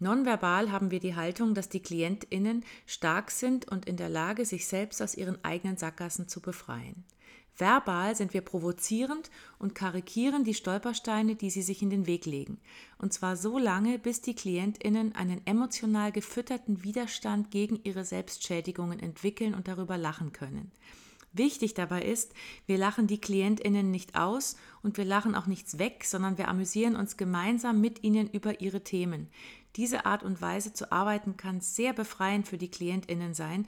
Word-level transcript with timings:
Nonverbal 0.00 0.70
haben 0.70 0.90
wir 0.90 1.00
die 1.00 1.16
Haltung, 1.16 1.54
dass 1.54 1.68
die 1.68 1.82
Klientinnen 1.82 2.64
stark 2.86 3.30
sind 3.30 3.68
und 3.68 3.86
in 3.86 3.96
der 3.96 4.08
Lage, 4.08 4.44
sich 4.44 4.66
selbst 4.66 5.02
aus 5.02 5.16
ihren 5.16 5.42
eigenen 5.44 5.76
Sackgassen 5.76 6.28
zu 6.28 6.40
befreien. 6.40 7.04
Verbal 7.56 8.14
sind 8.14 8.34
wir 8.34 8.42
provozierend 8.42 9.30
und 9.58 9.74
karikieren 9.74 10.44
die 10.44 10.54
Stolpersteine, 10.54 11.34
die 11.34 11.50
sie 11.50 11.62
sich 11.62 11.82
in 11.82 11.90
den 11.90 12.06
Weg 12.06 12.24
legen. 12.24 12.58
Und 12.98 13.12
zwar 13.12 13.36
so 13.36 13.58
lange, 13.58 13.98
bis 13.98 14.20
die 14.20 14.34
Klientinnen 14.34 15.16
einen 15.16 15.44
emotional 15.44 16.12
gefütterten 16.12 16.84
Widerstand 16.84 17.50
gegen 17.50 17.80
ihre 17.82 18.04
Selbstschädigungen 18.04 19.00
entwickeln 19.00 19.54
und 19.54 19.66
darüber 19.66 19.98
lachen 19.98 20.32
können. 20.32 20.70
Wichtig 21.32 21.74
dabei 21.74 22.02
ist, 22.02 22.32
wir 22.66 22.78
lachen 22.78 23.06
die 23.06 23.20
Klientinnen 23.20 23.90
nicht 23.90 24.16
aus 24.16 24.56
und 24.82 24.96
wir 24.96 25.04
lachen 25.04 25.34
auch 25.34 25.46
nichts 25.46 25.78
weg, 25.78 26.04
sondern 26.04 26.38
wir 26.38 26.48
amüsieren 26.48 26.96
uns 26.96 27.16
gemeinsam 27.16 27.80
mit 27.80 28.02
ihnen 28.02 28.30
über 28.30 28.60
ihre 28.60 28.82
Themen. 28.82 29.28
Diese 29.76 30.06
Art 30.06 30.22
und 30.22 30.40
Weise 30.40 30.72
zu 30.72 30.90
arbeiten 30.92 31.36
kann 31.36 31.60
sehr 31.60 31.92
befreiend 31.92 32.48
für 32.48 32.58
die 32.58 32.70
Klientinnen 32.70 33.34
sein 33.34 33.66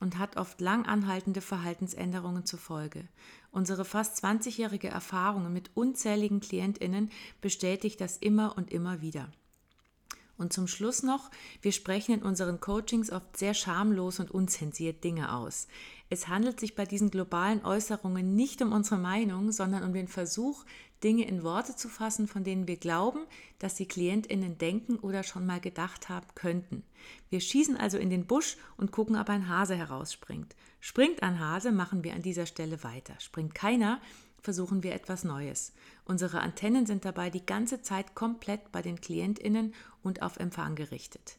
und 0.00 0.18
hat 0.18 0.36
oft 0.36 0.60
lang 0.60 0.84
anhaltende 0.84 1.40
Verhaltensänderungen 1.40 2.44
zur 2.44 2.58
Folge. 2.58 3.06
Unsere 3.52 3.84
fast 3.84 4.22
20-jährige 4.24 4.88
Erfahrung 4.88 5.52
mit 5.52 5.70
unzähligen 5.74 6.40
Klientinnen 6.40 7.10
bestätigt 7.40 8.00
das 8.00 8.16
immer 8.16 8.56
und 8.56 8.72
immer 8.72 9.00
wieder. 9.00 9.30
Und 10.36 10.52
zum 10.52 10.66
Schluss 10.66 11.04
noch, 11.04 11.30
wir 11.60 11.70
sprechen 11.70 12.14
in 12.14 12.22
unseren 12.22 12.58
Coachings 12.58 13.12
oft 13.12 13.36
sehr 13.36 13.54
schamlos 13.54 14.18
und 14.18 14.32
unzensiert 14.32 15.04
Dinge 15.04 15.32
aus. 15.32 15.68
Es 16.10 16.26
handelt 16.26 16.58
sich 16.58 16.74
bei 16.74 16.84
diesen 16.84 17.10
globalen 17.10 17.64
Äußerungen 17.64 18.34
nicht 18.34 18.60
um 18.60 18.72
unsere 18.72 18.98
Meinung, 18.98 19.52
sondern 19.52 19.84
um 19.84 19.92
den 19.92 20.08
Versuch, 20.08 20.64
Dinge 21.02 21.26
in 21.26 21.42
Worte 21.42 21.76
zu 21.76 21.88
fassen, 21.88 22.28
von 22.28 22.44
denen 22.44 22.66
wir 22.66 22.76
glauben, 22.76 23.20
dass 23.58 23.74
die 23.74 23.86
Klientinnen 23.86 24.58
denken 24.58 24.96
oder 24.96 25.22
schon 25.22 25.46
mal 25.46 25.60
gedacht 25.60 26.08
haben 26.08 26.26
könnten. 26.34 26.84
Wir 27.30 27.40
schießen 27.40 27.76
also 27.76 27.98
in 27.98 28.10
den 28.10 28.26
Busch 28.26 28.56
und 28.76 28.92
gucken, 28.92 29.16
ob 29.16 29.28
ein 29.28 29.48
Hase 29.48 29.74
herausspringt. 29.74 30.54
Springt 30.80 31.22
ein 31.22 31.40
Hase, 31.40 31.72
machen 31.72 32.04
wir 32.04 32.14
an 32.14 32.22
dieser 32.22 32.46
Stelle 32.46 32.82
weiter. 32.84 33.14
Springt 33.18 33.54
keiner, 33.54 34.00
versuchen 34.40 34.82
wir 34.82 34.94
etwas 34.94 35.24
Neues. 35.24 35.72
Unsere 36.04 36.40
Antennen 36.40 36.86
sind 36.86 37.04
dabei 37.04 37.30
die 37.30 37.46
ganze 37.46 37.82
Zeit 37.82 38.14
komplett 38.14 38.72
bei 38.72 38.82
den 38.82 39.00
Klientinnen 39.00 39.74
und 40.02 40.22
auf 40.22 40.36
Empfang 40.36 40.74
gerichtet. 40.74 41.38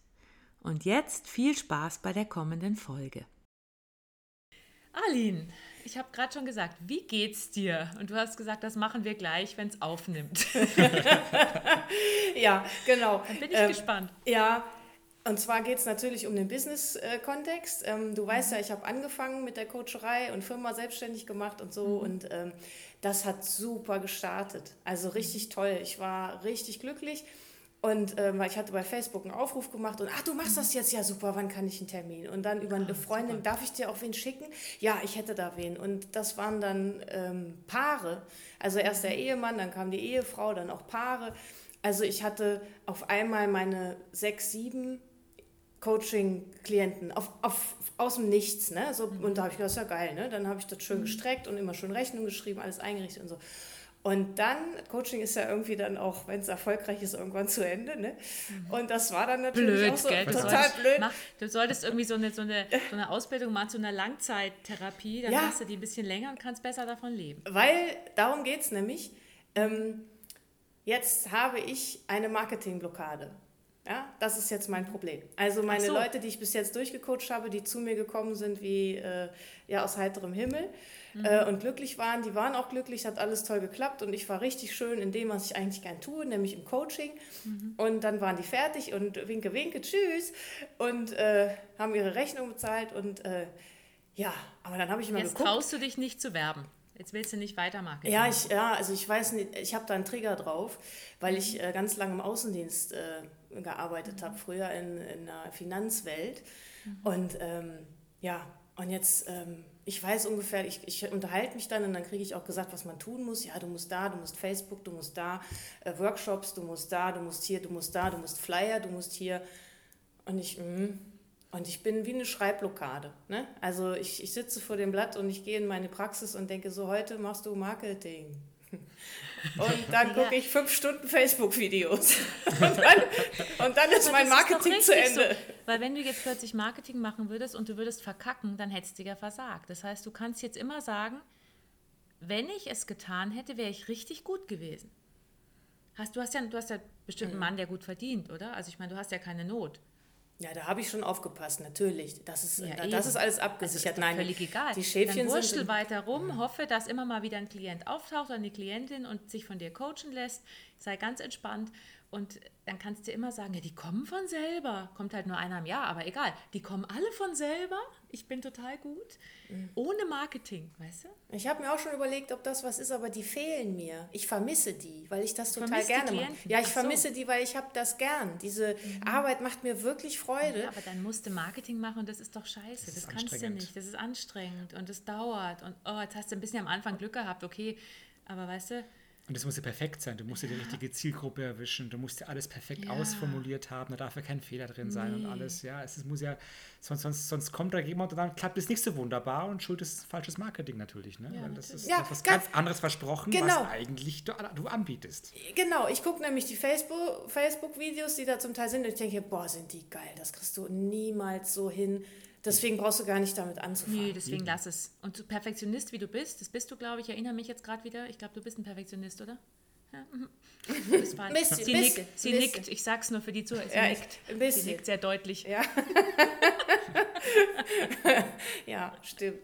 Und 0.61 0.86
jetzt 0.86 1.28
viel 1.28 1.58
Spaß 1.58 2.00
bei 2.00 2.14
der 2.14 2.25
kommenden 2.25 2.75
Folge. 2.78 3.25
Aline, 4.94 5.47
ich 5.86 5.98
habe 5.98 6.08
gerade 6.12 6.34
schon 6.34 6.45
gesagt, 6.45 6.76
wie 6.80 7.02
geht's 7.02 7.52
dir? 7.52 7.89
Und 8.00 8.09
du 8.09 8.16
hast 8.16 8.38
gesagt, 8.38 8.64
das 8.64 8.76
machen 8.76 9.03
wir 9.03 9.16
gleich, 9.16 9.58
wenn 9.58 9.67
es 9.67 9.81
aufnimmt. 9.81 10.45
ja, 12.36 12.66
genau. 12.86 13.23
Dann 13.28 13.40
bin 13.40 13.52
ich 13.52 13.58
ähm, 13.58 13.67
gespannt. 13.67 14.12
Ja, 14.25 14.64
und 15.25 15.40
zwar 15.40 15.62
geht 15.62 15.78
es 15.78 15.86
natürlich 15.86 16.28
um 16.28 16.36
den 16.36 16.48
Business-Kontext. 16.50 17.84
Ähm, 17.86 18.14
du 18.14 18.28
weißt 18.28 18.52
mhm. 18.52 18.56
ja, 18.56 18.62
ich 18.62 18.72
habe 18.72 18.86
angefangen 18.86 19.44
mit 19.44 19.56
der 19.56 19.66
Coacherei 19.66 20.34
und 20.34 20.44
Firma 20.44 20.73
selbstständig 20.73 21.25
gemacht 21.25 21.62
und 21.62 21.73
so. 21.73 21.88
Mhm. 21.88 22.00
Und 22.00 22.28
ähm, 22.31 22.52
das 23.02 23.25
hat 23.25 23.45
super 23.45 24.00
gestartet. 24.00 24.73
Also 24.84 25.09
richtig 25.09 25.50
toll. 25.50 25.79
Ich 25.81 26.00
war 26.00 26.44
richtig 26.44 26.79
glücklich. 26.79 27.24
Und 27.86 28.16
ähm, 28.18 28.42
ich 28.44 28.58
hatte 28.58 28.72
bei 28.72 28.82
Facebook 28.82 29.26
einen 29.26 29.34
Aufruf 29.34 29.70
gemacht 29.70 30.00
und 30.00 30.08
ach, 30.10 30.22
du 30.22 30.34
machst 30.34 30.56
das 30.56 30.74
jetzt, 30.74 30.94
ja 30.94 31.04
super, 31.04 31.36
wann 31.36 31.50
kann 31.50 31.68
ich 31.68 31.82
einen 31.82 31.90
Termin? 31.90 32.30
Und 32.30 32.44
dann 32.44 32.62
über 32.62 32.78
eine 32.78 32.90
ah, 32.90 32.94
Freundin, 32.94 33.36
super. 33.36 33.50
darf 33.50 33.62
ich 33.62 33.74
dir 33.74 33.90
auch 33.90 34.00
wen 34.00 34.14
schicken? 34.14 34.46
Ja, 34.80 35.02
ich 35.04 35.18
hätte 35.18 35.36
da 35.36 35.52
wen. 35.58 35.76
Und 35.76 36.16
das 36.16 36.38
waren 36.38 36.62
dann 36.62 37.04
ähm, 37.10 37.58
Paare. 37.68 38.22
Also 38.58 38.80
erst 38.80 39.04
der 39.04 39.12
mhm. 39.12 39.18
Ehemann, 39.18 39.58
dann 39.58 39.70
kam 39.70 39.92
die 39.92 40.00
Ehefrau, 40.00 40.54
dann 40.54 40.70
auch 40.70 40.88
Paare. 40.88 41.34
Also 41.82 42.06
ich 42.06 42.24
hatte 42.24 42.62
auf 42.86 43.10
einmal 43.10 43.50
meine 43.50 43.98
sechs, 44.14 44.54
sieben 44.54 45.02
Coaching-Klienten 45.82 47.12
auf, 47.12 47.32
auf, 47.42 47.76
aus 47.98 48.16
dem 48.16 48.30
Nichts. 48.30 48.72
Ne? 48.72 48.94
So, 48.94 49.08
mhm. 49.08 49.26
Und 49.26 49.38
da 49.38 49.42
habe 49.44 49.52
ich 49.52 49.58
gedacht, 49.58 49.76
das 49.76 49.84
ist 49.84 49.90
ja 49.90 49.98
geil. 49.98 50.16
Ne? 50.16 50.30
Dann 50.30 50.48
habe 50.48 50.62
ich 50.62 50.68
das 50.68 50.82
schön 50.82 51.00
mhm. 51.00 51.04
gestreckt 51.04 51.50
und 51.50 51.58
immer 51.58 51.74
schön 51.74 51.92
Rechnung 51.92 52.24
geschrieben, 52.24 52.62
alles 52.62 52.80
eingerichtet 52.80 53.24
und 53.24 53.28
so. 53.28 53.40
Und 54.03 54.38
dann, 54.38 54.58
Coaching 54.90 55.22
ist 55.22 55.36
ja 55.38 55.47
irgendwie 55.47 55.78
dann 55.78 55.97
auch, 55.97 56.28
wenn 56.28 56.41
es 56.41 56.50
erfolgreich 56.50 57.02
ist, 57.02 57.14
irgendwann 57.14 57.47
zu 57.47 57.66
Ende. 57.66 57.97
Ne? 57.97 58.18
Mhm. 58.50 58.72
Und 58.74 58.90
das 58.90 59.14
war 59.14 59.28
dann 59.28 59.44
natürlich 59.44 59.80
blöd, 59.80 59.94
auch 59.94 59.97
so 59.97 60.09
gell? 60.09 60.25
total 60.25 60.41
solltest, 60.41 60.81
blöd. 60.81 60.97
Mach, 61.00 61.14
du 61.40 61.47
solltest 61.47 61.84
irgendwie 61.86 62.03
so 62.03 62.16
eine, 62.16 62.31
so, 62.31 62.41
eine, 62.41 62.66
so 62.90 62.97
eine 62.97 63.09
Ausbildung 63.09 63.53
machen 63.53 63.69
zu 63.69 63.78
einer 63.78 63.94
Langzeittherapie, 63.94 65.22
dann 65.22 65.31
ja. 65.31 65.41
hast 65.44 65.62
du 65.62 65.66
die 65.66 65.78
ein 65.78 65.80
bisschen 65.80 66.06
länger 66.06 66.31
und 66.31 66.40
kannst 66.40 66.62
besser 66.62 66.86
davon 66.86 67.14
leben. 67.14 67.41
Weil, 67.47 67.96
darum 68.16 68.44
geht 68.44 68.59
es 68.59 68.72
nämlich, 68.72 69.12
ähm, 69.56 70.02
jetzt 70.84 71.31
habe 71.31 71.62
ich 71.62 72.02
eine 72.08 72.28
Marketingblockade. 72.28 73.31
Ja, 73.86 74.08
das 74.20 74.38
ist 74.38 74.50
jetzt 74.50 74.70
mein 74.70 74.86
Problem. 74.86 75.22
Also 75.36 75.62
meine 75.62 75.86
so. 75.86 75.94
Leute, 75.94 76.22
die 76.22 76.30
ich 76.30 76.40
bis 76.40 76.54
jetzt 76.54 76.74
durchgecoacht 76.78 77.30
habe, 77.30 77.50
die 77.50 77.66
zu 77.66 77.80
mir 77.80 77.96
gekommen 77.96 78.34
sind 78.34 78.62
wie 78.62 78.96
äh, 78.96 79.28
ja, 79.68 79.84
aus 79.84 79.98
heiterem 79.98 80.32
Himmel 80.32 80.70
mhm. 81.14 81.26
äh, 81.26 81.44
und 81.46 81.60
glücklich 81.60 81.98
waren, 81.98 82.24
die 82.24 82.34
waren 82.34 82.56
auch 82.56 82.70
glücklich, 82.70 83.06
hat 83.06 83.18
alles 83.18 83.44
toll 83.44 83.60
geklappt 83.60 84.02
und 84.02 84.14
ich 84.14 84.30
war 84.30 84.40
richtig 84.40 84.74
schön 84.74 85.00
in 85.00 85.12
dem, 85.12 85.28
was 85.28 85.48
ich 85.48 85.58
eigentlich 85.58 85.82
gern 85.82 86.00
tue, 86.00 86.26
nämlich 86.26 86.54
im 86.54 86.64
Coaching. 86.64 87.12
Mhm. 87.44 87.74
Und 87.76 88.06
dann 88.06 88.22
waren 88.22 88.38
die 88.38 88.44
fertig 88.44 88.94
und 88.94 89.28
winke, 89.28 89.52
winke, 89.52 89.82
tschüss 89.82 90.32
und 90.78 91.12
äh, 91.12 91.50
haben 91.78 91.94
ihre 91.94 92.16
Rechnung 92.16 92.50
bezahlt 92.50 92.94
und 92.94 93.26
äh, 93.26 93.48
ja, 94.16 94.34
aber 94.64 94.78
dann 94.78 94.90
habe 94.90 95.02
ich 95.02 95.10
immer 95.10 95.20
Jetzt 95.20 95.32
geguckt. 95.32 95.50
traust 95.50 95.74
du 95.74 95.78
dich 95.78 95.98
nicht 95.98 96.22
zu 96.22 96.34
werben. 96.34 96.66
Jetzt 96.98 97.12
willst 97.12 97.34
du 97.34 97.38
nicht 97.38 97.58
weitermachen. 97.58 98.00
Ja, 98.04 98.28
ich, 98.28 98.50
ja, 98.50 98.74
also 98.74 98.94
ich 98.94 99.10
weiß 99.10 99.32
nicht, 99.34 99.58
ich 99.58 99.74
habe 99.74 99.86
da 99.88 99.96
einen 99.96 100.06
Trigger 100.06 100.36
drauf, 100.36 100.78
weil 101.20 101.36
ich 101.36 101.62
äh, 101.62 101.72
ganz 101.74 101.98
lange 101.98 102.14
im 102.14 102.22
Außendienst 102.22 102.94
äh, 102.94 103.24
gearbeitet 103.62 104.22
mhm. 104.22 104.25
habe, 104.25 104.38
früher 104.38 104.69
in, 104.72 104.97
in 104.97 105.25
der 105.25 105.52
Finanzwelt. 105.52 106.41
Mhm. 106.86 107.00
Und 107.03 107.38
ähm, 107.40 107.72
ja, 108.22 108.47
und 108.75 108.90
jetzt, 108.90 109.25
ähm, 109.28 109.64
ich 109.86 110.02
weiß 110.02 110.25
ungefähr, 110.25 110.66
ich, 110.66 110.88
ich 110.88 111.12
unterhalte 111.12 111.56
mich 111.56 111.68
dann 111.68 111.84
und 111.84 111.94
dann 111.94 112.03
kriege 112.03 112.24
ich 112.24 112.34
auch 112.34 112.46
gesagt, 112.46 112.74
was 112.74 112.86
man 112.86 112.97
tun 112.97 113.24
muss. 113.24 113.46
Ja, 113.46 113.59
du 113.59 113.68
musst 113.68 113.91
da, 113.91 114.09
du 114.09 114.18
musst 114.18 114.36
Facebook, 114.36 114.84
du 114.84 114.91
musst 114.91 115.18
da, 115.18 115.41
äh, 115.81 115.94
Workshops, 115.97 116.53
du 116.53 116.64
musst 116.64 116.91
da, 116.91 117.12
du 117.12 117.19
musst 117.19 117.44
hier, 117.44 117.62
du 117.62 117.69
musst 117.69 117.94
da, 117.94 118.09
du 118.09 118.18
musst 118.18 118.40
Flyer, 118.40 118.80
du 118.80 118.90
musst 118.90 119.14
hier. 119.14 119.44
Und 120.25 120.40
ich, 120.40 120.58
mh, 120.58 120.97
und 121.52 121.68
ich 121.68 121.84
bin 121.84 122.06
wie 122.08 122.16
eine 122.16 122.25
Schreibblockade. 122.25 123.12
Ne? 123.28 123.47
Also 123.62 123.94
ich, 123.94 124.24
ich 124.24 124.34
sitze 124.34 124.59
vor 124.59 124.75
dem 124.75 124.91
Blatt 124.91 125.18
und 125.18 125.30
ich 125.30 125.46
gehe 125.46 125.58
in 125.58 125.68
meine 125.68 125.88
Praxis 125.88 126.35
und 126.35 126.50
denke, 126.50 126.72
so 126.72 126.88
heute 126.88 127.20
machst 127.20 127.46
du 127.46 127.53
Marketing. 127.53 128.35
Und 129.58 129.86
dann 129.92 130.14
gucke 130.14 130.36
ich 130.36 130.50
fünf 130.50 130.72
Stunden 130.72 131.08
Facebook-Videos. 131.08 132.16
Und 132.46 132.62
dann, 132.62 133.68
und 133.68 133.78
dann 133.78 133.92
ist 133.92 134.12
mein 134.12 134.30
Marketing 134.30 134.74
ist 134.74 134.86
zu 134.86 134.96
Ende. 134.96 135.30
So. 135.30 135.54
Weil 135.66 135.80
wenn 135.81 135.96
du 135.96 136.02
jetzt 136.02 136.24
plötzlich 136.24 136.54
Marketing 136.54 137.00
machen 137.00 137.30
würdest 137.30 137.56
und 137.56 137.68
du 137.68 137.78
würdest 137.78 138.02
verkacken, 138.03 138.58
dann 138.58 138.70
hättest 138.70 139.00
du 139.00 139.03
ja 139.03 139.16
versagt. 139.16 139.70
Das 139.70 139.84
heißt, 139.84 140.06
du 140.06 140.12
kannst 140.12 140.42
jetzt 140.42 140.58
immer 140.58 140.82
sagen, 140.82 141.22
wenn 142.20 142.50
ich 142.50 142.70
es 142.70 142.88
getan 142.88 143.32
hätte, 143.32 143.58
wäre 143.58 143.70
ich 143.70 143.88
richtig 143.88 144.24
gut 144.24 144.48
gewesen. 144.48 144.92
Hast, 145.96 146.16
du, 146.16 146.22
hast 146.22 146.34
ja, 146.34 146.42
du 146.42 146.58
hast 146.58 146.70
ja 146.70 146.80
bestimmt 147.06 147.32
einen 147.32 147.40
mhm. 147.40 147.46
Mann, 147.46 147.58
der 147.58 147.68
gut 147.68 147.84
verdient, 147.84 148.32
oder? 148.32 148.53
Also 148.56 148.70
ich 148.70 148.80
meine, 148.80 148.94
du 148.94 148.98
hast 148.98 149.12
ja 149.12 149.20
keine 149.20 149.46
Not. 149.46 149.80
Ja, 150.40 150.54
da 150.54 150.66
habe 150.66 150.82
ich 150.82 150.90
schon 150.90 151.04
aufgepasst, 151.04 151.62
natürlich. 151.62 152.24
Das 152.26 152.44
ist, 152.44 152.60
ja, 152.60 152.88
das 152.88 153.06
ist 153.06 153.16
alles 153.16 153.40
abgesichert. 153.40 153.97
Das 153.97 153.97
ist 153.97 154.00
Nein, 154.00 154.16
völlig 154.16 154.41
egal. 154.41 154.74
Die 154.74 154.84
Schäfchen 154.84 155.28
Dann 155.28 155.41
sind 155.41 155.68
weiter 155.68 156.02
rum, 156.02 156.28
mhm. 156.28 156.38
hoffe, 156.38 156.66
dass 156.66 156.88
immer 156.88 157.06
mal 157.06 157.22
wieder 157.22 157.38
ein 157.38 157.47
Klient 157.47 157.88
auftaucht 157.88 158.26
oder 158.26 158.35
eine 158.35 158.52
Klientin 158.52 159.06
und 159.06 159.30
sich 159.30 159.46
von 159.46 159.59
dir 159.59 159.72
coachen 159.72 160.12
lässt. 160.12 160.44
Sei 160.80 160.97
ganz 160.97 161.20
entspannt 161.20 161.72
und 162.14 162.40
dann 162.66 162.78
kannst 162.78 163.08
du 163.08 163.12
immer 163.12 163.32
sagen, 163.32 163.56
ja, 163.56 163.60
die 163.60 163.74
kommen 163.74 164.06
von 164.06 164.28
selber. 164.28 164.92
Kommt 164.94 165.16
halt 165.16 165.26
nur 165.26 165.36
einer 165.36 165.58
im 165.58 165.66
Jahr, 165.66 165.86
aber 165.86 166.06
egal. 166.06 166.32
Die 166.54 166.62
kommen 166.62 166.86
alle 166.86 167.12
von 167.14 167.34
selber. 167.36 167.80
Ich 168.10 168.28
bin 168.28 168.40
total 168.40 168.78
gut. 168.78 169.18
Mhm. 169.50 169.72
Ohne 169.74 170.06
Marketing, 170.08 170.70
weißt 170.78 171.06
du? 171.06 171.08
Ich 171.32 171.48
habe 171.48 171.64
mir 171.64 171.74
auch 171.74 171.80
schon 171.80 171.92
überlegt, 171.92 172.32
ob 172.32 172.44
das 172.44 172.64
was 172.64 172.78
ist, 172.78 172.92
aber 172.92 173.10
die 173.10 173.24
fehlen 173.24 173.76
mir. 173.76 174.08
Ich 174.12 174.28
vermisse 174.28 174.74
die, 174.74 175.08
weil 175.10 175.24
ich 175.24 175.34
das 175.34 175.54
total 175.54 175.84
gerne 175.84 176.12
mache. 176.12 176.34
Ja, 176.46 176.60
ich 176.60 176.68
so. 176.68 176.74
vermisse 176.74 177.12
die, 177.12 177.28
weil 177.28 177.42
ich 177.42 177.56
habe 177.56 177.68
das 177.74 177.98
gern. 177.98 178.38
Diese 178.38 178.76
mhm. 178.76 179.08
Arbeit 179.08 179.42
macht 179.42 179.64
mir 179.64 179.82
wirklich 179.82 180.20
Freude. 180.20 180.62
Ja, 180.62 180.68
aber 180.68 180.82
dann 180.82 181.02
musst 181.02 181.26
du 181.26 181.32
Marketing 181.32 181.80
machen 181.80 182.02
und 182.02 182.10
das 182.10 182.20
ist 182.20 182.36
doch 182.36 182.46
scheiße. 182.46 182.86
Das, 182.86 182.94
das 182.94 183.08
kannst 183.08 183.42
du 183.42 183.50
nicht. 183.50 183.76
Das 183.76 183.88
ist 183.88 183.96
anstrengend 183.96 184.76
und 184.76 184.88
es 184.88 185.04
dauert. 185.04 185.64
Und 185.64 185.74
oh, 185.84 186.00
jetzt 186.00 186.16
hast 186.16 186.32
du 186.32 186.36
ein 186.36 186.42
bisschen 186.42 186.60
am 186.60 186.68
Anfang 186.68 187.00
Glück 187.00 187.14
gehabt, 187.14 187.44
okay. 187.44 187.76
Aber 188.26 188.48
weißt 188.48 188.70
du, 188.70 188.86
Und 189.29 189.37
das 189.37 189.46
muss 189.46 189.55
ja 189.55 189.61
perfekt 189.61 190.02
sein. 190.02 190.17
Du 190.17 190.25
musst 190.25 190.43
ja 190.43 190.49
die 190.49 190.55
richtige 190.55 190.91
Zielgruppe 190.91 191.43
erwischen. 191.46 191.90
Du 191.90 191.97
musst 191.97 192.20
ja 192.20 192.28
alles 192.28 192.49
perfekt 192.49 192.84
Ja. 192.85 192.91
ausformuliert 192.91 193.72
haben. 193.72 193.91
Da 193.93 193.96
darf 193.97 194.17
ja 194.17 194.22
kein 194.22 194.41
Fehler 194.41 194.67
drin 194.67 194.91
sein 194.91 195.14
und 195.16 195.25
alles. 195.25 195.61
Ja, 195.61 195.81
es 195.81 195.96
ist- 195.96 196.05
muss 196.05 196.20
ja, 196.20 196.37
sonst, 196.81 197.03
sonst, 197.03 197.29
sonst 197.29 197.52
kommt 197.53 197.73
da 197.73 197.79
jemand 197.79 198.11
und 198.11 198.17
dann 198.17 198.35
klappt 198.35 198.58
es 198.58 198.67
nicht 198.67 198.84
so 198.84 198.97
wunderbar 198.97 199.47
und 199.47 199.64
schuld 199.64 199.81
ist 199.81 200.05
falsches 200.08 200.37
Marketing 200.37 200.75
natürlich. 200.75 201.22
Ne? 201.22 201.31
Ja, 201.34 201.43
Weil 201.43 201.52
das 201.53 201.70
ist 201.70 201.87
Ja, 201.87 202.05
was 202.09 202.22
ganz- 202.22 202.43
ganz 202.47 202.53
anderes 202.55 202.81
versprochen, 202.81 203.31
Genau. 203.31 203.61
was 203.61 203.67
eigentlich 203.70 204.25
du, 204.25 204.34
du 204.55 204.67
anbietest. 204.67 205.31
Genau, 205.55 205.87
ich 205.87 206.03
gucke 206.03 206.22
nämlich 206.22 206.46
die 206.47 206.58
Facebook- 206.58 207.31
Facebook-Videos, 207.31 208.16
die 208.16 208.26
da 208.26 208.40
zum 208.40 208.53
Teil 208.53 208.67
sind, 208.67 208.81
und 208.81 208.90
ich 208.91 208.96
denke, 208.99 209.22
boah, 209.22 209.47
sind 209.47 209.72
die 209.72 209.90
geil, 209.90 210.02
das 210.17 210.34
kriegst 210.34 210.58
du 210.58 210.67
niemals 210.67 211.53
so 211.53 211.69
hin. 211.69 212.03
Deswegen 212.45 212.78
brauchst 212.78 212.99
du 212.99 213.05
gar 213.05 213.19
nicht 213.19 213.37
damit 213.37 213.59
anzufangen. 213.59 214.07
Nee, 214.07 214.13
deswegen 214.13 214.45
lass 214.45 214.66
es. 214.66 214.91
Und 215.01 215.17
du 215.17 215.23
Perfektionist, 215.23 215.93
wie 215.93 215.97
du 215.97 216.07
bist, 216.07 216.41
das 216.41 216.49
bist 216.49 216.69
du, 216.72 216.75
glaube 216.75 216.99
ich, 216.99 217.07
ich 217.07 217.13
erinnere 217.13 217.34
mich 217.34 217.47
jetzt 217.47 217.63
gerade 217.63 217.84
wieder. 217.85 218.09
Ich 218.09 218.17
glaube, 218.17 218.34
du 218.34 218.41
bist 218.41 218.57
ein 218.57 218.63
Perfektionist, 218.63 219.22
oder? 219.22 219.37
Ja, 219.93 220.05
mhm. 220.11 220.28
Das 220.91 221.17
war, 221.17 221.29
bisschen, 221.34 221.63
sie 221.63 221.73
nickt, 221.73 221.95
bisschen, 221.95 222.07
sie 222.16 222.34
ein 222.34 222.40
nickt. 222.40 222.55
bisschen. 222.57 222.73
Ich 222.73 222.84
sag's 222.84 223.11
nur 223.11 223.22
für 223.22 223.31
die 223.31 223.45
Zuhörer. 223.45 223.69
Sie 223.69 223.75
Ja, 223.75 223.87
nickt. 223.87 224.19
bisschen. 224.40 224.63
Sie 224.63 224.72
nickt 224.72 224.85
sehr 224.85 224.97
deutlich. 224.97 225.43
Ja. 225.43 225.61
ja, 228.66 228.95
stimmt. 229.03 229.40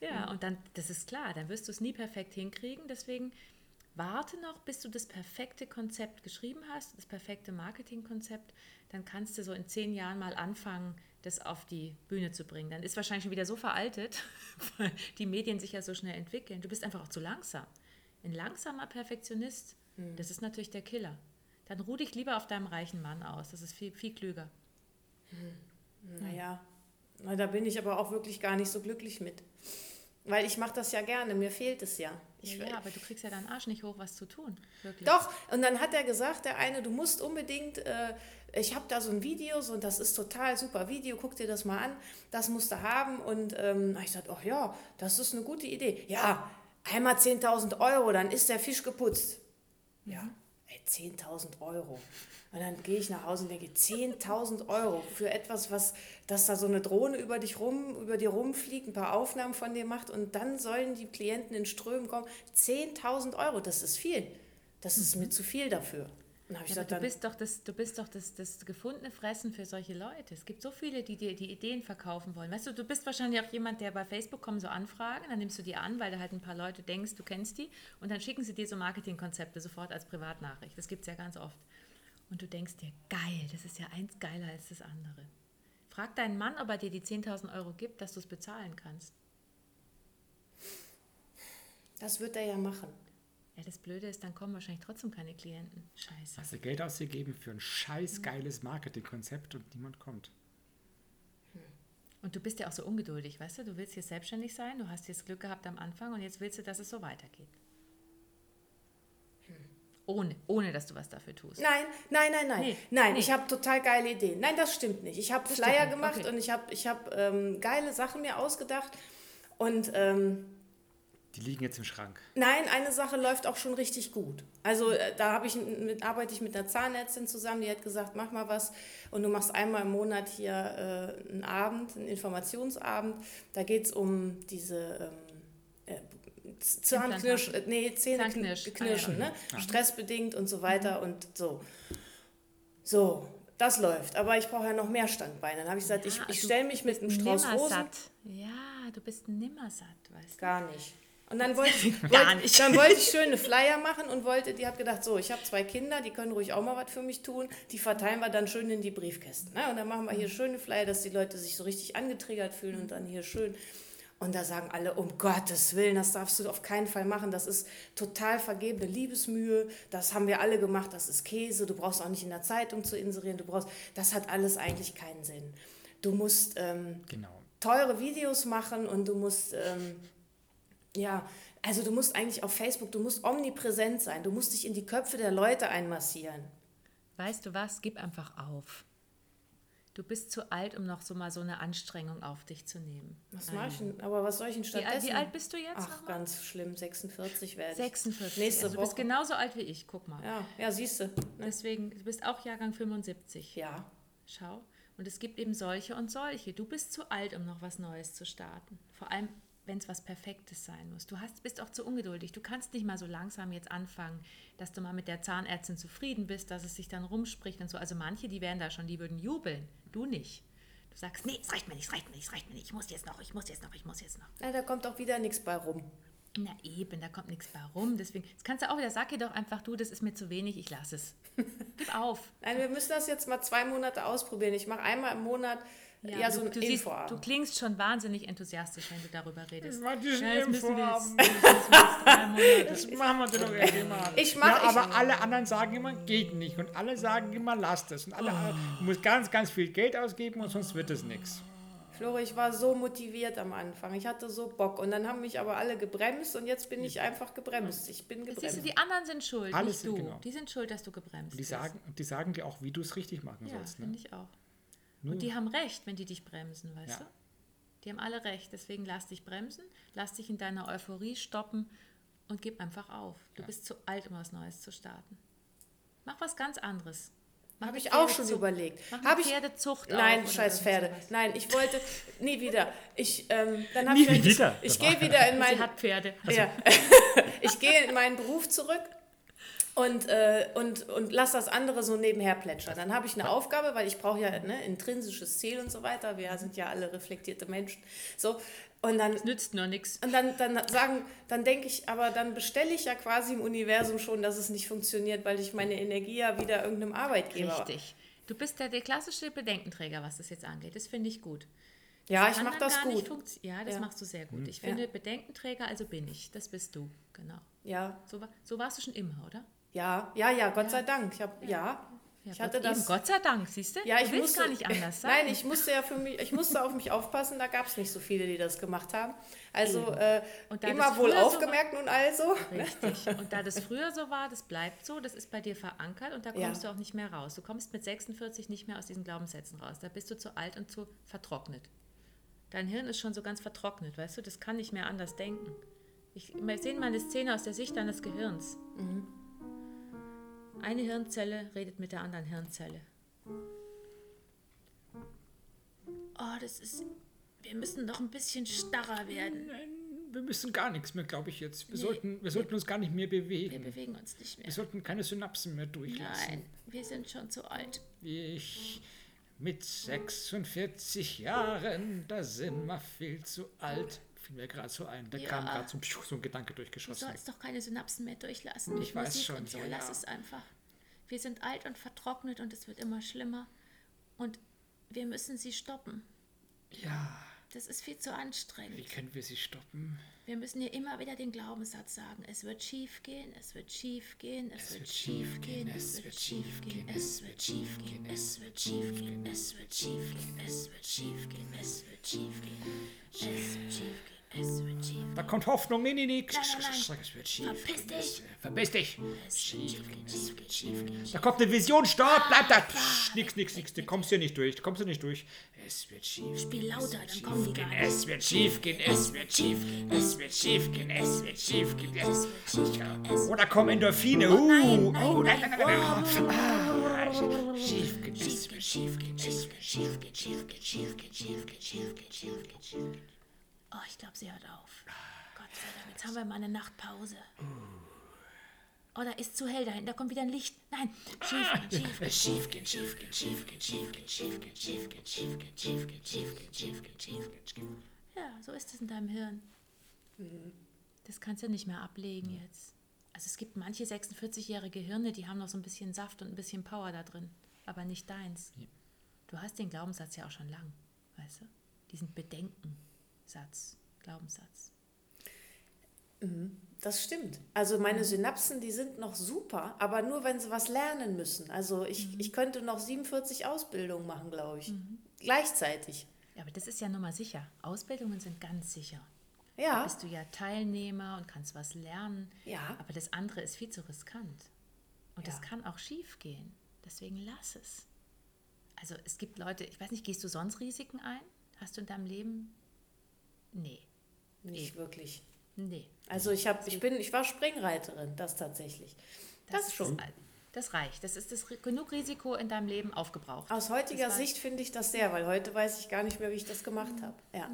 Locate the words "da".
27.36-27.46, 38.88-39.00, 56.46-56.56, 125.16-125.32, 133.52-133.62, 164.34-164.42, 218.58-218.70, 224.50-224.62, 227.00-227.08, 327.38-327.46, 333.32-333.42, 336.26-336.34, 339.80-339.88, 372.08-372.24, 375.08-375.16, 405.14-405.22, 411.12-411.18, 412.48-412.60, 439.04-439.12, 439.86-439.92, 456.90-457.02, 479.56-479.62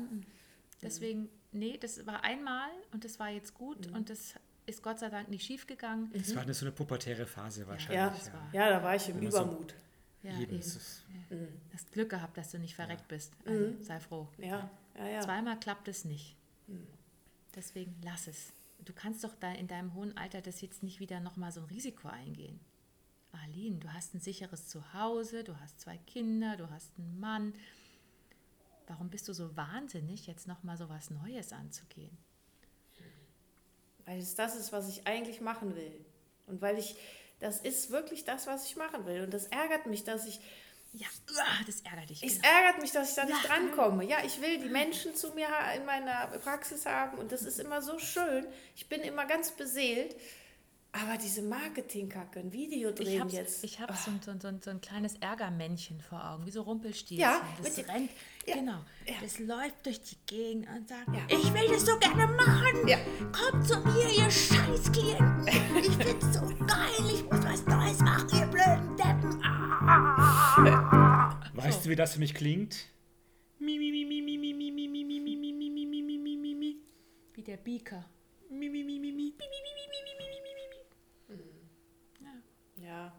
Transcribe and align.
Deswegen, 0.83 1.29
nee, 1.53 1.79
das 1.79 2.07
war 2.07 2.23
einmal 2.25 2.69
und 2.93 3.05
das 3.05 3.19
war 3.19 3.31
jetzt 3.31 3.55
gut 3.55 3.87
und 3.93 4.11
das 4.11 4.35
ist 4.67 4.83
Gott 4.83 4.99
sei 4.99 5.09
Dank 5.09 5.29
nicht 5.29 5.45
schief 5.45 5.67
gegangen. 5.67 6.11
Das 6.15 6.35
war 6.35 6.43
eine 6.43 6.55
so 6.55 6.65
eine 6.67 6.73
pubertäre 6.73 7.27
Phase 7.27 7.67
wahrscheinlich. 7.67 7.97
Ja, 7.97 8.11
das 8.11 8.33
war- 8.33 8.51
ja, 8.53 8.71
da 8.71 8.83
war 8.83 8.95
ich 8.97 9.09
im 9.09 9.19
Immer 9.19 9.31
so- 9.31 9.39
Übermut. 9.43 9.75
Ja, 10.23 10.33
Ja. 10.33 11.37
Hast 11.75 11.93
Glück 11.93 12.09
gehabt, 12.11 12.37
dass 12.37 12.51
du 12.51 12.59
nicht 12.59 12.75
verreckt 12.75 13.09
bist. 13.09 13.33
Also 13.45 13.75
sei 13.83 14.01
froh. 14.01 14.27
Ja, 14.39 14.71
ja, 14.97 15.09
ja. 15.09 15.21
Zweimal 15.21 15.59
klappt 15.59 15.89
es 15.89 16.05
nicht. 16.05 16.37
Deswegen 17.55 17.95
lass 18.03 18.27
es. 18.27 18.53
Du 18.85 18.93
kannst 18.93 19.25
doch 19.25 19.35
da 19.37 19.53
in 19.53 19.67
deinem 19.67 19.95
hohen 19.95 20.17
Alter 20.17 20.43
das 20.43 20.61
jetzt 20.61 20.83
nicht 20.83 21.01
wieder 21.01 21.21
nochmal 21.21 21.53
so 21.53 21.61
ein 21.61 21.67
Risiko 21.67 22.09
eingehen. 22.09 22.61
Aline, 23.33 23.79
du 23.79 23.93
hast 23.93 24.15
ein 24.15 24.21
sicheres 24.21 24.69
Zuhause, 24.69 25.45
du 25.45 25.59
hast 25.61 25.81
zwei 25.81 25.99
Kinder, 25.99 26.57
du 26.57 26.71
hast 26.71 26.91
einen 26.99 27.19
Mann. 27.19 27.55
Warum 28.87 29.09
bist 29.09 29.27
du 29.29 29.33
so 29.33 29.57
wahnsinnig, 29.57 30.27
jetzt 30.27 30.47
nochmal 30.47 30.77
so 30.77 30.89
was 30.89 31.11
Neues 31.11 31.53
anzugehen? 31.53 32.17
Weil 34.05 34.19
es 34.19 34.35
das 34.35 34.57
ist, 34.57 34.73
was 34.73 34.89
ich 34.89 35.07
eigentlich 35.07 35.41
machen 35.41 35.75
will. 35.75 36.05
Und 36.47 36.61
weil 36.61 36.79
ich, 36.79 36.97
das 37.41 37.61
ist 37.61 37.91
wirklich 37.91 38.25
das, 38.25 38.47
was 38.47 38.67
ich 38.67 38.77
machen 38.77 39.07
will. 39.07 39.23
Und 39.23 39.33
das 39.33 39.47
ärgert 39.47 39.87
mich, 39.87 40.05
dass 40.05 40.27
ich 40.27 40.41
Ja, 40.97 41.09
das 41.67 41.81
ärgert 41.81 42.11
dich. 42.11 42.23
Es 42.23 42.41
genau. 42.41 42.55
ärgert 42.55 42.81
mich, 42.81 42.93
dass 42.93 43.11
ich 43.11 43.17
da 43.17 43.25
nicht 43.25 43.49
drankomme. 43.49 44.05
Ja, 44.05 44.19
ich 44.25 44.41
will 44.41 44.59
die 44.59 44.69
Menschen 44.69 45.17
zu 45.17 45.31
mir 45.35 45.49
in 45.75 45.85
meiner 45.85 46.29
Praxis 46.39 46.87
haben 46.87 47.19
und 47.19 47.33
das 47.33 47.43
ist 47.43 47.59
immer 47.59 47.83
so 47.83 47.99
schön. 47.99 48.47
Ich 48.77 48.89
bin 48.89 49.01
immer 49.01 49.27
ganz 49.27 49.51
beseelt. 49.51 50.15
Aber 50.97 51.17
diese 51.19 51.43
Marketingkacke, 51.43 52.39
ein 52.39 52.53
Video 52.53 52.91
Ich 52.91 52.95
drehen 52.95 53.21
habe 53.23 53.31
jetzt. 53.31 53.65
ich 53.65 53.81
hab 53.81 53.91
so, 53.97 54.13
ein- 54.13 54.21
so, 54.25 54.33
so, 54.41 54.47
ein- 54.47 54.63
so 54.63 54.71
ein 54.71 54.81
kleines 54.81 55.17
Ärgermännchen 55.17 56.01
vor 56.01 56.25
Augen, 56.31 56.47
wie 56.47 56.53
so 56.53 56.63
Rumpelstilzchen. 56.63 57.19
Ja, 57.19 57.41
das 57.61 57.77
mit 57.77 57.87
dem- 57.87 57.91
rennt, 57.93 58.11
ja, 58.47 58.55
genau. 58.55 58.79
ja. 59.05 59.15
Das 59.21 59.39
läuft 59.41 59.85
durch 59.87 60.01
die 60.03 60.17
Gegend 60.27 60.69
und 60.69 60.89
sagt, 60.89 61.09
Ja. 61.09 61.25
ich 61.37 61.53
will 61.53 61.67
das 61.69 61.85
so 61.85 61.99
gerne 61.99 62.29
machen. 62.35 62.87
Ja. 62.87 62.99
Kommt 63.33 63.67
zu 63.67 63.77
mir, 63.81 64.09
ihr 64.09 64.31
Scheißklienten. 64.31 65.49
Ich 65.79 65.97
find's 65.97 66.33
so 66.33 66.43
geil, 66.65 67.13
ich 67.13 67.25
muss 67.25 67.43
was 67.45 67.67
Neues 67.67 67.99
machen, 67.99 68.29
ihr 68.39 68.47
blöden 68.47 68.97
Deppen. 68.97 69.43
Ah. 69.45 71.41
Weißt 71.55 71.85
du, 71.87 71.91
wie 71.91 71.97
das 71.97 72.13
für 72.15 72.21
mich 72.21 72.35
klingt? 72.35 72.77
Mi, 73.59 73.79
mi, 73.79 73.91
mi, 73.91 74.05
mi, 74.05 74.23
mi, 74.23 74.39
mi, 74.39 74.53
mi, 74.55 74.71
mi, 74.71 74.89
mi, 74.89 75.05
mi, 75.05 75.21
mi, 75.21 75.37
mi, 75.37 75.53
mi, 75.53 75.71
mi, 75.71 75.87
mi, 75.87 76.03
mi, 76.03 76.19
mi, 76.19 76.37
mi, 76.37 76.55
mi. 76.55 76.77
Wie 77.35 77.43
der 77.43 77.57
Beaker. 77.57 78.05
Mi, 78.49 78.69
mi, 78.69 78.85
mi, 78.85 79.01
mi, 79.01 79.11
mi, 79.11 79.13
mi, 79.13 79.13
mi, 79.13 79.33
mi, 79.33 79.33
mi, 79.33 79.33
mi, 79.35 79.73
mi, 79.75 79.87
mi, 79.91 80.01
mi, 80.05 80.11
mi. 80.11 80.14
Ja, 82.85 83.13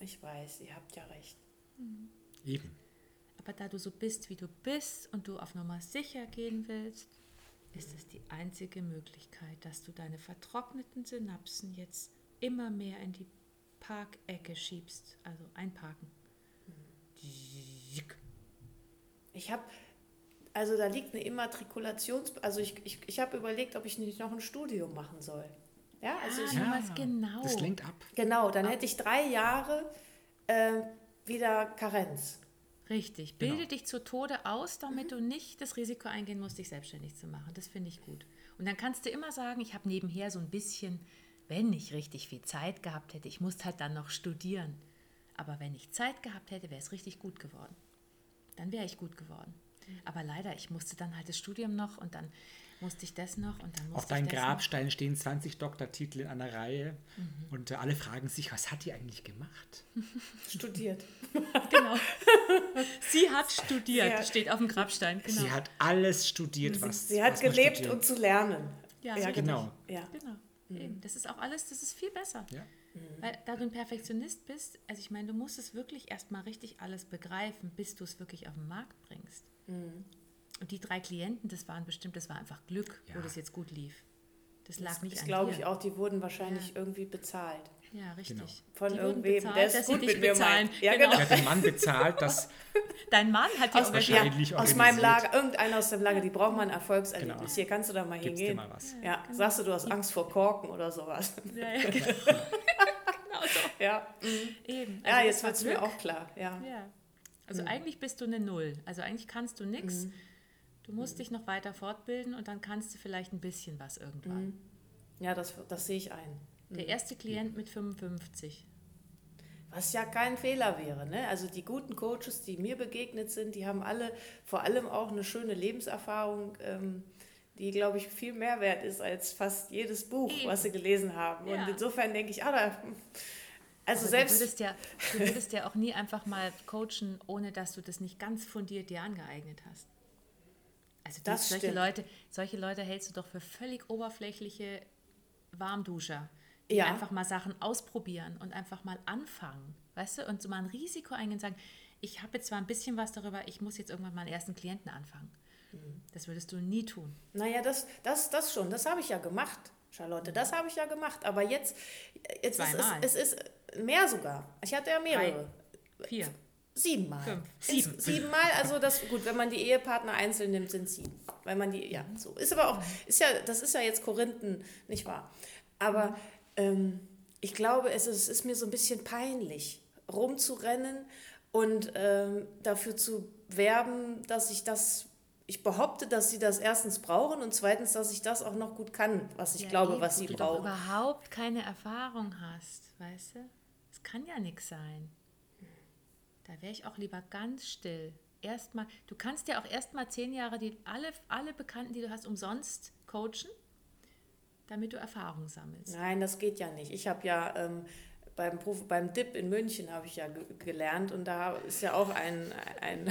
ich 0.00 0.22
weiß, 0.22 0.62
ihr 0.62 0.74
habt 0.74 0.96
ja 0.96 1.04
recht. 1.04 1.36
Eben. 2.44 2.70
Aber 3.38 3.52
da 3.52 3.68
du 3.68 3.78
so 3.78 3.90
bist, 3.90 4.30
wie 4.30 4.36
du 4.36 4.48
bist 4.48 5.12
und 5.12 5.28
du 5.28 5.38
auf 5.38 5.54
Nummer 5.54 5.80
sicher 5.80 6.26
gehen 6.26 6.66
willst, 6.68 7.20
ist 7.74 7.94
es 7.94 8.06
die 8.06 8.22
einzige 8.28 8.80
Möglichkeit, 8.80 9.62
dass 9.64 9.82
du 9.82 9.92
deine 9.92 10.18
vertrockneten 10.18 11.04
Synapsen 11.04 11.74
jetzt 11.74 12.12
immer 12.40 12.70
mehr 12.70 12.98
in 13.00 13.12
die 13.12 13.26
Parkecke 13.80 14.56
schiebst, 14.56 15.18
also 15.24 15.44
einparken. 15.54 16.10
Ich 19.32 19.50
habe, 19.50 19.64
also 20.52 20.76
da 20.76 20.86
liegt 20.86 21.14
eine 21.14 21.24
Immatrikulations... 21.24 22.36
Also 22.38 22.60
ich, 22.60 22.74
ich, 22.86 23.00
ich 23.06 23.18
habe 23.18 23.36
überlegt, 23.36 23.76
ob 23.76 23.84
ich 23.84 23.98
nicht 23.98 24.20
noch 24.20 24.32
ein 24.32 24.40
Studium 24.40 24.94
machen 24.94 25.20
soll. 25.20 25.44
Ja, 26.04 26.18
also 26.22 26.42
ich, 26.44 26.52
Ja. 26.52 26.80
genau. 26.94 27.42
Das 27.42 27.58
lenkt 27.60 27.84
ab. 27.84 27.94
genau, 28.14 28.50
dann 28.50 28.66
hätte 28.66 28.84
ich 28.84 28.96
drei 28.96 29.26
Jahre 29.26 29.90
äh, 30.46 30.82
wieder 31.24 31.66
Karenz. 31.66 32.38
Richtig. 32.90 33.38
Bilde 33.38 33.56
Genau. 33.56 33.68
dich 33.68 33.86
zu 33.86 34.04
Tode 34.04 34.44
aus, 34.44 34.78
damit 34.78 35.10
du 35.12 35.20
nicht 35.20 35.60
das 35.62 35.76
Risiko 35.78 36.08
eingehen 36.08 36.38
musst, 36.38 36.58
dich 36.58 36.68
selbstständig 36.68 37.16
zu 37.16 37.26
machen. 37.26 37.52
Das 37.54 37.66
finde 37.66 37.88
ich 37.88 38.02
gut. 38.02 38.26
Und 38.58 38.66
dann 38.66 38.76
kannst 38.76 39.06
du 39.06 39.10
immer 39.10 39.32
sagen, 39.32 39.62
ich 39.62 39.72
habe 39.72 39.88
nebenher 39.88 40.30
so 40.30 40.38
ein 40.38 40.50
bisschen, 40.50 41.00
wenn 41.48 41.72
ich 41.72 41.94
richtig 41.94 42.28
viel 42.28 42.42
Zeit 42.42 42.82
gehabt 42.82 43.14
hätte, 43.14 43.26
ich 43.26 43.40
musste 43.40 43.64
halt 43.64 43.80
dann 43.80 43.94
noch 43.94 44.10
studieren. 44.10 44.76
Aber 45.36 45.58
wenn 45.60 45.74
ich 45.74 45.90
Zeit 45.92 46.22
gehabt 46.22 46.50
hätte, 46.50 46.70
wäre 46.70 46.80
es 46.80 46.92
richtig 46.92 47.18
gut 47.18 47.40
geworden. 47.40 47.74
Dann 48.56 48.70
wäre 48.70 48.84
ich 48.84 48.98
gut 48.98 49.16
geworden. 49.16 49.54
Aber 50.04 50.22
leider, 50.22 50.54
ich 50.54 50.70
musste 50.70 50.96
dann 50.96 51.16
halt 51.16 51.28
das 51.28 51.36
Studium 51.38 51.74
noch 51.76 51.98
und 51.98 52.14
dann 52.14 52.30
musste 52.80 53.04
ich 53.04 53.14
das 53.14 53.36
noch 53.38 53.58
und 53.62 53.78
dann 53.78 53.84
musste 53.86 53.94
Auf 53.96 54.06
deinem 54.06 54.28
Grabstein 54.28 54.90
stehen 54.90 55.16
20 55.16 55.58
Doktortitel 55.58 56.20
in 56.20 56.26
einer 56.26 56.52
Reihe 56.52 56.96
Mhm. 57.16 57.28
und 57.50 57.70
äh, 57.70 57.74
alle 57.76 57.94
fragen 57.96 58.28
sich, 58.28 58.52
was 58.52 58.70
hat 58.70 58.84
die 58.84 58.92
eigentlich 58.92 59.24
gemacht? 59.24 59.84
Studiert. 60.48 61.02
noch. 61.32 61.42
Genau. 61.70 61.96
Sie 63.00 63.30
hat 63.30 63.50
studiert, 63.50 64.06
Sie 64.08 64.14
hat- 64.14 64.26
steht 64.26 64.50
auf 64.50 64.58
dem 64.58 64.68
Grabstein. 64.68 65.22
Genau. 65.24 65.40
Sie 65.42 65.50
hat 65.50 65.70
alles 65.78 66.28
studiert, 66.28 66.80
was 66.80 67.08
Sie 67.08 67.22
hat 67.22 67.34
was 67.34 67.40
gelebt, 67.40 67.76
studiert. 67.78 67.94
um 67.94 68.02
zu 68.02 68.16
lernen. 68.16 68.68
Ja, 69.02 69.16
ja 69.16 69.30
genau. 69.30 69.70
Ja. 69.88 70.06
Genau. 70.12 70.34
Eben. 70.70 71.00
Das 71.00 71.14
ist 71.14 71.28
auch 71.28 71.38
alles, 71.38 71.68
das 71.68 71.82
ist 71.82 71.92
viel 71.96 72.10
besser. 72.10 72.44
Ja. 72.50 72.62
Weil 73.20 73.38
da 73.46 73.56
du 73.56 73.62
ein 73.64 73.70
Perfektionist 73.70 74.46
bist, 74.46 74.78
also 74.88 75.00
ich 75.00 75.10
meine, 75.10 75.28
du 75.28 75.34
musst 75.34 75.58
es 75.58 75.74
wirklich 75.74 76.10
erstmal 76.10 76.42
richtig 76.42 76.80
alles 76.80 77.04
begreifen, 77.04 77.70
bis 77.76 77.94
du 77.96 78.04
es 78.04 78.18
wirklich 78.18 78.46
auf 78.48 78.54
den 78.54 78.66
Markt 78.68 79.00
bringst. 79.02 79.44
Und 79.66 80.70
die 80.70 80.78
drei 80.80 81.00
Klienten, 81.00 81.48
das 81.48 81.66
waren 81.68 81.84
bestimmt, 81.84 82.16
das 82.16 82.28
war 82.28 82.36
einfach 82.36 82.64
Glück, 82.66 83.02
wo 83.08 83.14
Ja. 83.18 83.22
das 83.22 83.34
jetzt 83.36 83.52
gut 83.52 83.70
lief. 83.70 83.94
Das 84.66 84.78
lag 84.80 85.02
nicht 85.02 85.14
Das 85.16 85.22
an 85.22 85.28
glaube 85.28 85.50
dir. 85.52 85.58
ich 85.58 85.64
auch, 85.66 85.76
die 85.78 85.94
wurden 85.96 86.22
wahrscheinlich 86.22 86.74
irgendwie 86.74 87.04
bezahlt. 87.04 87.60
Ja, 87.92 88.12
richtig. 88.14 88.38
Genau. 88.38 88.50
Von 88.72 88.92
Die 88.94 88.98
irgendwem, 88.98 89.34
bezahlt, 89.44 89.56
der 89.74 89.82
sie 89.82 89.92
gut 89.92 90.00
mit 90.06 90.20
mir 90.20 90.30
bezahlen. 90.32 90.66
meint. 90.68 90.80
Ja, 90.82 90.92
Genau. 90.96 91.10
genau. 91.10 91.20
Hat 91.20 91.30
den 91.30 91.44
Mann 91.44 91.62
bezahlt, 91.62 92.22
dass 92.22 92.48
Dein 93.10 93.30
Mann 93.30 93.50
hat 93.60 93.74
die 93.74 93.78
Aus, 93.78 93.92
wahrscheinlich 93.92 94.50
ja, 94.50 94.56
aus 94.58 94.74
meinem. 94.74 94.98
Lager, 94.98 95.32
irgendeiner 95.34 95.78
aus 95.78 95.90
dem 95.90 96.02
Lager, 96.02 96.20
die 96.20 96.30
braucht 96.30 96.56
mal 96.56 96.62
ein 96.62 96.70
Erfolgserlebnis. 96.70 97.36
Genau. 97.38 97.54
Hier 97.54 97.66
kannst 97.66 97.90
du 97.90 97.94
da 97.94 98.04
mal 98.04 98.18
gibst 98.18 98.40
dir 98.40 98.46
hingehen. 98.48 98.56
mal 98.56 98.70
was. 98.74 98.96
Ja, 99.02 99.22
sagst 99.30 99.58
du, 99.60 99.64
du 99.64 99.72
hast 99.72 99.90
Angst 99.92 100.12
vor 100.12 100.28
Korken 100.28 100.70
oder 100.70 100.90
sowas. 100.90 101.34
Ja, 101.54 101.72
ja, 101.74 101.78
genau. 101.90 102.06
genau 102.06 103.42
so. 103.42 103.60
Ja, 103.78 104.06
Eben. 104.66 105.02
ja 105.06 105.12
Also 105.12 105.26
jetzt 105.26 105.36
das 105.36 105.42
war 105.44 105.48
wird 105.50 105.56
es 105.56 105.64
mir 105.64 105.82
auch 105.82 105.98
klar. 105.98 106.30
Ja. 106.36 106.58
Also 107.46 107.64
eigentlich 107.64 107.98
bist 107.98 108.20
du 108.20 108.24
eine 108.24 108.40
Null. 108.40 108.74
Also 108.84 109.02
eigentlich 109.02 109.28
kannst 109.28 109.60
du 109.60 109.66
nichts. 109.66 110.08
Du 110.84 110.92
musst 110.92 111.18
dich 111.18 111.30
noch 111.30 111.46
weiter 111.46 111.72
fortbilden 111.72 112.34
und 112.34 112.48
dann 112.48 112.60
kannst 112.60 112.94
du 112.94 112.98
vielleicht 112.98 113.32
ein 113.32 113.40
bisschen 113.40 113.78
was 113.78 113.96
irgendwann. 113.96 114.58
Ja, 115.18 115.34
das, 115.34 115.54
das 115.68 115.86
sehe 115.86 115.96
ich 115.96 116.12
ein. 116.12 116.40
Der 116.70 116.88
erste 116.88 117.16
Klient 117.16 117.56
mit 117.56 117.68
55. 117.68 118.66
Was 119.70 119.92
ja 119.92 120.04
kein 120.04 120.36
Fehler 120.36 120.78
wäre. 120.78 121.06
Ne? 121.06 121.26
Also 121.28 121.48
die 121.48 121.64
guten 121.64 121.96
Coaches, 121.96 122.42
die 122.42 122.56
mir 122.56 122.76
begegnet 122.76 123.30
sind, 123.30 123.54
die 123.54 123.66
haben 123.66 123.82
alle 123.82 124.12
vor 124.44 124.62
allem 124.62 124.86
auch 124.86 125.10
eine 125.10 125.24
schöne 125.24 125.54
Lebenserfahrung, 125.54 126.56
ähm, 126.60 127.02
die, 127.58 127.70
glaube 127.70 127.98
ich, 127.98 128.08
viel 128.08 128.32
mehr 128.32 128.60
wert 128.60 128.84
ist 128.84 129.00
als 129.00 129.32
fast 129.32 129.70
jedes 129.70 130.08
Buch, 130.08 130.30
Eben. 130.30 130.48
was 130.48 130.62
sie 130.62 130.70
gelesen 130.70 131.14
haben. 131.16 131.48
Ja. 131.48 131.62
Und 131.62 131.70
insofern 131.70 132.12
denke 132.12 132.30
ich, 132.30 132.44
ah, 132.44 132.52
da, 132.52 132.82
also 133.86 134.02
Aber 134.02 134.08
selbst... 134.08 134.36
Du 134.36 134.40
würdest, 134.40 134.60
ja, 134.60 134.74
du 135.12 135.18
würdest 135.20 135.52
ja 135.52 135.66
auch 135.68 135.74
nie 135.74 135.94
einfach 135.94 136.26
mal 136.26 136.52
coachen, 136.66 137.20
ohne 137.26 137.52
dass 137.52 137.72
du 137.72 137.82
das 137.82 138.00
nicht 138.00 138.18
ganz 138.18 138.44
fundiert 138.44 138.90
dir 138.90 139.02
angeeignet 139.02 139.62
hast. 139.70 139.86
Also 141.04 141.18
die, 141.18 141.24
Das 141.24 141.48
solche, 141.48 141.66
stimmt. 141.66 141.76
Leute, 141.76 142.04
solche 142.30 142.56
Leute 142.56 142.82
hältst 142.82 143.10
du 143.10 143.12
doch 143.12 143.26
für 143.26 143.40
völlig 143.40 143.90
oberflächliche 143.90 144.80
Warmduscher, 145.52 146.28
die 146.70 146.76
Ja. 146.76 146.86
einfach 146.86 147.10
mal 147.10 147.24
Sachen 147.24 147.60
ausprobieren 147.60 148.36
und 148.38 148.52
einfach 148.54 148.84
mal 148.84 148.98
anfangen, 149.04 149.74
weißt 149.96 150.18
du, 150.18 150.26
und 150.26 150.40
so 150.40 150.48
mal 150.48 150.58
ein 150.58 150.66
Risiko 150.66 151.14
eingehen 151.14 151.34
und 151.34 151.40
sagen, 151.40 151.56
ich 152.00 152.22
habe 152.22 152.36
jetzt 152.38 152.48
zwar 152.48 152.58
ein 152.58 152.66
bisschen 152.66 152.96
was 152.96 153.12
darüber, 153.12 153.46
ich 153.48 153.60
muss 153.60 153.78
jetzt 153.78 153.90
irgendwann 153.90 154.14
meinen 154.14 154.28
ersten 154.28 154.54
Klienten 154.54 154.90
anfangen. 154.90 155.30
Mhm. 155.72 156.02
Das 156.12 156.26
würdest 156.26 156.50
du 156.52 156.56
nie 156.56 156.84
tun. 156.84 157.14
Naja, 157.34 157.60
das, 157.62 157.86
das, 158.02 158.30
das 158.30 158.52
schon, 158.54 158.70
das 158.70 158.86
habe 158.86 159.00
ich 159.00 159.10
ja 159.10 159.18
gemacht, 159.18 159.58
Charlotte, 159.96 160.32
das 160.32 160.52
habe 160.52 160.68
ich 160.68 160.74
ja 160.74 160.86
gemacht. 160.86 161.24
Aber 161.24 161.42
jetzt, 161.42 161.76
jetzt 162.42 162.58
ist 162.58 162.74
es, 162.74 163.14
es 163.14 163.14
ist 163.14 163.36
mehr 163.76 164.08
sogar. 164.08 164.44
Ich 164.62 164.74
hatte 164.74 164.90
ja 164.90 164.98
mehrere. 164.98 165.48
Vier. 166.08 166.28
Siebenmal. 166.74 167.22
Fünf. 167.22 167.44
Sieben. 167.60 168.00
Siebenmal, 168.00 168.50
also 168.60 168.80
das, 168.80 169.08
gut, 169.08 169.24
wenn 169.24 169.36
man 169.36 169.50
die 169.50 169.62
Ehepartner 169.68 170.12
einzeln 170.12 170.50
nimmt, 170.50 170.72
sind 170.72 170.90
sieben. 170.90 171.20
Weil 171.44 171.54
man 171.54 171.70
die, 171.70 171.92
ja, 171.92 172.04
so. 172.16 172.34
Ist 172.34 172.52
aber 172.52 172.68
auch, 172.68 172.82
ist 173.06 173.20
ja, 173.20 173.28
das 173.46 173.62
ist 173.62 173.74
ja 173.74 173.80
jetzt 173.80 174.02
Korinthen, 174.02 174.64
nicht 174.88 175.06
wahr? 175.06 175.30
Aber 175.78 176.16
ähm, 176.56 176.98
ich 177.40 177.54
glaube, 177.54 177.92
es 177.92 178.08
ist, 178.08 178.16
es 178.16 178.28
ist 178.28 178.44
mir 178.44 178.56
so 178.56 178.66
ein 178.66 178.70
bisschen 178.70 179.04
peinlich, 179.04 179.80
rumzurennen 180.12 181.06
und 181.52 181.92
ähm, 181.94 182.48
dafür 182.64 182.96
zu 182.96 183.28
werben, 183.48 184.26
dass 184.26 184.50
ich 184.50 184.64
das, 184.64 185.06
ich 185.46 185.62
behaupte, 185.62 186.06
dass 186.06 186.30
sie 186.30 186.38
das 186.38 186.58
erstens 186.58 187.00
brauchen 187.00 187.42
und 187.42 187.52
zweitens, 187.52 187.92
dass 187.92 188.12
ich 188.12 188.22
das 188.22 188.42
auch 188.42 188.54
noch 188.54 188.76
gut 188.76 188.92
kann, 188.92 189.28
was 189.36 189.54
ich 189.54 189.62
Ja, 189.62 189.68
glaube, 189.68 189.92
eben, 189.94 190.00
was 190.00 190.16
sie 190.18 190.26
du 190.26 190.34
brauchen. 190.36 190.60
überhaupt 190.60 191.30
keine 191.30 191.62
Erfahrung 191.62 192.34
hast, 192.40 192.98
weißt 192.98 193.34
du? 193.36 193.38
Es 193.92 194.02
kann 194.02 194.24
ja 194.26 194.38
nichts 194.38 194.68
sein. 194.68 195.10
Da 196.44 196.52
wäre 196.60 196.72
ich 196.72 196.86
auch 196.86 196.96
lieber 196.98 197.22
ganz 197.30 197.66
still. 197.66 198.12
Erstmal, 198.42 198.86
du 199.06 199.14
kannst 199.14 199.48
ja 199.48 199.60
auch 199.60 199.70
erstmal 199.70 200.08
zehn 200.10 200.32
Jahre 200.32 200.58
die, 200.58 200.78
alle, 200.84 201.08
alle 201.28 201.54
Bekannten, 201.54 201.94
die 201.94 202.02
du 202.02 202.10
hast, 202.10 202.26
umsonst 202.26 202.92
coachen, 203.06 203.48
damit 204.66 204.92
du 204.92 204.96
Erfahrung 204.98 205.48
sammelst. 205.48 205.94
Nein, 205.94 206.20
das 206.20 206.38
geht 206.38 206.58
ja 206.58 206.70
nicht. 206.70 206.90
Ich 206.92 207.06
habe 207.08 207.26
ja 207.26 207.54
ähm, 207.56 207.84
beim, 208.36 208.58
Prof, 208.58 208.86
beim 208.88 209.12
DIP 209.12 209.34
in 209.36 209.48
München 209.48 209.90
habe 209.90 210.06
ich 210.06 210.16
ja 210.16 210.28
ge 210.28 210.44
gelernt 210.58 211.12
und 211.12 211.24
da 211.24 211.52
ist 211.52 211.80
ja 211.80 211.94
auch 211.94 212.10
ein, 212.10 212.52
ein 212.82 213.08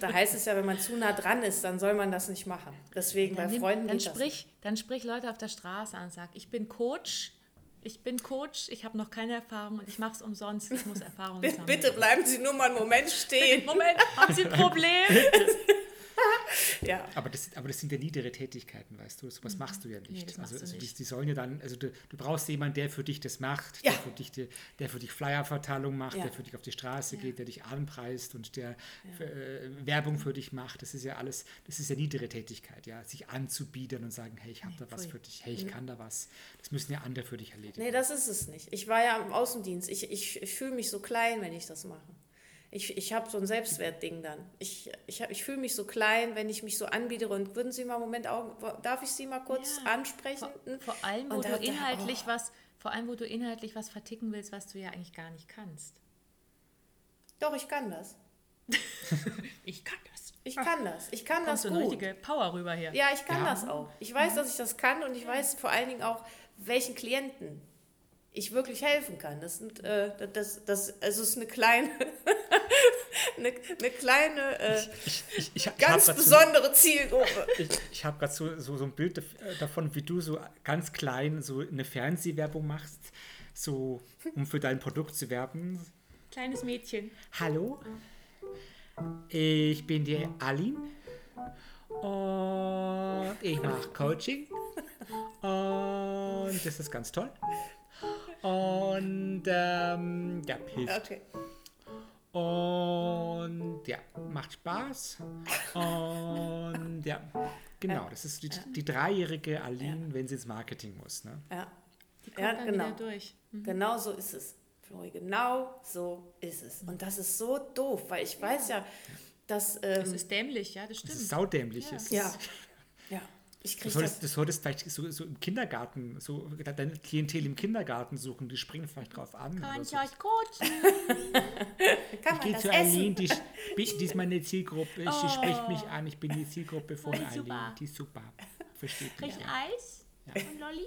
da 0.00 0.12
heißt 0.12 0.34
es 0.34 0.44
ja, 0.44 0.56
wenn 0.56 0.66
man 0.66 0.78
zu 0.78 0.96
nah 0.96 1.12
dran 1.12 1.42
ist, 1.42 1.62
dann 1.64 1.78
soll 1.78 1.94
man 1.94 2.10
das 2.10 2.28
nicht 2.28 2.46
machen. 2.46 2.72
Deswegen 2.94 3.36
Dann, 3.36 3.50
bei 3.50 3.58
Freunden 3.58 3.88
dann 3.88 4.00
sprich, 4.00 4.46
dann 4.62 4.76
sprich 4.76 5.04
Leute 5.04 5.30
auf 5.30 5.38
der 5.38 5.48
Straße 5.48 5.96
an 5.96 6.04
und 6.04 6.12
sag, 6.12 6.30
ich 6.34 6.48
bin 6.48 6.68
Coach, 6.68 7.32
ich 7.82 8.02
bin 8.02 8.18
Coach, 8.22 8.68
ich 8.70 8.84
habe 8.84 8.96
noch 8.96 9.10
keine 9.10 9.34
Erfahrung 9.34 9.78
und 9.78 9.88
ich 9.88 9.98
mache 9.98 10.12
es 10.12 10.22
umsonst, 10.22 10.72
ich 10.72 10.86
muss 10.86 11.00
Erfahrung 11.02 11.40
nicht. 11.40 11.56
sammeln. 11.56 11.66
Bitte 11.66 11.92
bleiben 11.92 12.24
Sie 12.24 12.38
nur 12.38 12.52
mal 12.54 12.70
einen 12.70 12.78
Moment 12.78 13.10
stehen. 13.10 13.64
Moment, 13.66 13.98
haben 14.16 14.34
Sie 14.34 14.44
ein 14.46 14.52
Problem? 14.52 15.04
Ja. 16.86 17.08
Aber 17.14 17.30
das, 17.30 17.50
aber 17.56 17.68
das 17.68 17.80
sind 17.80 17.90
ja 17.92 17.98
niedere 17.98 18.30
Tätigkeiten, 18.32 18.98
weißt 18.98 19.22
du. 19.22 19.30
Sowas 19.30 19.56
machst 19.58 19.84
du 19.84 19.88
ja 19.88 20.00
nicht. 20.00 20.10
Mhm. 20.10 20.16
Nee, 20.18 20.24
das 20.26 20.38
also 20.38 20.54
du 20.56 20.60
also 20.60 20.72
die, 20.74 20.80
nicht. 20.82 20.98
die 20.98 21.04
sollen 21.04 21.28
ja 21.28 21.34
dann, 21.34 21.60
also 21.62 21.76
du, 21.76 21.90
du 22.08 22.16
brauchst 22.16 22.48
jemanden, 22.48 22.74
der 22.74 22.90
für 22.90 23.04
dich 23.04 23.20
das 23.20 23.40
macht, 23.40 23.84
Ja. 23.84 23.92
der, 23.92 24.00
für 24.00 24.10
dich 24.10 24.30
die, 24.32 24.48
der 24.78 24.88
für 24.88 24.98
dich 24.98 25.12
Flyerverteilung 25.12 25.96
macht, 25.96 26.16
Ja. 26.16 26.24
der 26.24 26.32
für 26.32 26.42
dich 26.42 26.54
auf 26.54 26.62
die 26.62 26.72
Straße 26.72 27.16
geht, 27.16 27.38
der 27.38 27.46
dich 27.46 27.64
anpreist 27.64 28.34
und 28.34 28.56
der 28.56 28.76
für, 29.16 29.24
äh, 29.24 29.86
Werbung 29.86 30.18
für 30.18 30.32
dich 30.32 30.52
macht. 30.52 30.82
Das 30.82 30.94
ist 30.94 31.04
ja 31.04 31.16
alles, 31.16 31.44
das 31.66 31.78
ist 31.80 31.90
ja 31.90 31.96
niedere 31.96 32.28
Tätigkeit, 32.28 32.86
ja. 32.86 33.02
Sich 33.04 33.28
anzubiedern 33.28 34.04
und 34.04 34.10
sagen, 34.12 34.36
hey, 34.40 34.52
ich 34.52 34.64
habe 34.64 34.74
da 34.78 34.86
was 34.90 35.06
für 35.06 35.18
dich, 35.18 35.44
hey, 35.44 35.54
ich 35.54 35.66
kann 35.66 35.86
da 35.86 35.98
was. 35.98 36.28
Das 36.58 36.70
müssen 36.70 36.92
ja 36.92 37.00
andere 37.02 37.24
für 37.24 37.36
dich 37.36 37.52
erledigen. 37.52 37.80
Nee, 37.82 37.90
das 37.90 38.10
ist 38.10 38.28
es 38.28 38.48
nicht. 38.48 38.68
Ich 38.72 38.88
war 38.88 39.02
ja 39.04 39.18
im 39.18 39.32
Außendienst. 39.32 39.88
Ich, 39.88 40.10
ich, 40.10 40.42
ich 40.42 40.54
fühle 40.54 40.74
mich 40.74 40.90
so 40.90 41.00
klein, 41.00 41.40
wenn 41.40 41.52
ich 41.52 41.66
das 41.66 41.84
mache. 41.84 42.00
Ich, 42.74 42.96
ich 42.96 43.12
habe 43.12 43.30
so 43.30 43.38
ein 43.38 43.46
Selbstwertding 43.46 44.22
dann. 44.22 44.50
Ich, 44.58 44.90
ich, 45.06 45.22
hab- 45.22 45.30
ich 45.30 45.44
fühle 45.44 45.58
mich 45.58 45.76
so 45.76 45.84
klein, 45.86 46.34
wenn 46.34 46.48
ich 46.50 46.64
mich 46.64 46.76
so 46.76 46.86
anbiete. 46.86 47.28
Und 47.28 47.54
würden 47.54 47.70
Sie 47.70 47.84
mal 47.84 47.94
einen 47.94 48.02
Moment 48.02 48.26
Augen, 48.26 48.50
darf 48.82 49.02
ich 49.02 49.10
Sie 49.10 49.26
mal 49.26 49.38
kurz 49.40 49.78
Ja. 49.84 49.92
ansprechen? 49.92 50.38
Vor, 50.40 50.80
vor 50.80 50.96
allem, 51.02 51.30
wo 51.30 51.36
Und 51.36 51.44
du 51.44 51.50
da- 51.50 51.56
inhaltlich 51.58 52.22
oh. 52.24 52.26
was, 52.28 52.50
vor 52.78 52.90
allem, 52.90 53.06
wo 53.06 53.14
du 53.14 53.24
inhaltlich 53.24 53.76
was 53.76 53.88
verticken 53.90 54.32
willst, 54.32 54.50
was 54.50 54.66
du 54.66 54.78
ja 54.80 54.88
eigentlich 54.90 55.12
gar 55.12 55.30
nicht 55.30 55.46
kannst. 55.48 55.94
Doch, 57.38 57.54
ich 57.54 57.68
kann 57.68 57.90
das. 57.90 58.16
Ich 59.64 59.84
kann 59.84 59.98
das. 60.12 60.32
Ich 60.42 60.56
kann 60.56 60.84
das. 60.84 61.08
Ich 61.10 61.24
kann 61.24 61.44
Kommst 61.44 61.50
das 61.52 61.62
du 61.62 61.68
eine 61.68 61.84
gut. 61.84 61.92
richtige 61.92 62.14
Power 62.14 62.52
rüber 62.52 62.74
hier. 62.74 62.92
Ja, 62.94 63.06
ich 63.14 63.24
kann 63.24 63.44
Ja. 63.44 63.50
das 63.50 63.66
auch. 63.68 63.88
Ich 64.00 64.12
weiß, 64.12 64.34
dass 64.34 64.50
ich 64.50 64.56
das 64.56 64.76
kann 64.76 65.02
und 65.02 65.14
ich 65.14 65.26
weiß 65.26 65.54
vor 65.54 65.70
allen 65.70 65.88
Dingen 65.88 66.02
auch, 66.02 66.22
welchen 66.58 66.94
Klienten 66.94 67.62
ich 68.34 68.52
wirklich 68.52 68.82
helfen 68.82 69.16
kann. 69.16 69.40
Das 69.40 69.58
sind, 69.58 69.82
äh, 69.84 70.10
das, 70.32 70.64
das, 70.64 71.00
also 71.00 71.22
es 71.22 71.30
ist 71.30 71.36
eine 71.36 71.46
kleine, 71.46 71.88
eine, 73.38 73.48
eine 73.48 73.90
kleine, 73.90 74.58
äh, 74.58 74.80
Ich, 75.06 75.24
ich, 75.36 75.50
ich, 75.54 75.64
ganz 75.64 75.76
habe 75.76 75.78
gerade 75.78 76.00
so, 76.00 76.14
besondere 76.14 76.72
Zielgruppe. 76.72 77.46
ich, 77.58 77.68
ich 77.92 78.04
hab 78.04 78.18
grad 78.18 78.34
so, 78.34 78.58
so, 78.58 78.76
so 78.76 78.84
ein 78.84 78.92
Bild 78.92 79.18
äh, 79.18 79.22
davon, 79.60 79.94
wie 79.94 80.02
du 80.02 80.20
so 80.20 80.38
ganz 80.64 80.92
klein 80.92 81.42
so 81.42 81.60
eine 81.60 81.84
Fernsehwerbung 81.84 82.66
machst, 82.66 83.00
so 83.54 84.02
um 84.34 84.46
für 84.46 84.58
dein 84.58 84.80
Produkt 84.80 85.14
zu 85.14 85.30
werben. 85.30 85.80
Kleines 86.32 86.64
Mädchen. 86.64 87.12
Hallo, 87.38 87.78
ich 89.28 89.86
bin 89.86 90.04
die 90.04 90.26
Aline 90.40 90.78
und 91.88 93.36
ich 93.40 93.62
mache 93.62 93.88
Coaching 93.90 94.48
und 95.40 96.66
das 96.66 96.80
ist 96.80 96.90
ganz 96.90 97.12
toll. 97.12 97.30
Und 98.44 99.42
ähm, 99.46 100.42
ja, 100.46 100.56
hilft. 100.74 100.96
Okay. 100.98 101.20
Und 102.32 103.82
ja, 103.86 103.98
macht 104.30 104.52
Spaß. 104.54 105.18
Und 105.74 107.02
ja, 107.04 107.20
genau, 107.80 108.08
das 108.10 108.24
ist 108.24 108.42
die, 108.42 108.50
die 108.74 108.84
dreijährige 108.84 109.62
Aline, 109.62 110.12
wenn 110.12 110.26
sie 110.28 110.34
ins 110.34 110.46
Marketing 110.46 110.96
muss. 111.02 111.24
Ne? 111.24 111.40
Ja. 111.50 111.66
Die 112.26 112.30
kommt 112.30 112.38
Ja, 112.46 112.54
dann 112.54 112.66
genau. 112.66 112.86
wieder 112.88 112.96
durch. 112.96 113.34
Genau 113.52 113.96
so 113.98 114.10
ist 114.12 114.34
es. 114.34 114.56
Flori, 114.82 115.10
genau 115.10 115.80
so 115.82 116.34
ist 116.40 116.62
es. 116.64 116.82
Und 116.82 117.00
das 117.00 117.16
ist 117.18 117.38
so 117.38 117.58
doof, 117.74 118.04
weil 118.10 118.24
ich 118.24 118.40
weiß 118.40 118.68
ja, 118.68 118.84
dass. 119.46 119.80
Das 119.80 120.08
Ähm, 120.08 120.14
ist 120.14 120.30
dämlich, 120.30 120.74
ja, 120.74 120.82
das 120.82 120.90
Das 120.90 120.98
stimmt. 120.98 121.14
ist 121.14 121.28
saudämlich. 121.28 121.92
Es 121.92 122.02
ist- 122.04 122.10
ja. 122.12 122.30
Ja. 123.64 123.70
Ich 123.70 123.76
Du 123.76 123.80
kriege 123.82 123.94
solltest, 123.94 124.22
das. 124.22 124.30
du 124.30 124.34
solltest 124.34 124.62
vielleicht 124.62 124.90
so, 124.90 125.10
so 125.10 125.24
im 125.24 125.40
Kindergarten, 125.40 126.20
so 126.20 126.48
deine 126.48 126.92
Klientel 126.98 127.46
im 127.46 127.56
Kindergarten 127.56 128.18
suchen, 128.18 128.46
die 128.48 128.58
springen 128.58 128.86
vielleicht 128.86 129.16
drauf 129.16 129.34
an. 129.34 129.58
Kann 129.60 129.80
ich 129.80 129.88
so. 129.88 129.96
euch 129.96 130.18
coachen? 130.18 130.68
Kann 132.22 132.22
Ich 132.22 132.24
man 132.30 132.40
gehe 132.40 132.52
das 132.52 132.62
zu 132.62 132.68
essen? 132.68 132.96
Aline, 132.98 133.14
die, 133.14 133.30
die 133.78 134.04
ist 134.04 134.14
meine 134.14 134.42
Zielgruppe, 134.42 135.04
sie 135.10 135.28
spricht 135.30 135.68
mich 135.68 135.82
an, 135.84 136.06
ich 136.06 136.18
bin 136.18 136.32
die 136.32 136.46
Zielgruppe 136.46 136.96
von 136.98 137.14
Aline, 137.14 137.30
super. 137.32 137.74
die 137.78 137.84
ist 137.84 137.94
super. 137.94 138.22
Versteht 138.78 139.16
Krieg 139.16 139.28
mich. 139.28 139.36
ich 139.38 139.46
Eis? 139.46 140.04
Und 140.34 140.60
Lolli? 140.60 140.86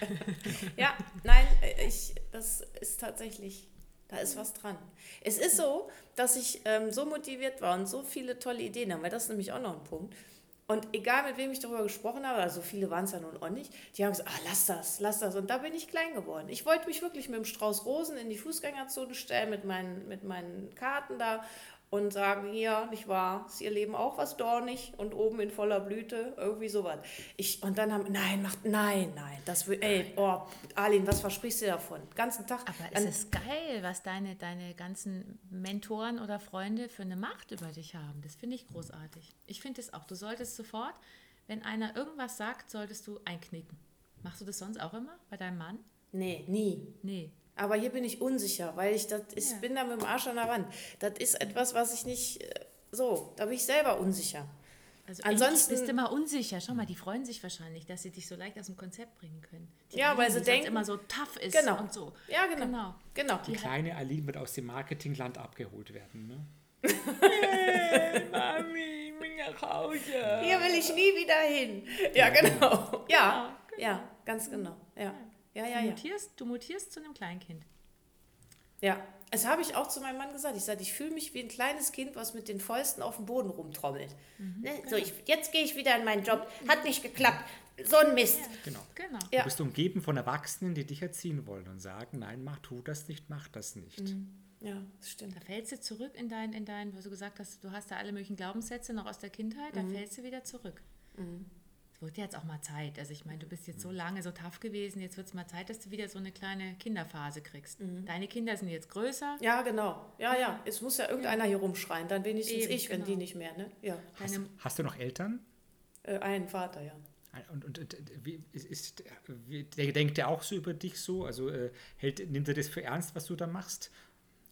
Ja, 0.76 0.96
nein, 1.24 1.46
ich, 1.86 2.14
das 2.32 2.60
ist 2.80 3.00
tatsächlich, 3.00 3.68
da 4.08 4.16
ist 4.18 4.36
was 4.36 4.52
dran. 4.52 4.76
Es 5.22 5.38
ist 5.38 5.56
so, 5.56 5.88
dass 6.16 6.36
ich 6.36 6.60
ähm, 6.64 6.90
so 6.92 7.06
motiviert 7.06 7.60
war 7.62 7.78
und 7.78 7.86
so 7.86 8.02
viele 8.02 8.38
tolle 8.38 8.62
Ideen 8.62 8.92
habe, 8.92 9.04
weil 9.04 9.10
das 9.10 9.22
ist 9.24 9.28
nämlich 9.30 9.52
auch 9.52 9.60
noch 9.60 9.78
ein 9.78 9.84
Punkt. 9.84 10.14
Und 10.70 10.86
egal 10.92 11.22
mit 11.22 11.38
wem 11.38 11.50
ich 11.50 11.60
darüber 11.60 11.82
gesprochen 11.82 12.26
habe, 12.26 12.42
also 12.42 12.60
viele 12.60 12.90
waren 12.90 13.06
es 13.06 13.12
ja 13.12 13.20
nun 13.20 13.42
auch 13.42 13.48
nicht, 13.48 13.72
die 13.96 14.04
haben 14.04 14.10
gesagt, 14.10 14.28
ah, 14.28 14.40
lass 14.46 14.66
das, 14.66 15.00
lass 15.00 15.18
das. 15.18 15.34
Und 15.34 15.48
da 15.48 15.56
bin 15.58 15.72
ich 15.72 15.88
klein 15.88 16.12
geworden. 16.12 16.50
Ich 16.50 16.66
wollte 16.66 16.86
mich 16.86 17.00
wirklich 17.00 17.30
mit 17.30 17.38
dem 17.38 17.46
Strauß 17.46 17.86
Rosen 17.86 18.18
in 18.18 18.28
die 18.28 18.36
Fußgängerzone 18.36 19.14
stellen, 19.14 19.48
mit 19.48 19.64
meinen, 19.64 20.06
mit 20.08 20.24
meinen 20.24 20.74
Karten 20.74 21.18
da 21.18 21.42
und 21.90 22.12
sagen, 22.12 22.52
hier, 22.52 22.86
nicht 22.90 23.08
wahr, 23.08 23.46
ist 23.48 23.60
ihr 23.62 23.70
Leben 23.70 23.94
auch 23.94 24.18
was 24.18 24.36
dornig 24.36 24.92
und 24.98 25.14
oben 25.14 25.40
in 25.40 25.50
voller 25.50 25.80
Blüte, 25.80 26.34
irgendwie 26.36 26.68
sowas. 26.68 26.98
Ich, 27.36 27.62
und 27.62 27.78
dann 27.78 27.92
haben, 27.92 28.12
nein, 28.12 28.42
macht, 28.42 28.64
nein, 28.64 29.12
nein, 29.14 29.38
das 29.46 29.66
will, 29.66 29.78
ey, 29.82 30.12
oh, 30.16 30.42
Arlene, 30.74 31.06
was 31.06 31.20
versprichst 31.20 31.62
du 31.62 31.66
davon? 31.66 32.00
Den 32.02 32.14
ganzen 32.14 32.46
Tag. 32.46 32.60
Aber 32.62 32.74
es 32.92 33.02
Dann- 33.02 33.08
ist 33.08 33.32
geil, 33.32 33.78
was 33.82 34.02
deine, 34.02 34.36
deine 34.36 34.74
ganzen 34.74 35.38
Mentoren 35.50 36.18
oder 36.18 36.40
Freunde 36.40 36.88
für 36.90 37.02
eine 37.02 37.16
Macht 37.16 37.52
über 37.52 37.68
dich 37.68 37.94
haben. 37.94 38.20
Das 38.22 38.34
finde 38.34 38.56
ich 38.56 38.66
großartig. 38.68 39.34
Ich 39.46 39.60
finde 39.62 39.80
es 39.80 39.94
auch. 39.94 40.04
Du 40.04 40.14
solltest 40.14 40.56
sofort, 40.56 40.94
wenn 41.46 41.62
einer 41.62 41.96
irgendwas 41.96 42.36
sagt, 42.36 42.70
solltest 42.70 43.06
du 43.06 43.18
einknicken. 43.24 43.78
Machst 44.22 44.40
du 44.40 44.44
das 44.44 44.58
sonst 44.58 44.78
auch 44.80 44.92
immer 44.92 45.16
bei 45.30 45.36
deinem 45.38 45.56
Mann? 45.58 45.78
Nee, 46.12 46.44
nie. 46.48 46.94
Nee. 47.02 47.30
Aber 47.58 47.74
hier 47.76 47.90
bin 47.90 48.04
ich 48.04 48.20
unsicher, 48.20 48.72
weil 48.76 48.94
ich 48.94 49.06
das, 49.08 49.22
ich 49.34 49.50
Ja. 49.50 49.56
bin 49.58 49.74
da 49.74 49.84
mit 49.84 50.00
dem 50.00 50.06
Arsch 50.06 50.26
an 50.28 50.36
der 50.36 50.48
Wand. 50.48 50.66
Das 51.00 51.12
ist 51.18 51.40
etwas, 51.40 51.74
was 51.74 51.92
ich 51.92 52.06
nicht, 52.06 52.42
äh, 52.42 52.50
so, 52.92 53.32
da 53.36 53.44
bin 53.46 53.54
ich 53.54 53.64
selber 53.64 53.98
unsicher. 54.00 54.46
Also 55.06 55.22
Ansonsten- 55.22 55.70
bist 55.70 55.86
du 55.86 55.90
immer 55.90 56.12
unsicher. 56.12 56.60
Schau 56.60 56.74
mal, 56.74 56.84
die 56.84 56.94
freuen 56.94 57.24
sich 57.24 57.42
wahrscheinlich, 57.42 57.86
dass 57.86 58.02
sie 58.02 58.10
dich 58.10 58.28
so 58.28 58.34
leicht 58.36 58.58
aus 58.60 58.66
dem 58.66 58.76
Konzept 58.76 59.16
bringen 59.18 59.40
können. 59.40 59.72
Die 59.92 59.98
Ja, 59.98 60.16
weil 60.18 60.30
sie 60.30 60.40
die 60.40 60.44
denken- 60.44 60.66
immer 60.68 60.84
so 60.84 60.98
tough 60.98 61.36
ist 61.40 61.58
Genau. 61.58 61.78
und 61.80 61.92
so. 61.94 62.12
Ja, 62.28 62.46
genau. 62.46 62.66
Genau. 62.66 62.94
Genau. 63.14 63.38
Die 63.46 63.52
kleine 63.54 63.96
Aline 63.96 64.26
wird 64.26 64.36
aus 64.36 64.52
dem 64.52 64.66
Marketingland 64.66 65.38
abgeholt 65.38 65.94
werden. 65.94 66.26
Ne? 66.26 66.46
Mami, 68.30 69.08
ich 69.12 69.18
bin 69.18 69.36
nach 69.36 69.62
Hause. 69.62 69.98
Hier 70.42 70.60
will 70.60 70.74
ich 70.78 70.88
nie 70.94 71.12
wieder 71.16 71.40
hin. 71.40 71.84
Ja, 72.14 72.28
genau. 72.28 73.04
Ja, 73.08 73.54
genau. 73.70 73.82
ja, 73.82 74.08
ganz 74.24 74.50
genau. 74.50 74.76
Ja, 74.96 75.14
ja, 75.58 75.66
ja, 75.66 75.80
Du, 75.80 75.84
ja. 75.86 75.90
mutierst, 75.92 76.30
du 76.36 76.46
mutierst 76.46 76.92
zu 76.92 77.00
einem 77.00 77.14
Kleinkind. 77.14 77.64
Ja, 78.80 79.04
das 79.30 79.44
habe 79.46 79.60
ich 79.62 79.74
auch 79.74 79.88
zu 79.88 80.00
meinem 80.00 80.18
Mann 80.18 80.32
gesagt. 80.32 80.56
Ich 80.56 80.62
sagte, 80.64 80.82
ich 80.82 80.92
fühle 80.92 81.10
mich 81.10 81.34
wie 81.34 81.40
ein 81.40 81.48
kleines 81.48 81.90
Kind, 81.92 82.14
was 82.16 82.32
mit 82.34 82.48
den 82.48 82.60
Fäusten 82.60 83.02
auf 83.02 83.16
dem 83.16 83.26
Boden 83.26 83.50
rumtrommelt. 83.50 84.14
Ne? 84.38 84.70
So, 84.88 84.96
ich, 84.96 85.12
jetzt 85.26 85.50
gehe 85.52 85.64
ich 85.64 85.74
wieder 85.76 85.96
in 85.98 86.04
meinen 86.04 86.24
Job. 86.24 86.48
Hat 86.68 86.84
nicht 86.84 87.02
geklappt. 87.02 87.44
So 87.84 87.96
ein 87.96 88.14
Mist. 88.14 88.38
Genau. 88.64 88.80
Genau. 88.94 89.18
Ja. 89.32 89.40
Du 89.40 89.44
bist 89.44 89.60
umgeben 89.60 90.00
von 90.00 90.16
Erwachsenen, 90.16 90.74
die 90.74 90.84
dich 90.84 91.02
erziehen 91.02 91.46
wollen 91.46 91.66
und 91.68 91.80
sagen, 91.80 92.20
nein, 92.20 92.42
mach, 92.44 92.58
tu 92.60 92.80
das 92.82 93.08
nicht, 93.08 93.28
mach 93.28 93.48
das 93.48 93.76
nicht. 93.76 94.14
Ja, 94.60 94.82
das 94.98 95.10
stimmt. 95.10 95.36
Da 95.36 95.40
fällst 95.40 95.70
du 95.72 95.80
zurück 95.80 96.12
in 96.16 96.28
dein, 96.28 96.52
in 96.52 96.64
dein, 96.64 96.96
wo 96.96 97.00
du 97.00 97.10
gesagt 97.10 97.38
hast, 97.38 97.62
du 97.62 97.70
hast 97.70 97.90
da 97.90 97.96
alle 97.96 98.10
möglichen 98.12 98.34
Glaubenssätze 98.36 98.92
noch 98.92 99.06
aus 99.06 99.18
der 99.18 99.30
Kindheit, 99.30 99.74
Mhm. 99.76 99.92
da 99.92 99.98
fällst 99.98 100.18
du 100.18 100.22
wieder 100.24 100.42
zurück. 100.44 100.82
Es 101.98 102.02
wird 102.02 102.16
jetzt 102.16 102.36
auch 102.36 102.44
mal 102.44 102.60
Zeit. 102.60 102.96
Also 102.96 103.10
ich 103.12 103.24
meine, 103.24 103.38
du 103.38 103.46
bist 103.46 103.66
jetzt 103.66 103.80
so 103.80 103.90
lange 103.90 104.22
so 104.22 104.30
tough 104.30 104.60
gewesen, 104.60 105.00
jetzt 105.00 105.16
wird 105.16 105.26
es 105.26 105.34
mal 105.34 105.48
Zeit, 105.48 105.68
dass 105.68 105.80
du 105.80 105.90
wieder 105.90 106.08
so 106.08 106.20
eine 106.20 106.30
kleine 106.30 106.76
Kinderphase 106.76 107.40
kriegst. 107.40 107.80
Mhm. 107.80 108.06
Deine 108.06 108.28
Kinder 108.28 108.56
sind 108.56 108.68
jetzt 108.68 108.88
größer. 108.88 109.36
Ja, 109.40 109.62
genau. 109.62 110.12
Ja, 110.18 110.36
ja. 110.38 110.60
Es 110.64 110.80
muss 110.80 110.98
ja 110.98 111.08
irgendeiner 111.08 111.42
hier 111.42 111.56
rumschreien. 111.56 112.06
Dann 112.06 112.24
wenigstens 112.24 112.64
Eben, 112.64 112.72
ich, 112.72 112.88
wenn 112.88 112.98
genau. 112.98 113.06
die 113.06 113.16
nicht 113.16 113.34
mehr. 113.34 113.52
Ne? 113.56 113.68
Ja. 113.82 113.98
Hast, 114.14 114.38
hast 114.58 114.78
du 114.78 114.84
noch 114.84 114.96
Eltern? 114.96 115.40
Äh, 116.04 116.18
einen 116.18 116.46
Vater, 116.48 116.82
ja. 116.82 116.92
Und, 117.50 117.64
und, 117.64 117.78
und 117.80 117.96
wie, 118.22 118.44
ist, 118.52 118.66
ist, 118.66 119.04
wie, 119.48 119.64
der 119.64 119.92
denkt 119.92 120.18
der 120.18 120.28
auch 120.28 120.42
so 120.42 120.54
über 120.54 120.74
dich 120.74 121.00
so? 121.00 121.24
Also 121.24 121.50
äh, 121.50 121.72
hält, 121.96 122.30
nimmt 122.30 122.46
er 122.46 122.54
das 122.54 122.68
für 122.68 122.84
ernst, 122.84 123.16
was 123.16 123.26
du 123.26 123.34
da 123.34 123.48
machst? 123.48 123.90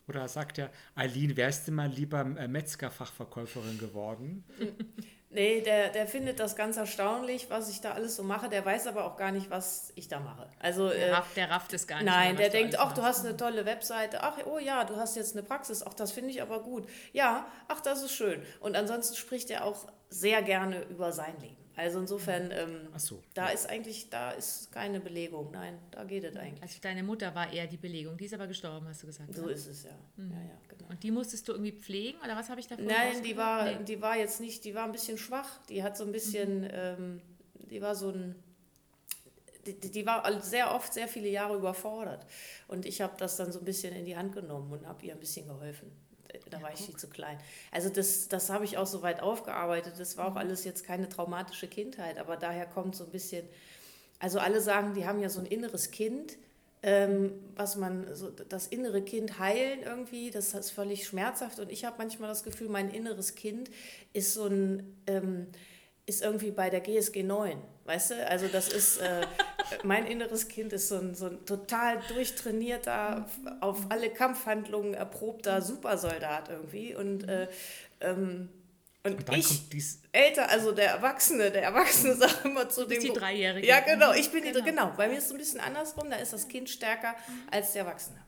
Oder 0.09 0.27
sagt 0.29 0.59
er, 0.59 0.73
Eileen, 0.97 1.37
wärst 1.37 1.69
du 1.69 1.73
mal 1.73 1.89
lieber 1.89 2.21
äh, 2.21 2.49
Metzgerfachverkäuferin 2.49 3.79
geworden? 3.79 4.45
Nee, 5.37 5.61
der, 5.61 5.91
der 5.91 6.07
findet 6.07 6.41
das 6.41 6.57
ganz 6.57 6.79
erstaunlich, 6.79 7.51
was 7.51 7.69
ich 7.69 7.83
da 7.83 7.93
alles 7.93 8.17
so 8.17 8.23
mache. 8.23 8.49
Der 8.49 8.65
weiß 8.65 8.87
aber 8.87 9.05
auch 9.05 9.19
gar 9.19 9.33
nicht, 9.33 9.51
was 9.51 9.93
ich 9.95 10.09
da 10.09 10.19
mache. 10.19 10.49
Also, 10.61 10.89
der, 10.89 11.09
äh, 11.09 11.13
rafft, 11.13 11.37
der 11.37 11.51
rafft 11.51 11.75
es 11.75 11.87
gar 11.87 11.99
nicht. 11.99 12.07
nein, 12.07 12.37
mehr, 12.37 12.49
der 12.49 12.59
denkt, 12.59 12.79
ach, 12.79 12.95
du 12.95 13.03
hast 13.03 13.27
eine 13.27 13.37
tolle 13.37 13.67
Webseite. 13.67 14.23
Ach, 14.23 14.39
oh 14.47 14.59
ja, 14.59 14.85
du 14.85 14.97
hast 14.97 15.15
jetzt 15.15 15.37
eine 15.37 15.43
Praxis. 15.43 15.83
Ach, 15.87 15.93
das 15.93 16.11
finde 16.11 16.31
ich 16.31 16.41
aber 16.41 16.61
gut. 16.61 16.89
Ja, 17.13 17.45
ach, 17.69 17.83
das 17.83 18.03
ist 18.03 18.13
schön. 18.13 18.43
Und 18.61 18.77
ansonsten 18.77 19.15
spricht 19.15 19.51
er 19.51 19.67
auch 19.67 19.85
sehr 20.09 20.41
gerne 20.41 20.81
über 20.85 21.13
sein 21.13 21.39
Leben. 21.43 21.66
Also 21.77 22.01
insofern, 22.01 22.51
ähm, 22.53 22.89
Ach 22.95 22.99
so. 22.99 23.23
da 23.35 23.49
ist 23.51 23.69
eigentlich, 23.69 24.09
da 24.09 24.31
ist 24.31 24.73
keine 24.73 24.99
Belegung. 24.99 25.51
Nein, 25.53 25.79
da 25.91 26.05
geht 26.05 26.25
es 26.25 26.35
eigentlich. 26.35 26.63
Also 26.63 26.79
deine 26.81 27.03
Mutter 27.03 27.35
war 27.35 27.53
eher 27.53 27.67
die 27.67 27.77
Belegung, 27.77 28.17
die 28.17 28.25
ist 28.25 28.33
aber 28.35 28.47
gestorben, 28.47 28.89
hast 28.89 29.03
du 29.03 29.07
gesagt. 29.07 29.35
So 29.35 29.45
ne? 29.45 29.53
ist 29.53 29.67
es 29.67 29.85
ja. 29.85 29.91
Ja, 30.17 30.25
ja, 30.25 30.59
genau. 30.69 30.89
Und 30.91 31.03
die 31.03 31.11
musstest 31.11 31.47
du 31.49 31.53
irgendwie 31.53 31.73
pflegen 31.73 32.19
oder 32.25 32.35
was 32.35 32.49
habe 32.49 32.61
ich 32.61 32.67
davon 32.67 32.87
Nein, 32.87 33.23
die 33.23 33.37
war, 33.37 33.65
Nee. 33.65 33.85
die 33.85 34.01
war 34.01 34.17
jetzt 34.17 34.41
nicht, 34.41 34.65
die 34.65 34.75
war 34.75 34.85
ein 34.85 34.93
bisschen 34.93 35.19
schwach. 35.19 35.61
Die 35.69 35.83
hat 35.83 35.97
so 35.99 36.05
ein 36.05 36.13
bisschen, 36.13 36.63
Mhm. 36.63 36.69
ähm, 36.73 37.23
die 37.71 37.83
war 37.83 37.95
so 37.95 38.09
ein, 38.11 38.35
die, 39.67 39.75
die 39.91 40.07
war 40.07 40.41
sehr 40.41 40.73
oft, 40.75 40.95
sehr 40.95 41.09
viele 41.09 41.29
Jahre 41.29 41.57
überfordert. 41.57 42.25
Und 42.69 42.87
ich 42.87 43.01
habe 43.03 43.15
das 43.19 43.37
dann 43.37 43.53
so 43.53 43.59
ein 43.59 43.65
bisschen 43.65 43.95
in 43.95 44.05
die 44.07 44.17
Hand 44.17 44.33
genommen 44.33 44.73
und 44.73 44.87
habe 44.87 45.05
ihr 45.05 45.13
ein 45.13 45.21
bisschen 45.21 45.47
geholfen. 45.47 45.91
Da 46.51 46.61
war 46.63 46.73
ich 46.73 46.81
viel 46.81 46.97
zu 46.97 47.09
klein. 47.09 47.39
Also 47.71 47.89
das, 47.89 48.29
das 48.29 48.51
habe 48.51 48.65
ich 48.65 48.79
auch 48.79 48.87
so 48.87 49.03
weit 49.03 49.21
aufgearbeitet. 49.21 49.95
Das 49.99 50.17
war 50.17 50.27
auch 50.29 50.33
Mhm. 50.33 50.39
alles 50.39 50.65
jetzt 50.65 50.85
keine 50.85 51.09
traumatische 51.09 51.69
Kindheit, 51.69 52.19
aber 52.19 52.37
daher 52.37 52.67
kommt 52.67 52.95
so 52.97 53.05
ein 53.05 53.11
bisschen, 53.11 53.47
also 54.19 54.39
alle 54.39 54.61
sagen, 54.61 54.95
die 54.95 55.07
haben 55.07 55.21
ja 55.21 55.29
so 55.29 55.41
ein 55.41 55.47
inneres 55.47 55.91
Kind, 55.91 56.37
ähm, 56.83 57.33
was 57.57 57.77
man, 57.77 58.15
so 58.15 58.31
das 58.31 58.67
innere 58.69 59.03
Kind 59.03 59.39
heilen 59.39 59.83
irgendwie, 59.83 60.31
das 60.31 60.55
ist 60.55 60.71
völlig 60.71 61.07
schmerzhaft. 61.07 61.59
Und 61.59 61.73
ich 61.73 61.85
habe 61.85 61.97
manchmal 61.99 62.29
das 62.29 62.45
Gefühl, 62.45 62.69
mein 62.69 62.91
inneres 62.91 63.35
Kind 63.35 63.71
ist 64.13 64.35
so 64.35 64.47
ein, 64.47 64.97
ähm, 65.07 65.47
ist 66.05 66.23
irgendwie 66.23 66.53
bei 66.53 66.71
der 66.71 66.81
GSG 66.81 67.25
9, 67.25 67.61
weißt 67.87 68.11
du? 68.13 68.27
Also 68.29 68.47
das 68.47 68.69
ist, 68.69 68.99
äh, 68.99 69.27
mein 69.85 70.07
inneres 70.07 70.49
Kind 70.49 70.73
ist 70.73 70.89
so 70.89 70.97
ein, 70.97 71.15
so 71.15 71.27
ein 71.27 71.45
total 71.45 72.01
durchtrainierter, 72.09 73.29
auf 73.61 73.81
alle 73.91 74.11
Kampfhandlungen 74.11 74.95
erprobter 74.95 75.63
Supersoldat 75.63 76.49
irgendwie. 76.49 76.95
Und, 76.95 77.29
äh, 77.29 77.49
ähm, 78.01 78.49
und, 79.03 79.29
Und 79.29 79.37
ich, 79.37 79.63
älter, 80.11 80.49
also 80.51 80.73
der 80.73 80.91
Erwachsene, 80.91 81.51
der 81.53 81.63
Erwachsene 81.63 82.15
sagt 82.17 82.45
immer 82.45 82.69
zu 82.69 82.87
dem... 82.87 83.01
die 83.01 83.13
Dreijährige. 83.13 83.67
Ja, 83.67 83.81
genau, 83.81 84.13
ich 84.13 84.31
bin 84.31 84.43
die, 84.43 84.51
Genau. 84.53 84.65
genau. 84.65 84.93
Bei 84.97 85.09
mir 85.09 85.19
ist 85.19 85.27
es 85.27 85.33
ein 85.33 85.39
bisschen 85.39 85.61
andersrum, 85.61 86.11
da 86.11 86.17
ist 86.17 86.33
das 86.33 86.49
Kind 86.49 86.69
stärker 86.69 87.15
als 87.51 87.73
der 87.73 87.83
Erwachsene. 87.83 88.19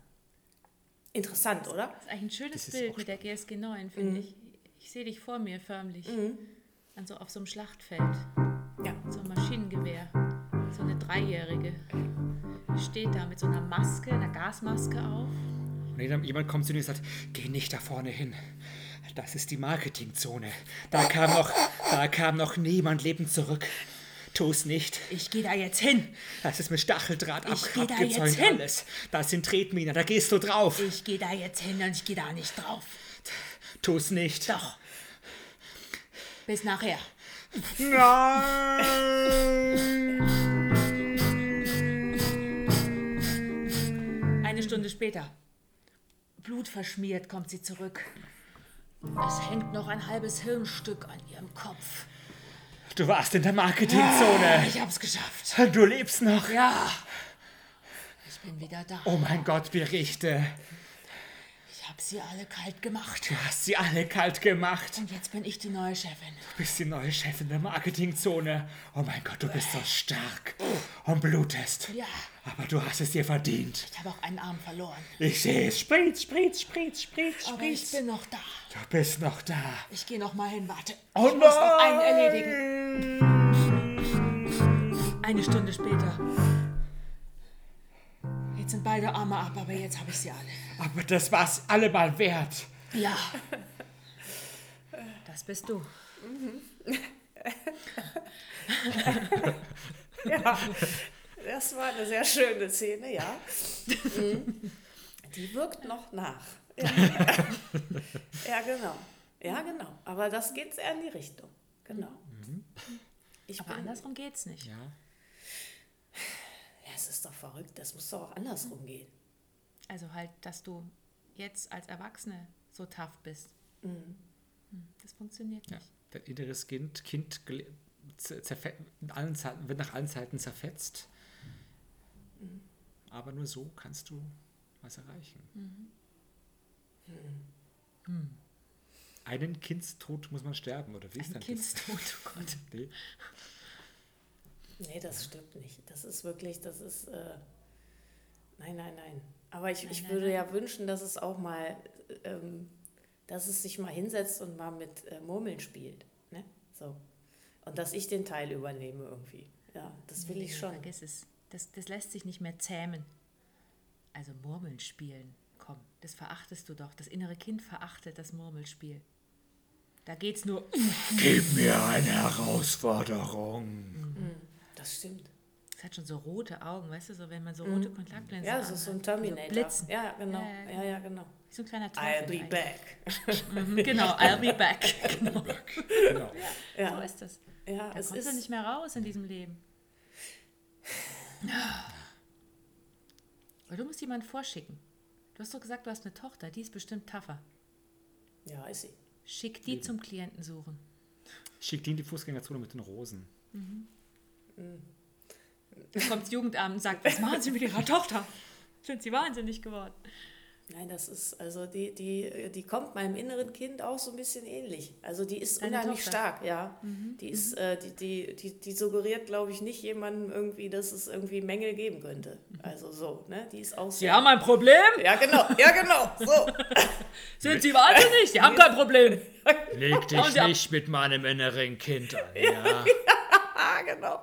Interessant, 1.12 1.66
oder? 1.68 1.88
Das 1.88 2.04
ist 2.04 2.10
eigentlich 2.10 2.22
ein 2.22 2.30
schönes 2.30 2.70
Bild 2.70 2.96
mit 2.96 3.08
der 3.08 3.16
GSG 3.16 3.56
9, 3.56 3.90
finde 3.90 4.20
ich. 4.20 4.36
Ich 4.78 4.90
sehe 4.92 5.04
dich 5.04 5.18
vor 5.18 5.38
mir 5.38 5.58
förmlich. 5.60 6.06
Also 6.94 7.16
auf 7.16 7.28
so 7.30 7.40
einem 7.40 7.46
Schlachtfeld. 7.46 8.00
Ja. 8.84 8.94
So 9.10 9.18
ein 9.20 9.28
Maschinengewehr. 9.28 9.57
Dreijährige. 11.18 11.72
Steht 12.90 13.12
da 13.14 13.26
mit 13.26 13.40
so 13.40 13.46
einer 13.48 13.60
Maske, 13.60 14.12
einer 14.12 14.28
Gasmaske 14.28 14.98
auf. 15.00 15.28
Und 15.96 16.00
jemand- 16.24 16.46
kommt 16.48 16.64
zu 16.64 16.72
dir 16.72 16.78
und 16.78 16.84
sagt, 16.84 17.02
geh 17.32 17.48
nicht 17.48 17.72
da 17.72 17.78
vorne 17.78 18.10
hin. 18.10 18.34
Das 19.16 19.34
ist 19.34 19.50
die 19.50 19.56
Marketingzone. 19.56 20.48
Da 20.92 21.04
kam 21.06 21.30
noch, 21.30 21.50
da 21.90 22.06
kam 22.06 22.36
noch 22.36 22.56
niemand 22.56 23.02
lebend 23.02 23.32
zurück. 23.32 23.66
Tu's 24.32 24.64
nicht. 24.64 25.00
Ich 25.10 25.30
gehe 25.30 25.42
da 25.42 25.54
jetzt 25.54 25.80
hin. 25.80 26.06
Das 26.44 26.60
ist 26.60 26.70
mit 26.70 26.78
Stacheldraht 26.78 27.46
ab, 27.46 27.54
Ich 27.54 27.72
geh 27.72 27.84
da 27.86 27.96
jetzt 28.00 28.36
hin. 28.36 28.54
alles. 28.54 28.84
Das 29.10 29.30
sind 29.30 29.44
Tretminen, 29.44 29.94
da 29.94 30.04
gehst 30.04 30.30
du 30.30 30.38
drauf. 30.38 30.80
Ich 30.80 31.02
gehe 31.02 31.18
da 31.18 31.32
jetzt 31.32 31.60
hin 31.62 31.82
und 31.82 31.90
ich 31.90 32.04
gehe 32.04 32.14
da 32.14 32.32
nicht 32.32 32.56
drauf. 32.56 32.84
Tu's 33.82 34.12
nicht. 34.12 34.48
Doch. 34.48 34.78
Bis 36.46 36.62
nachher. 36.62 36.98
Eine 37.78 37.98
Stunde 44.78 44.90
später. 44.90 45.28
Blutverschmiert 46.44 47.28
kommt 47.28 47.50
sie 47.50 47.60
zurück. 47.60 48.04
Es 49.26 49.50
hängt 49.50 49.72
noch 49.72 49.88
ein 49.88 50.06
halbes 50.06 50.42
Hirnstück 50.42 51.08
an 51.08 51.18
ihrem 51.32 51.52
Kopf. 51.52 52.04
Du 52.94 53.08
warst 53.08 53.34
in 53.34 53.42
der 53.42 53.52
Marketingzone. 53.52 54.64
Ich 54.68 54.80
hab's 54.80 55.00
geschafft. 55.00 55.56
Du 55.74 55.84
lebst 55.84 56.22
noch. 56.22 56.48
Ja. 56.48 56.92
Ich 58.28 58.38
bin 58.38 58.60
wieder 58.60 58.84
da. 58.86 59.00
Oh 59.04 59.16
mein 59.16 59.42
Gott, 59.42 59.72
Berichte. 59.72 60.46
Ich 61.88 61.90
hab 61.90 62.00
sie 62.02 62.20
alle 62.20 62.44
kalt 62.44 62.82
gemacht. 62.82 63.30
Du 63.30 63.34
hast 63.46 63.64
sie 63.64 63.74
alle 63.74 64.06
kalt 64.06 64.42
gemacht. 64.42 64.98
Und 64.98 65.10
jetzt 65.10 65.32
bin 65.32 65.42
ich 65.46 65.58
die 65.58 65.70
neue 65.70 65.96
Chefin. 65.96 66.34
Du 66.52 66.58
bist 66.58 66.78
die 66.78 66.84
neue 66.84 67.10
Chefin 67.10 67.48
der 67.48 67.60
Marketingzone. 67.60 68.68
Oh 68.94 69.00
mein 69.00 69.24
Gott, 69.24 69.42
du 69.42 69.48
bist 69.48 69.72
so 69.72 69.78
stark 69.86 70.54
und 71.06 71.22
blutest. 71.22 71.88
Ja. 71.94 72.04
Aber 72.44 72.64
du 72.68 72.84
hast 72.84 73.00
es 73.00 73.12
dir 73.12 73.24
verdient. 73.24 73.86
Ich 73.90 73.98
habe 74.00 74.10
auch 74.10 74.22
einen 74.22 74.38
Arm 74.38 74.58
verloren. 74.58 75.02
Ich 75.18 75.40
sehe 75.40 75.68
es. 75.68 75.80
Spritz, 75.80 76.24
spritz, 76.24 76.60
spritz, 76.60 77.04
spritz, 77.04 77.48
Aber 77.48 77.62
ich 77.62 77.78
spritz. 77.78 77.92
bin 77.92 78.04
noch 78.04 78.26
da. 78.26 78.36
Du 78.74 78.80
bist 78.90 79.22
noch 79.22 79.40
da. 79.40 79.56
Ich 79.90 80.04
gehe 80.04 80.18
noch 80.18 80.34
mal 80.34 80.50
hin, 80.50 80.68
warte. 80.68 80.92
Oh 81.14 81.28
ich 81.28 81.34
muss 81.36 81.54
noch 81.54 81.78
einen 81.78 82.00
erledigen. 82.02 83.18
Eine 85.22 85.42
Stunde 85.42 85.72
später. 85.72 86.18
Jetzt 88.56 88.70
sind 88.72 88.84
beide 88.84 89.14
Arme 89.14 89.36
ab, 89.36 89.52
aber 89.56 89.72
jetzt 89.72 89.98
habe 89.98 90.10
ich 90.10 90.18
sie 90.18 90.30
alle. 90.30 90.40
Aber 90.78 91.02
das 91.02 91.32
war's 91.32 91.62
allemal 91.68 92.16
wert. 92.18 92.66
Ja. 92.92 93.16
Das 95.26 95.44
bist 95.44 95.68
du. 95.68 95.80
Ja, 100.24 100.58
das 101.44 101.76
war 101.76 101.94
eine 101.94 102.06
sehr 102.06 102.24
schöne 102.24 102.68
Szene, 102.70 103.14
ja. 103.14 103.36
Mhm. 103.86 104.70
Die 105.34 105.54
wirkt 105.54 105.84
noch 105.84 106.12
nach. 106.12 106.44
Ja, 106.76 106.90
ja 108.46 108.60
genau. 108.62 108.94
Ja, 109.40 109.62
genau. 109.62 109.98
Aber 110.04 110.28
das 110.28 110.52
geht 110.54 110.74
sehr 110.74 110.92
in 110.92 111.02
die 111.02 111.08
Richtung. 111.08 111.48
Genau. 111.84 112.10
Ich 113.46 113.60
Aber 113.60 113.70
bin, 113.70 113.78
andersrum 113.80 114.14
geht's 114.14 114.46
nicht. 114.46 114.66
Ja. 114.66 114.76
Ja, 116.98 117.04
es 117.04 117.08
ist 117.16 117.24
doch 117.24 117.32
verrückt. 117.34 117.78
Das 117.78 117.94
muss 117.94 118.10
doch 118.10 118.22
auch 118.30 118.36
andersrum 118.36 118.84
gehen. 118.86 119.06
Also 119.88 120.12
halt, 120.12 120.30
dass 120.42 120.62
du 120.62 120.88
jetzt 121.36 121.72
als 121.72 121.86
Erwachsene 121.88 122.46
so 122.72 122.86
tough 122.86 123.18
bist. 123.22 123.50
Hm, 123.82 124.16
Das 125.02 125.12
funktioniert 125.12 125.68
ja. 125.70 125.76
nicht. 125.78 125.90
Dein 126.10 126.22
inneres 126.22 126.66
Kind, 126.66 127.04
kind 127.04 127.40
in 129.00 129.10
allen 129.10 129.34
Zeiten, 129.34 129.68
wird 129.68 129.78
nach 129.78 129.94
allen 129.94 130.08
Zeiten 130.08 130.38
zerfetzt. 130.38 131.08
Aber 133.10 133.32
nur 133.32 133.46
so 133.46 133.70
kannst 133.76 134.10
du 134.10 134.22
was 134.82 134.98
erreichen. 134.98 135.42
Hm. 138.04 138.30
Einen 139.24 139.60
Kindstod 139.60 140.30
muss 140.32 140.42
man 140.42 140.54
sterben, 140.54 140.94
oder 140.94 141.12
wie 141.14 141.20
ist 141.20 141.26
Ein 141.28 141.32
denn 141.34 141.42
Kindstod, 141.42 141.96
oh 141.98 142.30
Gott. 142.34 142.46
das? 142.46 142.56
Nee. 142.72 142.88
Nee, 144.78 145.00
das 145.00 145.24
stimmt 145.24 145.54
nicht. 145.56 145.82
Das 145.90 146.04
ist 146.04 146.24
wirklich, 146.24 146.60
das 146.60 146.80
ist. 146.80 147.08
Äh, 147.08 147.34
nein, 148.58 148.76
nein, 148.76 148.94
nein. 148.94 149.20
Aber 149.50 149.70
ich, 149.70 149.84
ich 149.90 150.02
nein, 150.02 150.12
würde 150.12 150.26
nein. 150.26 150.34
ja 150.34 150.52
wünschen, 150.52 150.86
dass 150.86 151.02
es 151.02 151.16
auch 151.16 151.38
mal, 151.38 151.76
ähm, 152.24 152.70
dass 153.26 153.48
es 153.48 153.62
sich 153.62 153.78
mal 153.78 153.90
hinsetzt 153.92 154.40
und 154.40 154.56
mal 154.56 154.70
mit 154.70 155.06
äh, 155.06 155.20
Murmeln 155.20 155.58
spielt. 155.60 156.06
Ne? 156.30 156.44
So. 156.72 156.96
Und 157.64 157.78
dass 157.78 157.92
ich 157.92 158.06
den 158.08 158.24
Teil 158.24 158.52
übernehme 158.52 159.04
irgendwie. 159.04 159.50
Ja, 159.74 159.92
das 160.06 160.28
will 160.28 160.36
Nee, 160.36 160.44
ich 160.44 160.56
schon. 160.56 160.70
Vergiss 160.72 161.02
es. 161.02 161.26
Das, 161.50 161.70
das 161.72 161.88
lässt 161.88 162.12
sich 162.12 162.24
nicht 162.24 162.40
mehr 162.40 162.58
zähmen. 162.58 163.04
Also 164.12 164.32
Murmeln 164.42 164.78
spielen. 164.80 165.34
Komm, 165.58 165.76
das 166.00 166.14
verachtest 166.14 166.68
du 166.68 166.74
doch. 166.74 166.94
Das 166.94 167.06
innere 167.08 167.36
Kind 167.36 167.62
verachtet 167.62 168.18
das 168.18 168.32
Murmelspiel. 168.32 169.00
Da 170.04 170.14
geht's 170.14 170.44
nur. 170.44 170.68
Gib 171.18 171.52
mir 171.54 171.82
eine 171.84 172.06
Herausforderung. 172.06 173.94
Das 174.88 174.96
stimmt. 174.96 175.30
Es 175.76 175.84
hat 175.84 175.94
schon 175.94 176.06
so 176.06 176.16
rote 176.16 176.60
Augen, 176.62 176.88
weißt 176.90 177.10
du, 177.10 177.14
so 177.14 177.28
wenn 177.30 177.44
man 177.44 177.54
so 177.54 177.64
rote 177.64 177.90
Kontaktlinsen 177.90 178.46
Ja, 178.48 178.58
das 178.58 178.70
ist 178.70 178.84
so 178.84 178.90
ein 178.90 179.02
Terminator. 179.02 179.44
So 179.44 179.50
blitzen. 179.52 179.88
Ja, 179.88 180.12
genau. 180.18 180.40
Ja, 180.40 180.48
ja, 180.64 180.70
Ja, 180.72 180.82
ja, 180.84 180.98
genau. 180.98 181.24
Wie 181.48 181.54
so 181.54 181.62
ein 181.62 181.66
kleiner 181.68 181.90
I'll 181.92 182.20
Teufel 182.20 182.26
be 182.26 182.44
eigentlich. 182.44 182.50
back. 182.50 183.66
Mhm, 183.66 183.76
genau, 183.76 184.06
I'll 184.16 184.38
be 184.38 184.52
back. 184.54 184.94
Genau. 185.18 185.42
Genau. 185.42 186.32
So 186.76 186.82
Ja, 186.82 187.00
ist 187.02 187.22
das. 187.22 187.40
ja 187.66 187.90
Da 187.92 187.98
es 187.98 188.08
kommst 188.08 188.26
du 188.26 188.30
ist. 188.30 188.34
nicht 188.36 188.50
mehr 188.50 188.64
raus 188.64 188.96
in 188.96 189.04
diesem 189.04 189.24
Leben. 189.24 189.56
Aber 193.66 193.76
du 193.76 193.84
musst 193.84 194.00
jemanden 194.00 194.26
vorschicken. 194.26 194.78
Du 195.34 195.40
hast 195.42 195.54
doch 195.54 195.60
gesagt, 195.60 195.86
du 195.86 195.90
hast 195.90 196.04
eine 196.04 196.14
Tochter, 196.14 196.50
die 196.50 196.62
ist 196.62 196.72
bestimmt 196.72 197.08
tougher. 197.08 197.40
Ja, 198.46 198.64
ist 198.66 198.82
sie. 198.82 198.94
Schick 199.24 199.62
die 199.64 199.80
zum 199.80 200.00
Klienten 200.00 200.42
suchen. 200.42 200.78
Schick 201.60 201.84
die 201.84 201.90
in 201.92 201.96
die 201.98 202.02
Fußgängerzone 202.02 202.58
mit 202.58 202.72
den 202.72 202.80
Rosen. 202.80 203.28
Da 203.52 203.58
kommt 206.08 206.22
das 206.22 206.30
Jugendamt 206.30 206.74
und 206.76 206.80
sagt, 206.80 207.04
was 207.04 207.18
machen 207.18 207.40
Sie 207.40 207.50
mit 207.50 207.62
Ihrer 207.62 207.84
Tochter? 207.84 208.26
Sind 208.82 209.02
Sie 209.02 209.12
wahnsinnig 209.12 209.62
geworden? 209.62 209.94
Nein, 210.70 210.90
das 210.90 211.08
ist, 211.08 211.40
also 211.40 211.64
die, 211.64 211.94
die, 211.94 212.50
die 212.54 212.62
kommt 212.66 212.94
meinem 212.94 213.16
inneren 213.16 213.54
Kind 213.54 213.80
auch 213.80 213.98
so 213.98 214.10
ein 214.10 214.18
bisschen 214.18 214.44
ähnlich. 214.44 214.92
Also 215.00 215.24
die 215.24 215.38
ist 215.38 215.62
Deine 215.62 215.78
unheimlich 215.78 216.04
Tochter? 216.04 216.18
stark, 216.18 216.44
ja. 216.44 216.78
Die 216.82 217.30
ist, 217.30 217.54
äh, 217.54 217.78
die, 217.78 217.96
die, 217.96 218.36
die, 218.36 218.60
die 218.60 218.72
suggeriert, 218.72 219.24
glaube 219.24 219.50
ich, 219.50 219.62
nicht 219.62 219.82
jemandem 219.82 220.30
irgendwie, 220.30 220.68
dass 220.68 220.92
es 220.92 221.08
irgendwie 221.08 221.40
Mängel 221.40 221.72
geben 221.72 222.02
könnte. 222.02 222.36
Also 222.62 222.92
so, 222.92 223.24
ne? 223.28 223.48
Die 223.50 223.60
ist 223.60 223.78
auch 223.78 223.90
so. 223.90 223.98
Sie 223.98 224.10
haben 224.10 224.26
ein 224.26 224.40
Problem? 224.40 224.76
ja, 225.02 225.16
genau, 225.16 225.46
ja, 225.56 225.70
genau. 225.70 226.10
So. 226.18 226.52
Sind 227.38 227.62
Sie 227.62 227.72
wahnsinnig? 227.72 228.30
Sie 228.30 228.40
haben 228.42 228.54
kein 228.54 228.74
Problem. 228.74 229.22
Leg 229.72 230.06
dich 230.06 230.34
nicht 230.34 230.70
mit 230.70 230.88
meinem 230.88 231.24
inneren 231.24 231.78
Kind 231.78 232.14
an. 232.14 232.20
Ja. 232.34 232.84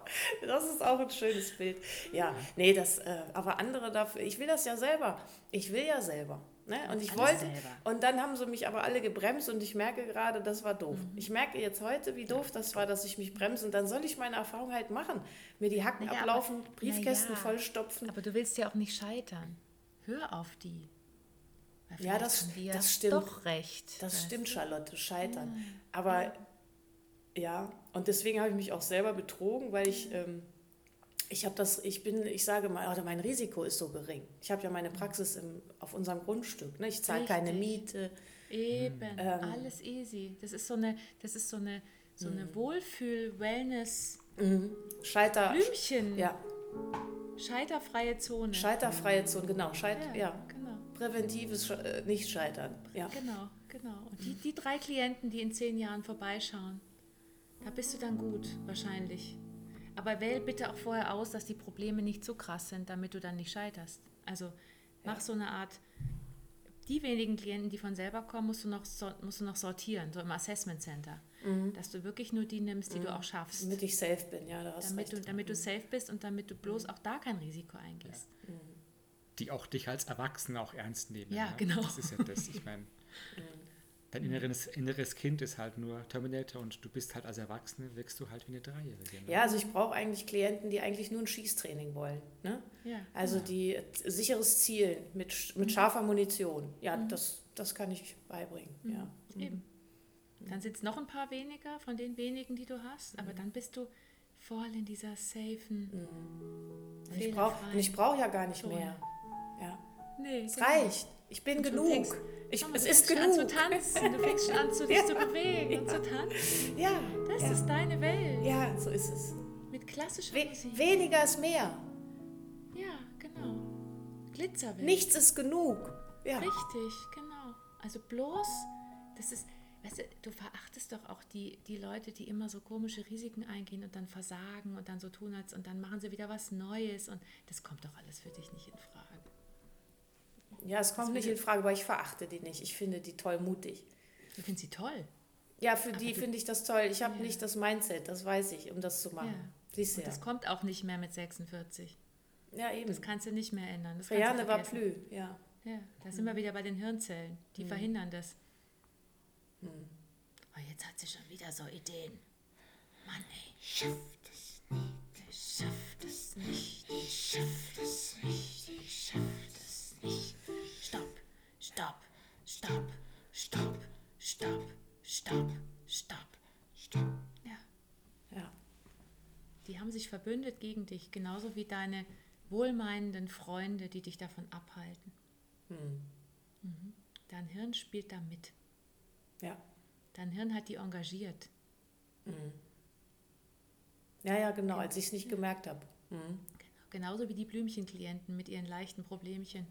Das 0.45 0.63
ist 0.65 0.83
auch 0.83 0.99
ein 0.99 1.09
schönes 1.09 1.51
Bild. 1.57 1.77
Ja, 2.11 2.33
nee, 2.55 2.73
das, 2.73 2.99
äh, 2.99 3.21
aber 3.33 3.59
andere 3.59 3.91
dafür, 3.91 4.21
ich 4.21 4.39
will 4.39 4.47
das 4.47 4.65
ja 4.65 4.77
selber. 4.77 5.19
Ich 5.51 5.71
will 5.71 5.85
ja 5.85 6.01
selber. 6.01 6.41
Ne? 6.67 6.79
Und 6.91 6.99
ich 7.01 7.15
wollte, 7.15 7.41
selber. 7.41 7.69
und 7.83 8.01
dann 8.01 8.19
haben 8.19 8.35
sie 8.35 8.47
mich 8.47 8.67
aber 8.67 8.83
alle 8.83 8.99
gebremst 8.99 9.49
und 9.49 9.61
ich 9.61 9.75
merke 9.75 10.03
gerade, 10.07 10.41
das 10.41 10.63
war 10.63 10.73
doof. 10.73 10.97
Mhm. 10.97 11.11
Ich 11.15 11.29
merke 11.29 11.59
jetzt 11.59 11.79
heute, 11.81 12.15
wie 12.15 12.25
doof 12.25 12.49
das 12.51 12.75
war, 12.75 12.87
dass 12.87 13.05
ich 13.05 13.19
mich 13.19 13.35
bremse 13.35 13.67
und 13.67 13.71
dann 13.71 13.87
soll 13.87 14.03
ich 14.03 14.17
meine 14.17 14.37
Erfahrung 14.37 14.73
halt 14.73 14.89
machen. 14.89 15.21
Mir 15.59 15.69
die 15.69 15.83
Hacken 15.83 16.07
Naja, 16.07 16.21
ablaufen, 16.21 16.61
aber- 16.61 16.71
Briefkästen 16.77 17.33
naja. 17.33 17.41
vollstopfen. 17.43 18.09
Aber 18.09 18.21
du 18.23 18.33
willst 18.33 18.57
ja 18.57 18.67
auch 18.67 18.73
nicht 18.73 18.95
scheitern. 18.95 19.55
Hör 20.05 20.33
auf 20.33 20.55
die. 20.63 20.89
Ja, 21.99 22.17
das- 22.17 22.47
ja 22.55 22.73
das 22.73 22.91
stimmt. 22.93 23.13
Doch 23.13 23.45
recht. 23.45 24.01
Das 24.01 24.23
stimmt, 24.23 24.49
Charlotte, 24.49 24.97
scheitern. 24.97 25.63
Aber 25.91 26.33
ja, 27.37 27.71
und 27.95 28.07
deswegen 28.07 28.39
habe 28.39 28.49
ich 28.49 28.55
mich 28.55 28.71
auch 28.71 28.81
selber 28.83 29.13
betrogen, 29.13 29.71
weil 29.71 29.87
ich, 29.87 30.11
ähm, 30.13 30.43
ich 31.29 31.45
habe 31.45 31.55
das, 31.55 31.79
ich 31.83 32.03
bin, 32.03 32.23
ich 32.27 32.45
sage 32.45 32.69
mal, 32.69 32.91
oder 32.91 33.03
mein 33.03 33.19
Risiko 33.19 33.63
ist 33.63 33.77
so 33.79 33.89
gering. 33.89 34.21
Ich 34.41 34.51
habe 34.51 34.61
ja 34.61 34.69
meine 34.69 34.91
Praxis 34.91 35.35
im, 35.37 35.61
auf 35.79 35.93
unserem 35.95 36.19
Grundstück. 36.19 36.79
Ne? 36.79 36.87
Ich 36.89 37.01
zahle 37.03 37.25
keine. 37.25 37.51
Miete. 37.53 38.11
Eben, 38.51 39.01
Ähm. 39.17 39.39
alles 39.41 39.81
easy. 39.81 40.37
Das 40.39 40.53
ist 40.53 40.67
so 40.67 40.75
eine, 40.75 40.95
das 41.21 41.35
ist 41.35 41.49
so 41.49 41.57
eine, 41.57 41.81
so 42.13 42.29
Mhm. 42.29 42.37
eine 42.37 42.55
Wohlfühl-Wellness- 42.55 44.19
Scheiter. 45.01 45.51
Blümchen. 45.53 46.17
Ja, 46.17 46.37
Scheiterfreie 47.37 48.17
Zone. 48.17 48.53
Scheiterfreie 48.53 49.25
Zone, 49.25 49.47
genau. 49.47 49.73
Scheit, 49.73 49.97
ja, 50.13 50.15
ja, 50.15 50.45
genau. 50.47 50.77
Präventives 50.93 51.69
äh, 51.69 52.01
Nicht-Scheitern. 52.05 52.75
Ja. 52.93 53.07
Genau, 53.07 53.49
genau. 53.67 53.95
Und 54.09 54.23
die, 54.23 54.33
die 54.35 54.53
drei 54.55 54.77
Klienten, 54.77 55.29
die 55.29 55.41
in 55.41 55.51
zehn 55.51 55.77
Jahren 55.77 56.03
vorbeischauen, 56.03 56.79
da 57.65 57.71
bist 57.71 57.93
du 57.95 57.97
dann 57.97 58.17
gut, 58.17 58.47
wahrscheinlich. 58.67 59.37
Aber 59.95 60.19
wähl 60.19 60.39
bitte 60.39 60.69
auch 60.69 60.77
vorher 60.77 61.13
aus, 61.13 61.31
dass 61.31 61.45
die 61.45 61.55
Probleme 61.55 62.01
nicht 62.01 62.23
so 62.23 62.35
krass 62.35 62.69
sind, 62.69 62.89
damit 62.89 63.15
du 63.15 63.19
dann 63.19 63.37
nicht 63.37 63.51
scheiterst. 63.51 64.01
Also 64.25 64.53
mach 65.03 65.19
so 65.19 65.33
eine 65.33 65.49
Art, 65.49 65.79
die 66.87 67.01
wenigen 67.01 67.37
Klienten, 67.37 67.69
die 67.71 67.79
von 67.79 67.95
selber 67.95 68.21
kommen, 68.21 68.47
musst 68.47 68.63
du 68.63 68.67
noch, 68.69 68.83
musst 69.21 69.41
du 69.41 69.45
noch 69.45 69.55
sortieren, 69.55 70.13
so 70.13 70.19
im 70.19 70.31
Assessment 70.31 70.81
Center. 70.81 71.19
Dass 71.73 71.91
du 71.91 72.03
wirklich 72.03 72.33
nur 72.33 72.45
die 72.45 72.59
nimmst, 72.59 72.95
die 72.95 72.99
du 72.99 73.13
auch 73.13 73.21
schaffst. 73.21 73.63
Damit 73.63 73.83
ich 73.83 73.97
safe 73.97 74.25
bin, 74.31 74.47
ja, 74.47 74.63
da 74.63 74.73
hast 74.75 74.91
Damit 74.91 75.11
recht. 75.11 75.13
du, 75.13 75.27
damit 75.27 75.49
du 75.49 75.55
safe 75.55 75.83
bist 75.91 76.09
und 76.09 76.23
damit 76.23 76.49
du 76.49 76.55
bloß 76.55 76.87
auch 76.87 76.97
da 76.99 77.19
kein 77.19 77.37
Risiko 77.37 77.77
eingehst. 77.77 78.27
Die 79.37 79.51
auch 79.51 79.67
dich 79.67 79.87
als 79.87 80.05
Erwachsener 80.05 80.61
auch 80.61 80.73
ernst 80.73 81.11
nehmen. 81.11 81.31
Ja, 81.31 81.45
ne? 81.45 81.53
genau. 81.57 81.81
Das 81.81 81.97
ist 81.99 82.11
ja 82.11 82.17
das. 82.23 82.47
Ich 82.47 82.65
meine, 82.65 82.85
dein 84.15 84.23
inneres, 84.25 84.67
inneres 84.67 85.15
Kind 85.15 85.41
ist 85.41 85.57
halt 85.57 85.77
nur 85.77 86.07
Terminator 86.07 86.61
und 86.61 86.83
du 86.83 86.89
bist 86.89 87.15
halt 87.15 87.25
als 87.25 87.37
Erwachsene, 87.37 87.95
wirkst 87.95 88.19
du 88.19 88.29
halt 88.29 88.47
wie 88.47 88.53
eine 88.53 88.61
Dreijährige. 88.61 89.21
Ne? 89.25 89.31
Ja, 89.31 89.41
also 89.41 89.57
ich 89.57 89.71
brauche 89.71 89.93
eigentlich 89.93 90.25
Klienten, 90.25 90.69
die 90.69 90.79
eigentlich 90.81 91.11
nur 91.11 91.21
ein 91.21 91.27
Schießtraining 91.27 91.93
wollen. 91.95 92.21
Ne? 92.43 92.61
Ja, 92.83 92.99
Also 93.13 93.39
die 93.39 93.75
äh, 93.75 93.83
sicheres 94.05 94.59
Zielen 94.63 94.97
mit, 95.13 95.55
mit 95.55 95.71
scharfer 95.71 96.01
Munition. 96.01 96.73
Ja, 96.81 96.97
das, 96.97 97.43
das 97.55 97.75
kann 97.75 97.91
ich 97.91 98.15
beibringen. 98.27 98.73
Ja. 98.83 99.07
Eben. 99.39 99.63
Dann 100.39 100.61
sind 100.61 100.75
es 100.77 100.83
noch 100.83 100.97
ein 100.97 101.07
paar 101.07 101.31
weniger 101.31 101.79
von 101.79 101.97
den 101.97 102.17
wenigen, 102.17 102.55
die 102.55 102.65
du 102.65 102.81
hast, 102.83 103.17
aber 103.17 103.33
dann 103.33 103.51
bist 103.51 103.75
du 103.77 103.87
voll 104.37 104.67
in 104.73 104.85
dieser 104.85 105.15
safen. 105.15 105.89
Und 107.11 107.17
ich 107.19 107.31
brauche 107.33 107.55
brauch 107.93 108.19
ja 108.19 108.27
gar 108.27 108.47
nicht 108.47 108.61
Zone. 108.61 108.75
mehr. 108.75 108.95
Ja. 109.59 109.79
Nee, 110.21 110.45
Es 110.45 110.59
reicht. 110.61 111.07
Ich 111.29 111.43
bin 111.43 111.57
Und 111.57 111.65
du 111.65 111.71
genug. 111.71 111.87
fängst- 111.91 112.15
Ich, 112.51 112.61
Komm, 112.61 112.75
es 112.75 112.83
du 112.83 112.89
ist 112.89 113.07
fängst 113.07 113.23
an 113.23 113.31
genug. 113.31 113.49
zu 113.49 113.55
tanzen, 113.55 114.13
du 114.13 114.19
fängst 114.19 114.45
schon 114.47 114.55
an, 114.57 114.73
zu 114.73 114.87
dich 114.87 115.05
zu 115.05 115.15
bewegen 115.15 115.81
und 115.81 115.89
zu 115.89 116.01
tanzen. 116.01 116.77
Ja, 116.77 116.99
Das 117.27 117.41
ja. 117.41 117.51
ist 117.51 117.65
deine 117.65 117.99
Welt. 117.99 118.43
ja, 118.45 118.77
so 118.79 118.89
ist 118.91 119.09
es. 119.11 119.33
Mit 119.71 119.87
klassischer 119.87 120.35
We 120.35 120.45
Musik. 120.45 120.77
weniger 120.77 121.23
ist 121.23 121.39
mehr. 121.39 121.77
Ja, 122.75 122.99
genau. 123.19 123.55
Glitzerwelt. 124.33 124.85
Nichts 124.85 125.15
ist 125.15 125.35
genug. 125.35 125.77
Ja. 126.23 126.37
Richtig, 126.37 126.93
genau. 127.13 127.53
Also 127.81 127.99
bloß, 127.99 128.47
das 129.17 129.31
ist, 129.31 129.45
weißt 129.83 129.99
du, 129.99 130.03
du 130.21 130.31
verachtest 130.31 130.91
doch 130.91 131.09
auch 131.09 131.23
die, 131.23 131.57
die 131.67 131.77
Leute, 131.77 132.11
die 132.11 132.27
immer 132.27 132.49
so 132.49 132.61
komische 132.61 133.05
Risiken 133.09 133.43
eingehen 133.43 133.83
und 133.83 133.95
dann 133.95 134.07
versagen 134.07 134.75
und 134.77 134.87
dann 134.89 134.99
so 134.99 135.09
tun 135.09 135.33
als 135.35 135.53
und 135.53 135.67
dann 135.67 135.81
machen 135.81 135.99
sie 135.99 136.11
wieder 136.11 136.29
was 136.29 136.51
Neues 136.51 137.09
und 137.09 137.19
das 137.47 137.63
kommt 137.63 137.83
doch 137.85 137.95
alles 137.97 138.19
für 138.19 138.29
dich 138.29 138.51
nicht 138.53 138.67
in 138.67 138.77
Frage. 138.77 139.05
Ja, 140.65 140.79
es 140.79 140.95
kommt 140.95 141.13
nicht 141.13 141.27
in 141.27 141.37
Frage, 141.37 141.59
aber 141.59 141.71
ich 141.71 141.83
verachte 141.83 142.27
die 142.27 142.39
nicht. 142.39 142.61
Ich 142.61 142.75
finde 142.75 142.99
die 142.99 143.15
toll 143.15 143.39
mutig. 143.39 143.85
Ich 144.37 144.43
finde 144.43 144.59
sie 144.59 144.69
toll. 144.69 145.07
Ja, 145.59 145.75
für 145.75 145.93
die 145.93 146.13
finde 146.13 146.37
ich 146.37 146.43
das 146.43 146.63
toll. 146.63 146.87
Ich 146.91 147.01
habe 147.03 147.21
nicht 147.21 147.41
das 147.41 147.55
Mindset, 147.55 148.07
das 148.07 148.25
weiß 148.25 148.51
ich, 148.51 148.71
um 148.71 148.81
das 148.81 149.01
zu 149.01 149.11
machen. 149.11 149.29
Ja. 149.29 149.49
Siehst 149.73 149.95
du 149.95 150.01
Und 150.01 150.07
ja. 150.07 150.11
das 150.11 150.21
kommt 150.21 150.47
auch 150.47 150.63
nicht 150.63 150.83
mehr 150.83 150.97
mit 150.97 151.13
46. 151.13 151.97
Ja, 152.51 152.71
eben. 152.73 152.87
Das 152.87 153.01
kannst 153.01 153.25
du 153.25 153.31
nicht 153.31 153.53
mehr 153.53 153.67
ändern. 153.69 153.97
Das 153.97 154.09
kannst 154.09 154.23
du 154.23 154.27
Reane 154.27 154.47
war 154.47 154.59
plü, 154.63 154.93
ja. 155.09 155.39
Ja, 155.63 155.79
da 156.03 156.11
sind 156.11 156.25
wir 156.25 156.35
wieder 156.35 156.51
bei 156.51 156.61
den 156.61 156.75
Hirnzellen. 156.75 157.39
Die 157.55 157.65
verhindern 157.65 158.11
das. 158.11 158.35
Hm. 159.61 159.69
Oh, 160.55 160.59
jetzt 160.69 160.85
hat 160.85 160.99
sie 160.99 161.07
schon 161.07 161.27
wieder 161.27 161.51
so 161.51 161.65
Ideen. 161.65 162.19
Mann, 163.07 163.23
ey. 163.31 163.53
Schafft 163.59 164.29
es 164.31 164.61
nicht. 164.69 164.95
Ich 165.29 165.55
schafft 165.57 166.03
es 166.03 166.35
nicht. 166.35 166.85
Ich 166.89 167.31
schafft 167.31 167.81
es 167.81 168.15
nicht. 168.23 168.69
Ich 168.69 169.05
schafft 169.05 169.15
es 169.17 169.53
nicht. 169.53 169.54
Stopp, 170.07 171.19
stopp, 171.59 171.95
stopp, 172.45 172.91
stopp, 173.31 173.77
stopp, 174.19 174.71
stopp, 175.01 175.51
stopp, 175.87 176.37
stopp. 176.75 177.13
Ja. 177.43 177.57
Ja. 178.37 178.51
Die 179.65 179.79
haben 179.79 179.91
sich 179.91 180.09
verbündet 180.09 180.59
gegen 180.59 180.85
dich, 180.85 181.09
genauso 181.09 181.55
wie 181.55 181.65
deine 181.65 182.05
wohlmeinenden 182.51 183.27
Freunde, 183.27 183.89
die 183.89 184.01
dich 184.01 184.19
davon 184.19 184.45
abhalten. 184.51 185.11
Hm. 185.69 186.01
Mhm. 186.61 186.93
Dein 187.29 187.47
Hirn 187.47 187.73
spielt 187.73 188.11
da 188.11 188.21
mit. 188.21 188.53
Ja. 189.41 189.57
Dein 190.13 190.29
Hirn 190.29 190.53
hat 190.53 190.69
die 190.69 190.75
engagiert. 190.75 191.49
Mhm. 192.25 192.53
Ja, 194.21 194.37
ja, 194.37 194.51
genau, 194.51 194.77
als 194.77 194.97
ich 194.97 195.05
es 195.05 195.13
nicht 195.13 195.29
gemerkt 195.29 195.65
habe. 195.65 195.83
Mhm. 196.11 196.39
Genau, 196.59 196.83
genauso 196.91 197.27
wie 197.27 197.33
die 197.33 197.45
Blümchenklienten 197.45 198.35
mit 198.35 198.49
ihren 198.49 198.65
leichten 198.65 199.03
Problemchen. 199.03 199.65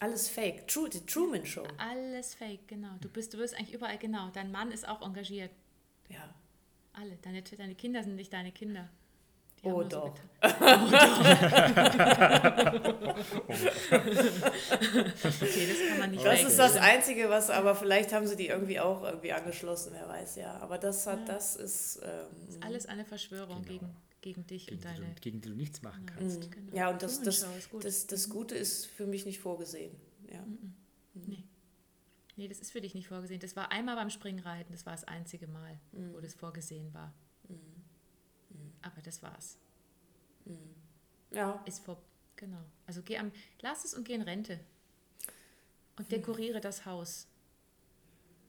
Alles 0.00 0.28
fake. 0.28 0.66
True, 0.68 0.88
die 0.88 1.04
Truman 1.04 1.44
Show. 1.44 1.64
Alles 1.76 2.34
fake, 2.34 2.68
genau. 2.68 2.94
Du 3.00 3.08
bist, 3.08 3.34
du 3.34 3.38
wirst 3.38 3.54
eigentlich 3.56 3.72
überall 3.74 3.98
genau. 3.98 4.30
Dein 4.32 4.50
Mann 4.52 4.70
ist 4.70 4.86
auch 4.88 5.02
engagiert. 5.02 5.50
Ja. 6.08 6.32
Alle. 6.92 7.16
Deine, 7.22 7.42
deine 7.42 7.74
Kinder 7.74 8.02
sind 8.02 8.14
nicht 8.16 8.32
deine 8.32 8.52
Kinder. 8.52 8.88
Die 9.60 9.66
Oh, 9.66 9.70
haben 9.70 9.76
nur 9.78 9.88
doch. 9.88 10.14
okay, 14.28 15.68
das 15.68 15.88
kann 15.88 15.98
man 15.98 16.10
nicht 16.10 16.24
Das 16.24 16.42
ist 16.42 16.58
das 16.58 16.76
Einzige, 16.76 17.28
was, 17.28 17.50
aber 17.50 17.74
vielleicht 17.74 18.12
haben 18.12 18.26
sie 18.26 18.36
die 18.36 18.46
irgendwie 18.48 18.78
auch 18.80 19.02
irgendwie 19.02 19.32
angeschlossen, 19.32 19.92
wer 19.94 20.08
weiß, 20.08 20.36
ja. 20.36 20.58
Aber 20.60 20.78
das 20.78 21.06
hat, 21.06 21.28
das 21.28 21.56
ist, 21.56 22.00
ähm, 22.04 22.60
Alles 22.62 22.86
eine 22.86 23.04
Verschwörung 23.04 23.62
Genau. 23.62 23.68
gegen, 23.80 23.96
gegen 24.20 24.46
dich 24.46 24.66
Gegen, 24.66 24.76
und 24.76 24.84
die 24.84 25.00
deine. 25.00 25.14
du, 25.14 25.20
gegen 25.20 25.40
die 25.40 25.48
du 25.48 25.54
nichts 25.54 25.82
machen 25.82 26.06
kannst. 26.06 26.50
Genau. 26.50 26.76
ja, 26.76 26.90
und 26.90 27.02
das, 27.02 27.22
das, 27.22 27.46
gut. 27.70 27.84
das, 27.84 28.06
das 28.06 28.28
Gute 28.28 28.54
ist 28.56 28.86
für 28.86 29.06
mich 29.06 29.24
nicht 29.26 29.38
vorgesehen. 29.38 29.94
Ja. 30.32 30.44
Nee. 31.14 31.44
Nee, 32.36 32.46
das 32.48 32.60
ist 32.60 32.70
für 32.70 32.80
dich 32.80 32.94
nicht 32.94 33.08
vorgesehen. 33.08 33.40
Das 33.40 33.56
war 33.56 33.72
einmal 33.72 33.96
beim 33.96 34.10
Springreiten, 34.10 34.72
das 34.72 34.86
war 34.86 34.92
das 34.92 35.04
einzige 35.04 35.48
Mal, 35.48 35.80
wo 36.12 36.20
das 36.20 36.34
vorgesehen 36.34 36.92
war. 36.94 37.12
Aber 38.82 39.02
das 39.02 39.22
war's. 39.22 39.58
Ja, 41.32 41.62
Ist 41.66 41.84
vor. 41.84 42.00
Genau. 42.36 42.62
Also 42.86 43.02
geh 43.02 43.18
am. 43.18 43.32
Lass 43.60 43.84
es 43.84 43.92
und 43.92 44.04
geh 44.04 44.14
in 44.14 44.22
Rente. 44.22 44.60
Und 45.98 46.10
dekoriere 46.12 46.60
das 46.60 46.86
Haus. 46.86 47.26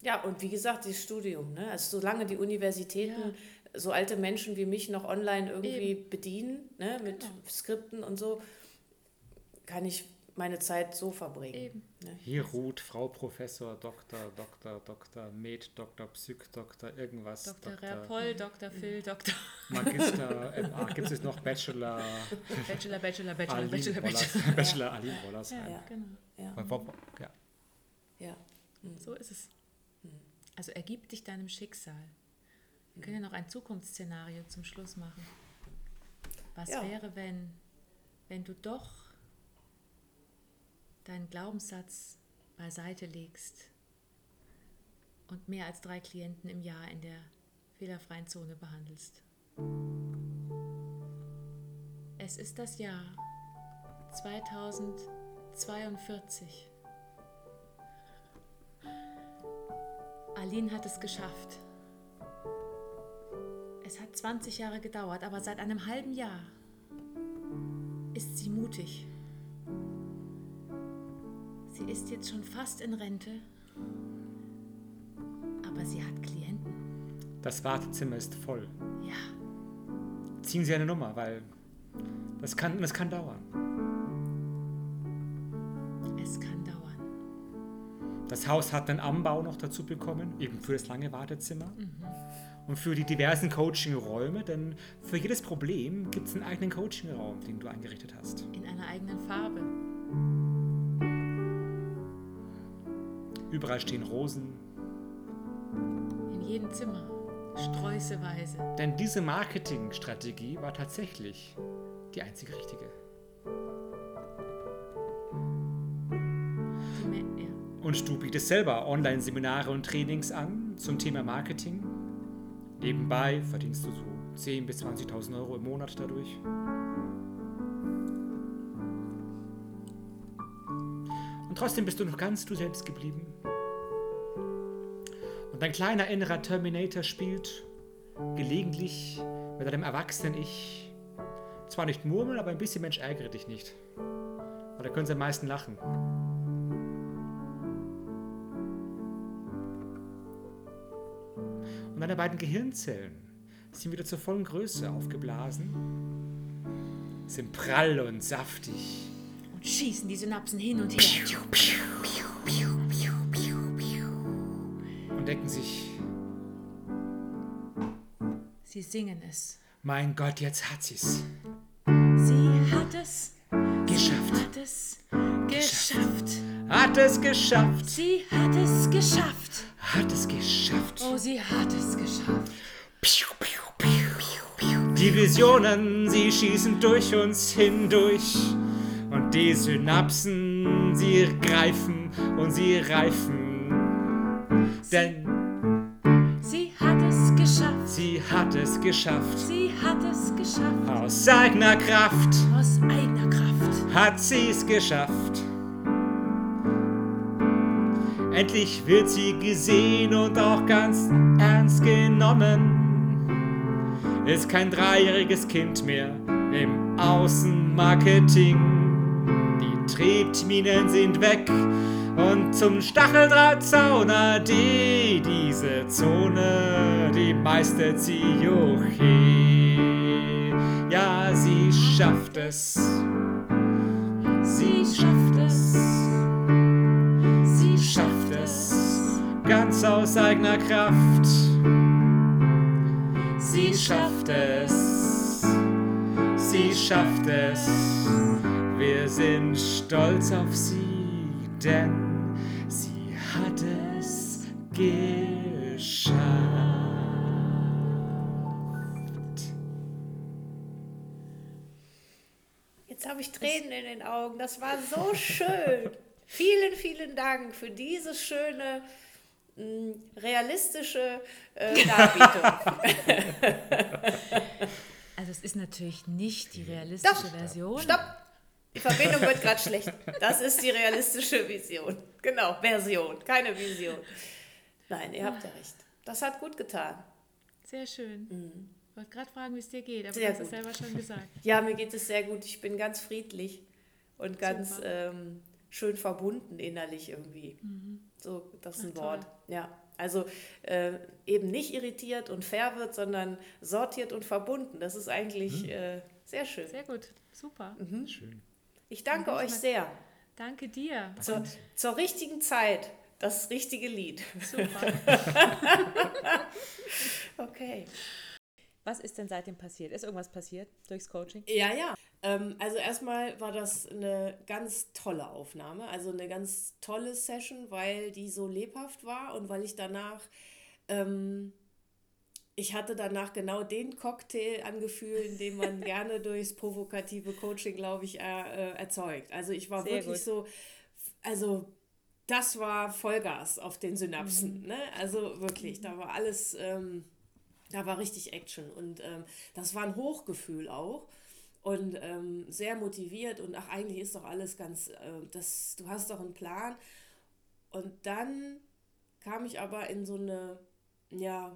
ja, 0.04 0.22
und 0.24 0.42
wie 0.44 0.50
gesagt, 0.50 0.86
das 0.86 1.02
Studium, 1.02 1.54
ne? 1.54 1.72
Also 1.72 2.00
solange 2.00 2.26
die 2.28 2.38
Universitäten 2.38 3.34
so 3.74 3.92
alte 3.92 4.16
Menschen 4.18 4.56
wie 4.56 4.66
mich 4.66 4.90
noch 4.90 5.04
online 5.06 5.52
irgendwie 5.52 5.96
bedienen, 5.96 6.70
ne? 6.78 7.00
mit 7.04 7.20
Genau. 7.22 7.32
Skripten 7.48 8.04
und 8.04 8.18
so, 8.18 8.42
kann 9.66 9.86
ich 9.86 10.06
meine 10.36 10.58
Zeit 10.60 10.96
so 10.96 11.12
verbringen. 11.12 11.54
Eben. 11.54 11.82
Ne? 12.04 12.16
Hier 12.24 12.46
ruht 12.46 12.80
Frau 12.80 13.10
Professor, 13.10 13.76
Doktor, 13.76 14.32
Doktor, 14.38 14.80
Doktor, 14.86 15.32
Med, 15.32 15.70
Doktor, 15.78 16.08
Psych, 16.14 16.48
Doktor, 16.54 16.98
irgendwas. 16.98 17.44
Dr. 17.44 17.74
Rapol, 17.84 18.34
Dr. 18.36 18.72
Phil, 18.72 19.02
Dr. 19.02 19.34
Magister, 19.68 20.54
MA, 20.72 20.86
gibt 20.94 21.12
es 21.12 21.22
noch 21.22 21.40
Bachelor, 21.42 22.02
Bachelor, 22.68 23.00
Bachelor, 23.00 23.34
Bachelor, 23.36 23.56
Aline 23.58 23.70
Bachelor, 23.72 24.04
Wollers, 24.04 24.34
Bachelor. 24.34 24.52
Bachelor 24.56 24.94
Aline 24.94 25.18
Wollers. 25.26 25.52
Ja, 25.52 25.70
Ja. 25.70 25.84
genau. 25.88 26.06
Ja, 26.38 26.54
ja. 27.20 27.30
ja. 28.20 28.38
So 28.98 29.14
ist 29.14 29.32
es. 29.32 29.50
Also 30.56 30.72
ergib 30.72 31.10
dich 31.10 31.24
deinem 31.24 31.50
Schicksal. 31.50 32.02
Wir 33.00 33.06
können 33.06 33.22
ja 33.24 33.30
noch 33.30 33.34
ein 33.34 33.48
Zukunftsszenario 33.48 34.44
zum 34.50 34.66
Schluss 34.66 34.98
machen. 34.98 35.26
Was 36.56 36.68
Ja. 36.68 36.84
wäre, 36.84 37.16
wenn, 37.16 37.50
wenn 38.28 38.44
du 38.44 38.54
doch 38.54 38.92
deinen 41.06 41.30
Glaubenssatz 41.30 42.18
beiseite 42.58 43.06
legst 43.06 43.72
und 45.30 45.48
mehr 45.48 45.66
als 45.66 45.80
drei 45.80 46.02
Klienten 46.02 46.50
im 46.50 46.62
Jahr 46.62 46.92
in 46.92 47.00
der 47.00 47.22
fehlerfreien 47.78 48.28
Zone 48.28 48.58
behandelst? 48.58 49.24
Es 52.18 52.36
ist 52.36 52.60
das 52.60 52.80
Jahr 52.80 53.16
2042. 54.12 56.70
Aline 60.36 60.70
hat 60.74 60.86
es 60.86 61.00
geschafft. 61.00 61.60
Es 63.90 64.00
hat 64.00 64.16
20 64.16 64.60
Jahre 64.60 64.80
gedauert, 64.80 65.24
aber 65.24 65.42
seit 65.42 65.58
einem 65.58 65.88
halben 65.88 66.14
Jahr 66.14 66.42
ist 68.14 68.38
sie 68.38 68.48
mutig. 68.48 69.08
Sie 71.70 71.92
ist 71.92 72.12
jetzt 72.12 72.30
schon 72.30 72.44
fast 72.44 72.82
in 72.82 72.94
Rente, 72.94 73.32
aber 75.68 75.84
sie 75.84 76.04
hat 76.04 76.22
Klienten. 76.22 76.72
Das 77.42 77.64
Wartezimmer 77.64 78.18
ist 78.18 78.36
voll. 78.36 78.68
Ja, 79.02 79.16
Ziehen 80.44 80.64
Sie 80.64 80.76
eine 80.76 80.86
Nummer, 80.86 81.16
weil 81.16 81.42
das 82.42 82.56
kann, 82.56 82.80
das 82.80 82.94
kann 82.94 83.10
dauern. 83.10 83.40
es 86.22 86.40
kann 86.40 86.64
dauern. 86.64 88.28
Das 88.28 88.48
Haus 88.48 88.72
hat 88.72 88.88
einen 88.92 89.00
Anbau 89.00 89.42
noch 89.42 89.56
dazu 89.56 89.84
bekommen, 89.84 90.36
eben 90.40 90.60
für 90.60 90.74
das 90.74 90.88
lange 90.88 91.12
Wartezimmer. 91.12 91.74
Und 92.70 92.78
für 92.78 92.94
die 92.94 93.04
diversen 93.04 93.50
Coaching-Räume, 93.50 94.44
denn 94.44 94.76
für 95.02 95.18
jedes 95.18 95.42
Problem 95.42 96.12
gibt 96.12 96.28
es 96.28 96.36
einen 96.36 96.44
eigenen 96.44 96.70
Coaching-Raum, 96.70 97.40
den 97.42 97.60
du 97.60 97.68
eingerichtet 97.68 98.14
hast. 98.16 98.46
In 98.54 98.64
einer 98.64 98.88
eigenen 98.88 99.20
Farbe. 99.22 99.60
Überall 103.50 103.80
stehen 103.80 104.04
Rosen. 104.04 104.54
In 106.36 106.42
jedem 106.44 106.72
Zimmer. 106.72 107.10
Sträußeweise. 107.58 108.60
Denn 108.78 108.96
diese 108.96 109.22
Marketingstrategie 109.22 110.58
war 110.62 110.72
tatsächlich 110.72 111.56
die 112.14 112.22
einzige 112.22 112.56
richtige. 112.56 112.86
Und 117.82 118.08
du 118.08 118.20
bietest 118.20 118.48
selber 118.48 118.88
Online-Seminare 118.88 119.72
und 119.72 119.88
Trainings 119.88 120.32
an 120.32 120.76
zum 120.78 121.00
Thema 121.00 121.24
Marketing. 121.24 121.89
Nebenbei 122.82 123.42
verdienst 123.42 123.86
du 123.86 123.92
so 123.92 124.50
10.000 124.50 124.66
bis 124.66 124.84
20.000 124.84 125.36
Euro 125.36 125.58
im 125.58 125.64
Monat 125.64 126.00
dadurch. 126.00 126.38
Und 131.50 131.58
trotzdem 131.58 131.84
bist 131.84 132.00
du 132.00 132.06
noch 132.06 132.18
ganz 132.18 132.46
du 132.46 132.56
selbst 132.56 132.86
geblieben. 132.86 133.26
Und 135.52 135.62
dein 135.62 135.74
kleiner 135.74 136.08
innerer 136.08 136.42
Terminator 136.42 137.04
spielt 137.04 137.66
gelegentlich 138.36 139.22
mit 139.58 139.68
deinem 139.68 139.84
erwachsenen 139.84 140.36
Ich 140.36 140.90
zwar 141.68 141.86
nicht 141.86 142.06
murmeln, 142.06 142.40
aber 142.40 142.52
ein 142.52 142.58
bisschen 142.58 142.82
Mensch 142.82 143.00
ärgere 143.00 143.30
dich 143.30 143.48
nicht. 143.48 143.76
Weil 143.96 144.84
da 144.84 144.90
können 144.90 145.06
sie 145.06 145.14
am 145.14 145.20
meisten 145.20 145.48
lachen. 145.48 145.78
Und 152.10 152.18
deine 152.18 152.28
beiden 152.28 152.40
Gehirnzellen 152.40 153.12
sind 153.72 153.92
wieder 153.92 154.04
zur 154.04 154.18
vollen 154.18 154.44
Größe 154.44 154.90
aufgeblasen, 154.90 155.70
sind 157.28 157.52
prall 157.52 158.00
und 158.00 158.24
saftig 158.24 159.12
Und 159.54 159.64
schießen 159.64 160.10
die 160.10 160.16
Synapsen 160.16 160.58
hin 160.58 160.82
und 160.82 160.92
her. 160.92 161.28
und 165.16 165.28
denken 165.28 165.48
sich, 165.48 165.88
Sie 168.64 168.82
singen 168.82 169.22
es. 169.30 169.60
mein 169.84 170.16
Gott, 170.16 170.40
jetzt 170.40 170.68
hat 170.72 170.82
sie's. 170.82 171.24
Sie 171.86 172.72
hat 172.72 172.96
es. 173.00 173.36
Geschafft. 173.86 174.34
Hat 174.34 174.58
es 174.58 174.98
geschafft. 175.48 176.30
Hat 176.70 176.98
es 176.98 177.22
geschafft. 177.22 177.88
Sie 177.88 178.26
hat 178.32 178.56
es 178.56 178.90
geschafft. 178.90 179.69
Hat 179.96 180.12
es 180.12 180.28
geschafft. 180.28 181.02
Oh, 181.02 181.18
sie 181.18 181.40
hat 181.40 181.74
es 181.74 181.98
geschafft. 181.98 182.52
Die 184.98 185.16
Visionen, 185.16 186.10
sie 186.10 186.32
schießen 186.32 186.80
durch 186.80 187.16
uns 187.16 187.52
hindurch. 187.52 188.36
Und 189.10 189.32
die 189.34 189.54
Synapsen, 189.54 190.94
sie 190.94 191.28
greifen 191.42 192.12
und 192.38 192.52
sie 192.52 192.78
reifen. 192.78 193.72
Denn 194.92 195.26
Sie 196.42 196.72
hat 196.80 197.02
es 197.02 197.36
geschafft. 197.36 197.88
sie 197.88 198.22
hat 198.32 198.56
es 198.56 198.80
geschafft. 198.82 199.40
Sie 199.40 199.72
hat 199.84 200.04
es 200.04 200.36
geschafft. 200.36 200.90
Aus 200.90 201.28
eigener 201.28 201.76
Kraft 201.76 202.36
Aus 202.58 202.80
eigener 202.84 203.28
Kraft. 203.30 203.94
hat 203.94 204.20
sie 204.20 204.50
es 204.50 204.66
geschafft. 204.66 205.42
Endlich 208.34 208.84
wird 208.86 209.10
sie 209.10 209.38
gesehen 209.40 210.14
und 210.14 210.38
auch 210.38 210.66
ganz 210.66 211.10
ernst 211.40 211.84
genommen. 211.84 212.78
Ist 214.26 214.48
kein 214.48 214.70
dreijähriges 214.70 215.48
Kind 215.48 215.84
mehr 215.84 216.16
im 216.54 217.00
Außenmarketing. 217.00 218.58
Die 219.60 219.94
Triebminen 219.94 220.88
sind 220.90 221.20
weg 221.20 221.50
und 222.16 222.54
zum 222.54 222.82
Stacheldrahtzauner 222.82 224.40
die 224.40 225.22
diese 225.22 225.88
Zone, 225.88 227.12
die 227.16 227.34
meistert 227.34 228.00
sie 228.00 228.22
juche. 228.42 229.40
Ja, 230.92 231.34
sie 231.34 231.72
schafft 231.72 232.38
es. 232.38 232.80
Sie 234.44 234.86
schafft 234.86 235.36
es. 235.46 236.09
Ganz 239.50 239.84
aus 239.84 240.16
eigener 240.16 240.60
Kraft. 240.60 241.26
Sie 243.40 243.74
schafft 243.74 244.30
es. 244.30 245.42
Sie 246.36 246.72
schafft 246.72 247.26
es. 247.26 247.68
Wir 248.78 249.10
sind 249.10 249.56
stolz 249.58 250.32
auf 250.32 250.56
sie, 250.56 251.32
denn 251.64 252.38
sie 252.68 253.18
hat 253.34 253.60
es 253.98 254.46
geschafft. 254.72 256.14
Jetzt 262.88 263.10
habe 263.10 263.22
ich 263.22 263.32
Tränen 263.32 263.72
in 263.72 263.86
den 263.86 264.04
Augen. 264.04 264.38
Das 264.38 264.62
war 264.62 264.78
so 264.78 265.16
schön. 265.16 265.90
vielen, 266.28 266.76
vielen 266.76 267.16
Dank 267.16 267.56
für 267.56 267.72
diese 267.72 268.14
schöne, 268.14 268.84
realistische 270.16 271.22
äh, 271.56 271.86
Darbietung. 271.88 272.44
Also 275.16 275.32
es 275.32 275.40
ist 275.40 275.56
natürlich 275.56 276.08
nicht 276.08 276.56
die 276.56 276.64
realistische 276.64 277.14
Doch, 277.14 277.38
Version. 277.38 277.82
Stopp! 277.82 278.02
Die 278.74 278.80
Verbindung 278.80 279.22
wird 279.22 279.42
gerade 279.42 279.60
schlecht. 279.60 279.92
Das 280.20 280.42
ist 280.42 280.62
die 280.62 280.70
realistische 280.70 281.48
Vision. 281.48 281.98
Genau, 282.22 282.56
Version, 282.62 283.24
keine 283.24 283.58
Vision. 283.58 283.98
Nein, 284.90 285.14
ihr 285.14 285.26
habt 285.26 285.44
ja 285.44 285.50
recht. 285.50 285.76
Das 286.06 286.22
hat 286.22 286.40
gut 286.40 286.56
getan. 286.56 287.04
Sehr 287.64 287.86
schön. 287.86 288.70
Ich 288.90 288.96
wollte 288.98 289.10
gerade 289.10 289.32
fragen, 289.32 289.56
wie 289.56 289.60
es 289.60 289.70
dir 289.70 289.82
geht, 289.82 290.06
aber 290.06 290.14
Sehr 290.14 290.32
du 290.32 290.34
hast 290.34 290.42
es 290.42 290.50
selber 290.50 290.74
schon 290.74 290.96
gesagt. 290.96 291.28
Ja, 291.44 291.62
mir 291.62 291.76
geht 291.76 291.94
es 291.94 292.08
sehr 292.08 292.24
gut. 292.24 292.46
Ich 292.46 292.62
bin 292.62 292.78
ganz 292.78 293.00
friedlich 293.00 293.64
und 294.18 294.40
ganz 294.40 294.80
ähm, 294.84 295.42
schön 295.70 295.98
verbunden 295.98 296.60
innerlich 296.60 297.10
irgendwie. 297.10 297.60
So, 298.22 298.52
das 298.62 298.78
ist 298.78 298.86
ein 298.86 298.94
Ach. 298.98 299.02
Wort. 299.02 299.28
Ja, 299.48 299.70
also 299.98 300.26
äh, 300.64 300.94
eben 301.26 301.52
nicht 301.52 301.74
irritiert 301.74 302.30
und 302.30 302.46
verwirrt, 302.46 302.96
sondern 302.96 303.38
sortiert 303.62 304.14
und 304.14 304.26
verbunden. 304.26 304.80
Das 304.80 304.96
ist 304.96 305.10
eigentlich 305.10 305.70
äh, 305.70 306.02
sehr 306.26 306.46
schön. 306.46 306.68
Sehr 306.68 306.84
gut, 306.84 307.10
super. 307.32 307.76
Schön. 308.06 308.42
Ich 308.90 309.04
danke 309.04 309.34
euch 309.34 309.52
sehr. 309.52 309.92
Danke 310.36 310.70
dir. 310.70 311.14
Zur, 311.20 311.44
zur 311.76 311.98
richtigen 311.98 312.42
Zeit 312.42 312.92
das 313.20 313.50
richtige 313.50 313.90
Lied. 313.90 314.24
Super. 314.42 314.94
Okay. 317.38 317.86
Was 318.84 319.00
ist 319.00 319.18
denn 319.18 319.28
seitdem 319.28 319.58
passiert? 319.58 319.92
Ist 319.92 320.04
irgendwas 320.04 320.32
passiert 320.32 320.70
durchs 320.88 321.10
Coaching? 321.10 321.44
Ja, 321.48 321.74
ja. 321.74 321.96
Ähm, 322.22 322.56
also 322.60 322.78
erstmal 322.78 323.40
war 323.40 323.52
das 323.52 323.88
eine 323.88 324.38
ganz 324.46 324.92
tolle 324.94 325.30
Aufnahme, 325.30 325.88
also 325.88 326.12
eine 326.12 326.28
ganz 326.28 326.76
tolle 326.82 327.16
Session, 327.16 327.70
weil 327.70 328.12
die 328.12 328.28
so 328.30 328.48
lebhaft 328.48 329.06
war 329.06 329.36
und 329.36 329.48
weil 329.48 329.64
ich 329.64 329.76
danach, 329.76 330.22
ähm, 330.90 331.54
ich 332.56 332.74
hatte 332.74 332.96
danach 332.96 333.32
genau 333.32 333.64
den 333.64 333.96
Cocktail 333.96 334.64
an 334.64 334.82
Gefühlen, 334.82 335.38
den 335.38 335.56
man 335.56 335.82
gerne 335.82 336.20
durchs 336.20 336.54
provokative 336.54 337.32
Coaching, 337.34 337.76
glaube 337.76 338.04
ich, 338.04 338.20
äh, 338.20 338.72
erzeugt. 338.72 339.32
Also 339.32 339.54
ich 339.54 339.70
war 339.70 339.84
Sehr 339.84 339.94
wirklich 339.94 340.16
gut. 340.16 340.24
so, 340.24 340.48
also 341.22 341.72
das 342.28 342.60
war 342.60 342.92
Vollgas 342.92 343.60
auf 343.60 343.78
den 343.78 343.96
Synapsen. 343.98 344.62
Ne? 344.62 344.78
Also 344.98 345.40
wirklich, 345.42 345.82
da 345.82 345.98
war 345.98 346.12
alles, 346.12 346.54
ähm, 346.60 347.06
da 347.72 347.86
war 347.86 347.98
richtig 347.98 348.34
Action 348.34 348.70
und 348.72 349.00
ähm, 349.02 349.24
das 349.54 349.76
war 349.76 349.84
ein 349.84 349.96
Hochgefühl 349.96 350.70
auch 350.70 351.08
und 351.62 351.98
ähm, 352.02 352.46
sehr 352.50 352.76
motiviert 352.76 353.40
und 353.40 353.56
ach, 353.56 353.70
eigentlich 353.70 354.00
ist 354.00 354.16
doch 354.16 354.24
alles 354.24 354.58
ganz, 354.58 354.90
äh, 354.90 355.26
das, 355.32 355.76
du 355.78 355.88
hast 355.88 356.10
doch 356.10 356.20
einen 356.20 356.34
Plan. 356.34 356.76
Und 357.72 357.94
dann 358.04 358.58
kam 359.20 359.46
ich 359.46 359.60
aber 359.60 359.90
in 359.90 360.06
so 360.06 360.16
eine, 360.16 360.60
ja, 361.12 361.56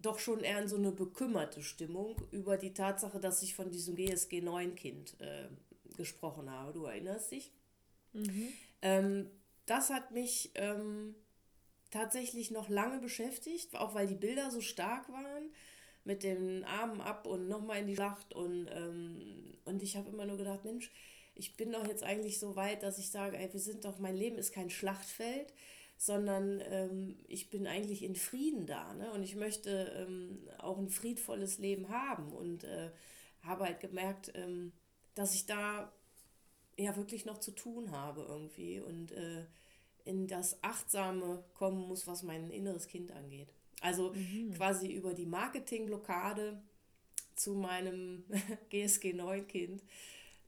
doch 0.00 0.18
schon 0.18 0.40
eher 0.40 0.62
in 0.62 0.68
so 0.68 0.76
eine 0.76 0.92
bekümmerte 0.92 1.62
Stimmung 1.62 2.16
über 2.30 2.56
die 2.56 2.72
Tatsache, 2.72 3.20
dass 3.20 3.42
ich 3.42 3.54
von 3.54 3.70
diesem 3.70 3.96
GSG 3.96 4.40
9 4.40 4.74
Kind 4.74 5.20
äh, 5.20 5.48
gesprochen 5.96 6.50
habe. 6.50 6.72
Du 6.72 6.84
erinnerst 6.84 7.32
dich? 7.32 7.50
Ähm, 8.82 9.30
das 9.66 9.90
hat 9.90 10.10
mich 10.12 10.50
ähm, 10.54 11.14
tatsächlich 11.90 12.50
noch 12.50 12.68
lange 12.68 13.00
beschäftigt, 13.00 13.76
auch 13.76 13.94
weil 13.94 14.06
die 14.06 14.14
Bilder 14.14 14.50
so 14.50 14.60
stark 14.60 15.08
waren, 15.10 15.50
mit 16.04 16.22
den 16.22 16.64
Armen 16.64 17.00
ab 17.00 17.26
und 17.26 17.48
nochmal 17.48 17.80
in 17.80 17.86
die 17.86 17.94
Schlacht. 17.94 18.32
Und, 18.34 18.68
ähm, 18.72 19.58
und 19.64 19.82
ich 19.82 19.96
habe 19.96 20.08
immer 20.08 20.26
nur 20.26 20.38
gedacht, 20.38 20.64
Mensch, 20.64 20.90
ich 21.34 21.56
bin 21.56 21.72
doch 21.72 21.86
jetzt 21.86 22.02
eigentlich 22.02 22.38
so 22.38 22.56
weit, 22.56 22.82
dass 22.82 22.98
ich 22.98 23.10
sage, 23.10 23.38
ey, 23.38 23.52
wir 23.52 23.60
sind 23.60 23.84
doch, 23.84 23.98
mein 23.98 24.16
Leben 24.16 24.38
ist 24.38 24.52
kein 24.52 24.70
Schlachtfeld, 24.70 25.52
sondern 25.96 26.62
ähm, 26.70 27.18
ich 27.28 27.50
bin 27.50 27.66
eigentlich 27.66 28.02
in 28.02 28.16
Frieden 28.16 28.66
da. 28.66 28.94
Ne? 28.94 29.12
Und 29.12 29.22
ich 29.22 29.36
möchte 29.36 29.92
ähm, 29.96 30.48
auch 30.58 30.78
ein 30.78 30.88
friedvolles 30.88 31.58
Leben 31.58 31.88
haben 31.90 32.32
und 32.32 32.64
äh, 32.64 32.90
habe 33.42 33.64
halt 33.64 33.80
gemerkt, 33.80 34.32
ähm, 34.34 34.72
dass 35.14 35.34
ich 35.34 35.46
da 35.46 35.92
ja 36.78 36.96
wirklich 36.96 37.26
noch 37.26 37.38
zu 37.38 37.50
tun 37.50 37.90
habe 37.90 38.22
irgendwie 38.26 38.80
und 38.80 39.12
äh, 39.12 39.44
in 40.10 40.26
das 40.26 40.62
Achtsame 40.62 41.44
kommen 41.54 41.86
muss, 41.86 42.06
was 42.06 42.24
mein 42.24 42.50
inneres 42.50 42.88
Kind 42.88 43.12
angeht. 43.12 43.48
Also 43.80 44.12
mhm. 44.12 44.52
quasi 44.54 44.92
über 44.92 45.14
die 45.14 45.24
Marketingblockade 45.24 46.60
zu 47.36 47.54
meinem 47.54 48.24
GSG 48.70 49.12
9 49.12 49.46
Kind. 49.46 49.82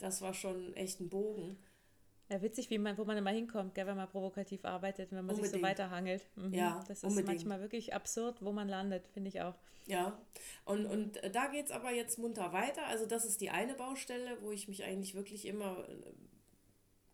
Das 0.01 0.21
war 0.21 0.35
schon 0.35 0.75
echt 0.75 1.01
ein 1.01 1.09
Bogen. 1.09 1.57
Ja, 2.29 2.43
witzig, 2.43 2.71
wie 2.71 2.79
man, 2.79 2.99
wo 2.99 3.05
man 3.05 3.17
immer 3.17 3.31
hinkommt, 3.31 3.75
gell, 3.75 3.87
wenn 3.87 3.97
man 3.97 4.09
provokativ 4.09 4.65
arbeitet, 4.65 5.13
wenn 5.13 5.19
man 5.19 5.37
unbedingt. 5.37 5.53
sich 5.53 5.61
so 5.61 5.67
weiterhangelt. 5.67 6.27
Mhm. 6.35 6.55
Ja, 6.55 6.81
das 6.89 6.99
ist 6.99 7.05
unbedingt. 7.05 7.29
manchmal 7.29 7.61
wirklich 7.61 7.95
absurd, 7.95 8.43
wo 8.43 8.53
man 8.53 8.69
landet, 8.69 9.07
finde 9.09 9.29
ich 9.29 9.43
auch. 9.43 9.55
Ja, 9.87 10.19
und, 10.65 10.87
und 10.87 11.21
da 11.33 11.47
geht 11.49 11.67
es 11.67 11.71
aber 11.73 11.93
jetzt 11.93 12.19
munter 12.19 12.53
weiter. 12.53 12.87
Also 12.87 13.07
das 13.07 13.25
ist 13.25 13.41
die 13.41 13.51
eine 13.51 13.75
Baustelle, 13.75 14.39
wo 14.41 14.51
ich 14.51 14.67
mich 14.67 14.85
eigentlich 14.85 15.15
wirklich 15.15 15.47
immer 15.47 15.85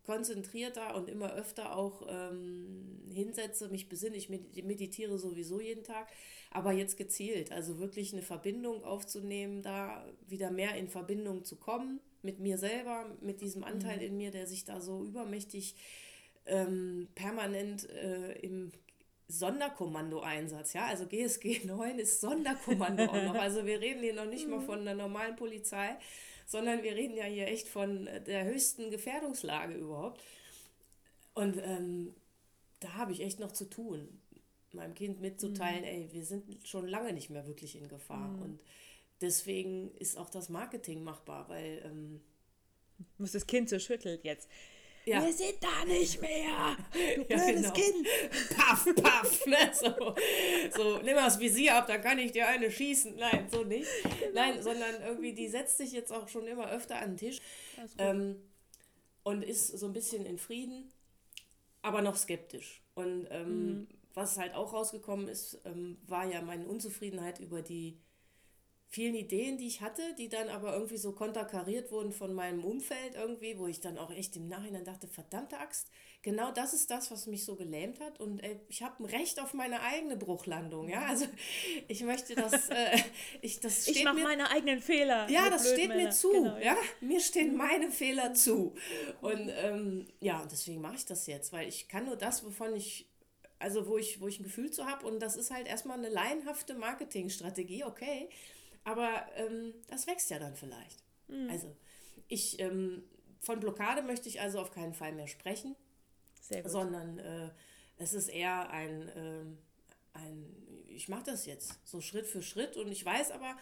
konzentrierter 0.09 0.95
und 0.95 1.07
immer 1.07 1.35
öfter 1.35 1.77
auch 1.77 2.01
ähm, 2.09 2.99
hinsetze, 3.13 3.69
mich 3.69 3.89
besinne. 3.89 4.17
Ich 4.17 4.27
meditiere 4.27 5.19
sowieso 5.19 5.61
jeden 5.61 5.83
Tag, 5.83 6.07
aber 6.49 6.71
jetzt 6.71 6.97
gezielt. 6.97 7.51
Also 7.51 7.77
wirklich 7.77 8.11
eine 8.11 8.23
Verbindung 8.23 8.83
aufzunehmen, 8.83 9.61
da 9.61 10.03
wieder 10.27 10.49
mehr 10.49 10.73
in 10.73 10.87
Verbindung 10.87 11.45
zu 11.45 11.57
kommen 11.57 11.99
mit 12.23 12.39
mir 12.39 12.57
selber, 12.57 13.05
mit 13.21 13.39
diesem 13.41 13.63
Anteil 13.63 13.97
mhm. 13.97 14.03
in 14.03 14.17
mir, 14.17 14.31
der 14.31 14.47
sich 14.47 14.65
da 14.65 14.81
so 14.81 15.03
übermächtig 15.05 15.75
ähm, 16.47 17.07
permanent 17.13 17.87
äh, 17.91 18.31
im 18.39 18.71
Sonderkommando-Einsatz, 19.27 20.73
ja, 20.73 20.87
also 20.87 21.05
GSG 21.05 21.65
9 21.65 21.99
ist 21.99 22.19
Sonderkommando 22.19 23.03
auch 23.03 23.23
noch. 23.25 23.35
Also 23.39 23.63
wir 23.67 23.79
reden 23.79 24.01
hier 24.01 24.15
noch 24.15 24.25
nicht 24.25 24.47
mal 24.47 24.57
mhm. 24.57 24.65
von 24.65 24.85
der 24.85 24.95
normalen 24.95 25.35
Polizei, 25.35 25.97
sondern 26.49 26.81
wir 26.81 26.95
reden 26.95 27.15
ja 27.15 27.25
hier 27.25 27.47
echt 27.47 27.67
von 27.67 28.07
äh, 28.07 28.23
der 28.23 28.43
höchsten 28.45 28.89
Gefährdungslage 28.89 29.75
überhaupt. 29.75 30.23
Und 31.35 31.57
ähm, 31.63 32.15
da 32.79 32.95
habe 32.95 33.11
ich 33.11 33.21
echt 33.21 33.39
noch 33.39 33.51
zu 33.51 33.69
tun, 33.69 34.19
meinem 34.73 34.95
Kind 34.95 35.21
mitzuteilen, 35.21 35.81
mhm. 35.81 35.87
ey, 35.87 36.09
wir 36.11 36.25
sind 36.25 36.67
schon 36.67 36.87
lange 36.87 37.13
nicht 37.13 37.29
mehr 37.29 37.45
wirklich 37.45 37.75
in 37.75 37.87
Gefahr. 37.87 38.29
Mhm. 38.29 38.41
Und 38.41 38.63
deswegen 39.21 39.91
ist 39.97 40.17
auch 40.17 40.29
das 40.31 40.49
Marketing 40.49 41.03
machbar, 41.03 41.47
weil... 41.49 41.83
Ähm, 41.85 42.21
muss 43.19 43.31
das 43.31 43.45
Kind 43.45 43.69
so 43.69 43.77
schüttelt 43.77 44.23
jetzt. 44.23 44.49
Ja. 45.09 45.25
Wir 45.25 45.33
sind 45.33 45.55
da 45.59 45.85
nicht 45.85 46.21
mehr. 46.21 46.77
Du 47.15 47.23
blödes 47.23 47.45
ja, 47.45 47.51
genau. 47.51 47.73
Kind. 47.73 48.07
Paff, 48.55 48.85
paff. 48.95 49.45
Ne? 49.47 49.57
So, 49.73 50.15
so, 50.75 50.97
nimm 50.99 51.15
das 51.15 51.39
Visier 51.39 51.75
ab, 51.75 51.87
dann 51.87 52.01
kann 52.01 52.19
ich 52.19 52.31
dir 52.31 52.47
eine 52.47 52.69
schießen. 52.69 53.15
Nein, 53.15 53.47
so 53.51 53.63
nicht. 53.63 53.89
Genau. 54.03 54.33
Nein, 54.33 54.61
sondern 54.61 55.01
irgendwie, 55.01 55.33
die 55.33 55.47
setzt 55.47 55.77
sich 55.77 55.93
jetzt 55.93 56.13
auch 56.13 56.27
schon 56.27 56.45
immer 56.45 56.69
öfter 56.69 56.97
an 56.99 57.11
den 57.11 57.17
Tisch 57.17 57.39
ähm, 57.97 58.35
und 59.23 59.43
ist 59.43 59.67
so 59.69 59.87
ein 59.87 59.93
bisschen 59.93 60.25
in 60.27 60.37
Frieden, 60.37 60.91
aber 61.81 62.03
noch 62.03 62.15
skeptisch. 62.15 62.83
Und 62.93 63.27
ähm, 63.31 63.65
mhm. 63.65 63.87
was 64.13 64.37
halt 64.37 64.53
auch 64.53 64.73
rausgekommen 64.73 65.27
ist, 65.27 65.59
ähm, 65.65 65.97
war 66.05 66.25
ja 66.31 66.41
meine 66.41 66.67
Unzufriedenheit 66.67 67.39
über 67.39 67.63
die 67.63 67.97
vielen 68.91 69.13
Ideen, 69.13 69.57
die 69.57 69.67
ich 69.67 69.81
hatte, 69.81 70.01
die 70.17 70.29
dann 70.29 70.49
aber 70.49 70.73
irgendwie 70.73 70.97
so 70.97 71.11
konterkariert 71.11 71.91
wurden 71.91 72.11
von 72.11 72.33
meinem 72.33 72.63
Umfeld 72.63 73.13
irgendwie, 73.13 73.57
wo 73.59 73.67
ich 73.67 73.81
dann 73.81 73.99
auch 73.99 74.09
echt 74.09 74.35
im 74.35 74.47
Nachhinein 74.47 74.83
dachte, 74.83 75.07
verdammte 75.07 75.59
Axt, 75.59 75.91
genau 76.23 76.51
das 76.51 76.73
ist 76.73 76.89
das, 76.89 77.11
was 77.11 77.27
mich 77.27 77.45
so 77.45 77.55
gelähmt 77.55 77.99
hat. 77.99 78.19
Und 78.19 78.39
äh, 78.43 78.59
ich 78.67 78.81
habe 78.81 79.03
ein 79.03 79.05
Recht 79.05 79.39
auf 79.39 79.53
meine 79.53 79.81
eigene 79.81 80.17
Bruchlandung, 80.17 80.89
ja, 80.89 81.05
also 81.05 81.25
ich 81.87 82.01
möchte 82.01 82.33
das, 82.33 82.69
äh, 82.69 82.97
ich 83.41 83.59
das 83.59 83.83
steht 83.83 83.97
Ich 83.97 84.03
mache 84.03 84.21
meine 84.21 84.49
eigenen 84.49 84.81
Fehler. 84.81 85.29
Ja, 85.29 85.51
das 85.51 85.71
steht 85.71 85.89
mir 85.89 86.09
zu, 86.09 86.31
genau, 86.31 86.57
ja. 86.57 86.73
ja. 86.73 86.77
mir 86.99 87.19
stehen 87.19 87.55
meine 87.55 87.91
Fehler 87.91 88.33
zu. 88.33 88.73
Und 89.21 89.49
ähm, 89.49 90.07
ja, 90.19 90.41
und 90.41 90.51
deswegen 90.51 90.81
mache 90.81 90.95
ich 90.95 91.05
das 91.05 91.27
jetzt, 91.27 91.53
weil 91.53 91.67
ich 91.67 91.87
kann 91.89 92.05
nur 92.05 92.15
das, 92.15 92.43
wovon 92.43 92.75
ich 92.75 93.05
also 93.59 93.87
wo 93.87 93.97
ich, 93.97 94.21
wo 94.21 94.27
ich 94.27 94.39
ein 94.39 94.43
Gefühl 94.43 94.71
zu 94.71 94.85
habe 94.85 95.05
und 95.05 95.19
das 95.19 95.35
ist 95.35 95.51
halt 95.51 95.67
erstmal 95.67 95.97
eine 95.97 96.07
laienhafte 96.07 96.75
Marketingstrategie, 96.75 97.83
okay, 97.83 98.29
aber 98.89 99.25
ähm, 99.35 99.73
das 99.87 100.07
wächst 100.07 100.29
ja 100.29 100.39
dann 100.39 100.55
vielleicht. 100.55 101.03
Mhm. 101.27 101.49
Also 101.49 101.75
ich 102.27 102.59
ähm, 102.59 103.03
von 103.39 103.59
Blockade 103.59 104.01
möchte 104.01 104.29
ich 104.29 104.41
also 104.41 104.59
auf 104.59 104.71
keinen 104.71 104.93
Fall 104.93 105.13
mehr 105.13 105.27
sprechen, 105.27 105.75
sondern 106.65 107.19
äh, 107.19 107.49
es 107.97 108.13
ist 108.13 108.27
eher 108.27 108.69
ein, 108.69 109.07
äh, 109.09 110.17
ein 110.17 110.85
ich 110.87 111.07
mache 111.07 111.23
das 111.23 111.45
jetzt 111.45 111.79
so 111.85 112.01
Schritt 112.01 112.27
für 112.27 112.41
Schritt 112.41 112.75
und 112.75 112.91
ich 112.91 113.05
weiß 113.05 113.31
aber, 113.31 113.55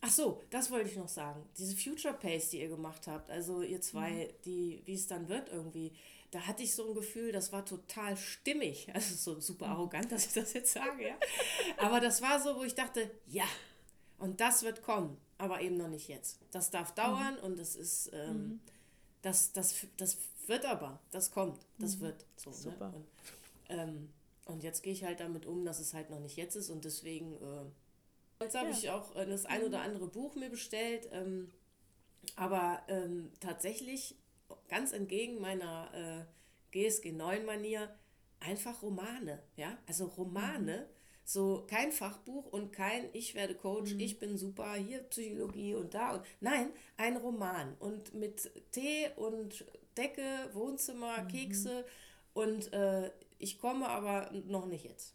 ach 0.00 0.10
so, 0.10 0.42
das 0.50 0.70
wollte 0.70 0.90
ich 0.90 0.96
noch 0.96 1.08
sagen, 1.08 1.48
diese 1.56 1.76
Future 1.76 2.14
Pace, 2.14 2.50
die 2.50 2.60
ihr 2.60 2.68
gemacht 2.68 3.06
habt, 3.06 3.30
also 3.30 3.62
ihr 3.62 3.80
zwei, 3.80 4.10
mhm. 4.10 4.42
die, 4.44 4.82
wie 4.84 4.94
es 4.94 5.06
dann 5.06 5.28
wird 5.28 5.48
irgendwie, 5.48 5.92
da 6.30 6.46
hatte 6.46 6.62
ich 6.62 6.74
so 6.74 6.88
ein 6.88 6.94
Gefühl, 6.94 7.32
das 7.32 7.52
war 7.52 7.64
total 7.64 8.16
stimmig, 8.16 8.88
also 8.94 9.14
so 9.14 9.40
super 9.40 9.66
mhm. 9.66 9.72
arrogant, 9.72 10.12
dass 10.12 10.26
ich 10.26 10.32
das 10.32 10.52
jetzt 10.52 10.72
sage, 10.72 11.08
ja, 11.08 11.16
aber 11.78 12.00
das 12.00 12.20
war 12.20 12.40
so, 12.40 12.56
wo 12.56 12.64
ich 12.64 12.74
dachte, 12.74 13.10
ja, 13.26 13.46
und 14.22 14.40
das 14.40 14.62
wird 14.62 14.82
kommen, 14.82 15.16
aber 15.36 15.60
eben 15.62 15.76
noch 15.76 15.88
nicht 15.88 16.06
jetzt. 16.06 16.38
Das 16.52 16.70
darf 16.70 16.94
dauern 16.94 17.34
mhm. 17.34 17.44
und 17.44 17.58
es 17.58 17.74
ist, 17.74 18.08
ähm, 18.12 18.36
mhm. 18.36 18.60
das, 19.20 19.52
das, 19.52 19.74
das 19.96 20.16
wird 20.46 20.64
aber, 20.64 21.00
das 21.10 21.32
kommt, 21.32 21.66
das 21.78 21.96
mhm. 21.96 22.02
wird 22.02 22.24
so. 22.36 22.50
Ne? 22.50 22.56
Super. 22.56 22.90
Ne? 22.90 22.94
Und, 22.94 23.06
ähm, 23.68 24.08
und 24.44 24.62
jetzt 24.62 24.84
gehe 24.84 24.92
ich 24.92 25.02
halt 25.02 25.18
damit 25.18 25.44
um, 25.44 25.64
dass 25.64 25.80
es 25.80 25.92
halt 25.92 26.08
noch 26.08 26.20
nicht 26.20 26.36
jetzt 26.36 26.54
ist 26.54 26.70
und 26.70 26.84
deswegen, 26.84 27.34
äh, 27.34 28.44
jetzt 28.44 28.54
habe 28.54 28.68
ja. 28.70 28.76
ich 28.76 28.90
auch 28.90 29.16
äh, 29.16 29.26
das 29.26 29.44
ein 29.44 29.64
oder 29.64 29.78
mhm. 29.78 29.84
andere 29.86 30.06
Buch 30.06 30.36
mir 30.36 30.50
bestellt, 30.50 31.08
ähm, 31.10 31.50
aber 32.36 32.80
ähm, 32.86 33.32
tatsächlich 33.40 34.14
ganz 34.68 34.92
entgegen 34.92 35.40
meiner 35.40 35.90
äh, 35.92 36.24
GSG 36.70 37.10
9 37.10 37.44
Manier 37.44 37.92
einfach 38.38 38.82
Romane, 38.82 39.42
ja, 39.56 39.76
also 39.88 40.06
Romane 40.06 40.86
mhm. 40.88 41.01
So 41.24 41.64
kein 41.68 41.92
Fachbuch 41.92 42.46
und 42.46 42.72
kein 42.72 43.08
Ich 43.12 43.34
werde 43.34 43.54
Coach, 43.54 43.94
mhm. 43.94 44.00
ich 44.00 44.18
bin 44.18 44.36
super, 44.36 44.74
hier 44.74 45.00
Psychologie 45.04 45.74
und 45.74 45.94
da 45.94 46.14
und 46.14 46.22
nein, 46.40 46.70
ein 46.96 47.16
Roman 47.16 47.76
und 47.78 48.14
mit 48.14 48.50
Tee 48.72 49.08
und 49.16 49.64
Decke, 49.96 50.50
Wohnzimmer, 50.52 51.22
mhm. 51.22 51.28
Kekse 51.28 51.84
und 52.34 52.72
äh, 52.72 53.10
ich 53.38 53.58
komme 53.58 53.88
aber 53.88 54.30
noch 54.32 54.66
nicht 54.66 54.84
jetzt. 54.84 55.14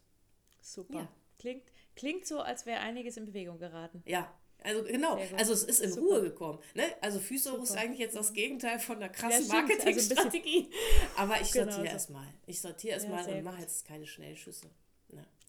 Super. 0.60 1.00
Ja. 1.00 1.08
Klingt, 1.38 1.64
klingt 1.94 2.26
so, 2.26 2.40
als 2.40 2.66
wäre 2.66 2.80
einiges 2.80 3.16
in 3.16 3.26
Bewegung 3.26 3.58
geraten. 3.58 4.02
Ja, 4.06 4.32
also 4.64 4.82
genau, 4.82 5.20
also 5.36 5.52
es 5.52 5.62
ist 5.62 5.80
in 5.80 5.92
Super. 5.92 6.06
Ruhe 6.06 6.22
gekommen. 6.22 6.58
Ne? 6.74 6.82
Also 7.00 7.20
Füße 7.20 7.56
ist 7.62 7.76
eigentlich 7.76 8.00
jetzt 8.00 8.16
das 8.16 8.32
Gegenteil 8.32 8.78
von 8.78 8.96
einer 8.96 9.08
krassen 9.08 9.46
ja, 9.46 9.58
also 9.58 9.68
Marketingstrategie. 9.68 10.70
Also 11.16 11.16
Aber 11.16 11.40
ich 11.40 11.48
sortiere 11.48 11.76
genau 11.76 11.82
erstmal. 11.84 12.26
Ich 12.46 12.60
sortiere 12.60 12.94
erstmal 12.94 13.28
ja, 13.28 13.36
und 13.36 13.44
mache 13.44 13.60
jetzt 13.60 13.86
keine 13.86 14.06
Schnellschüsse. 14.06 14.68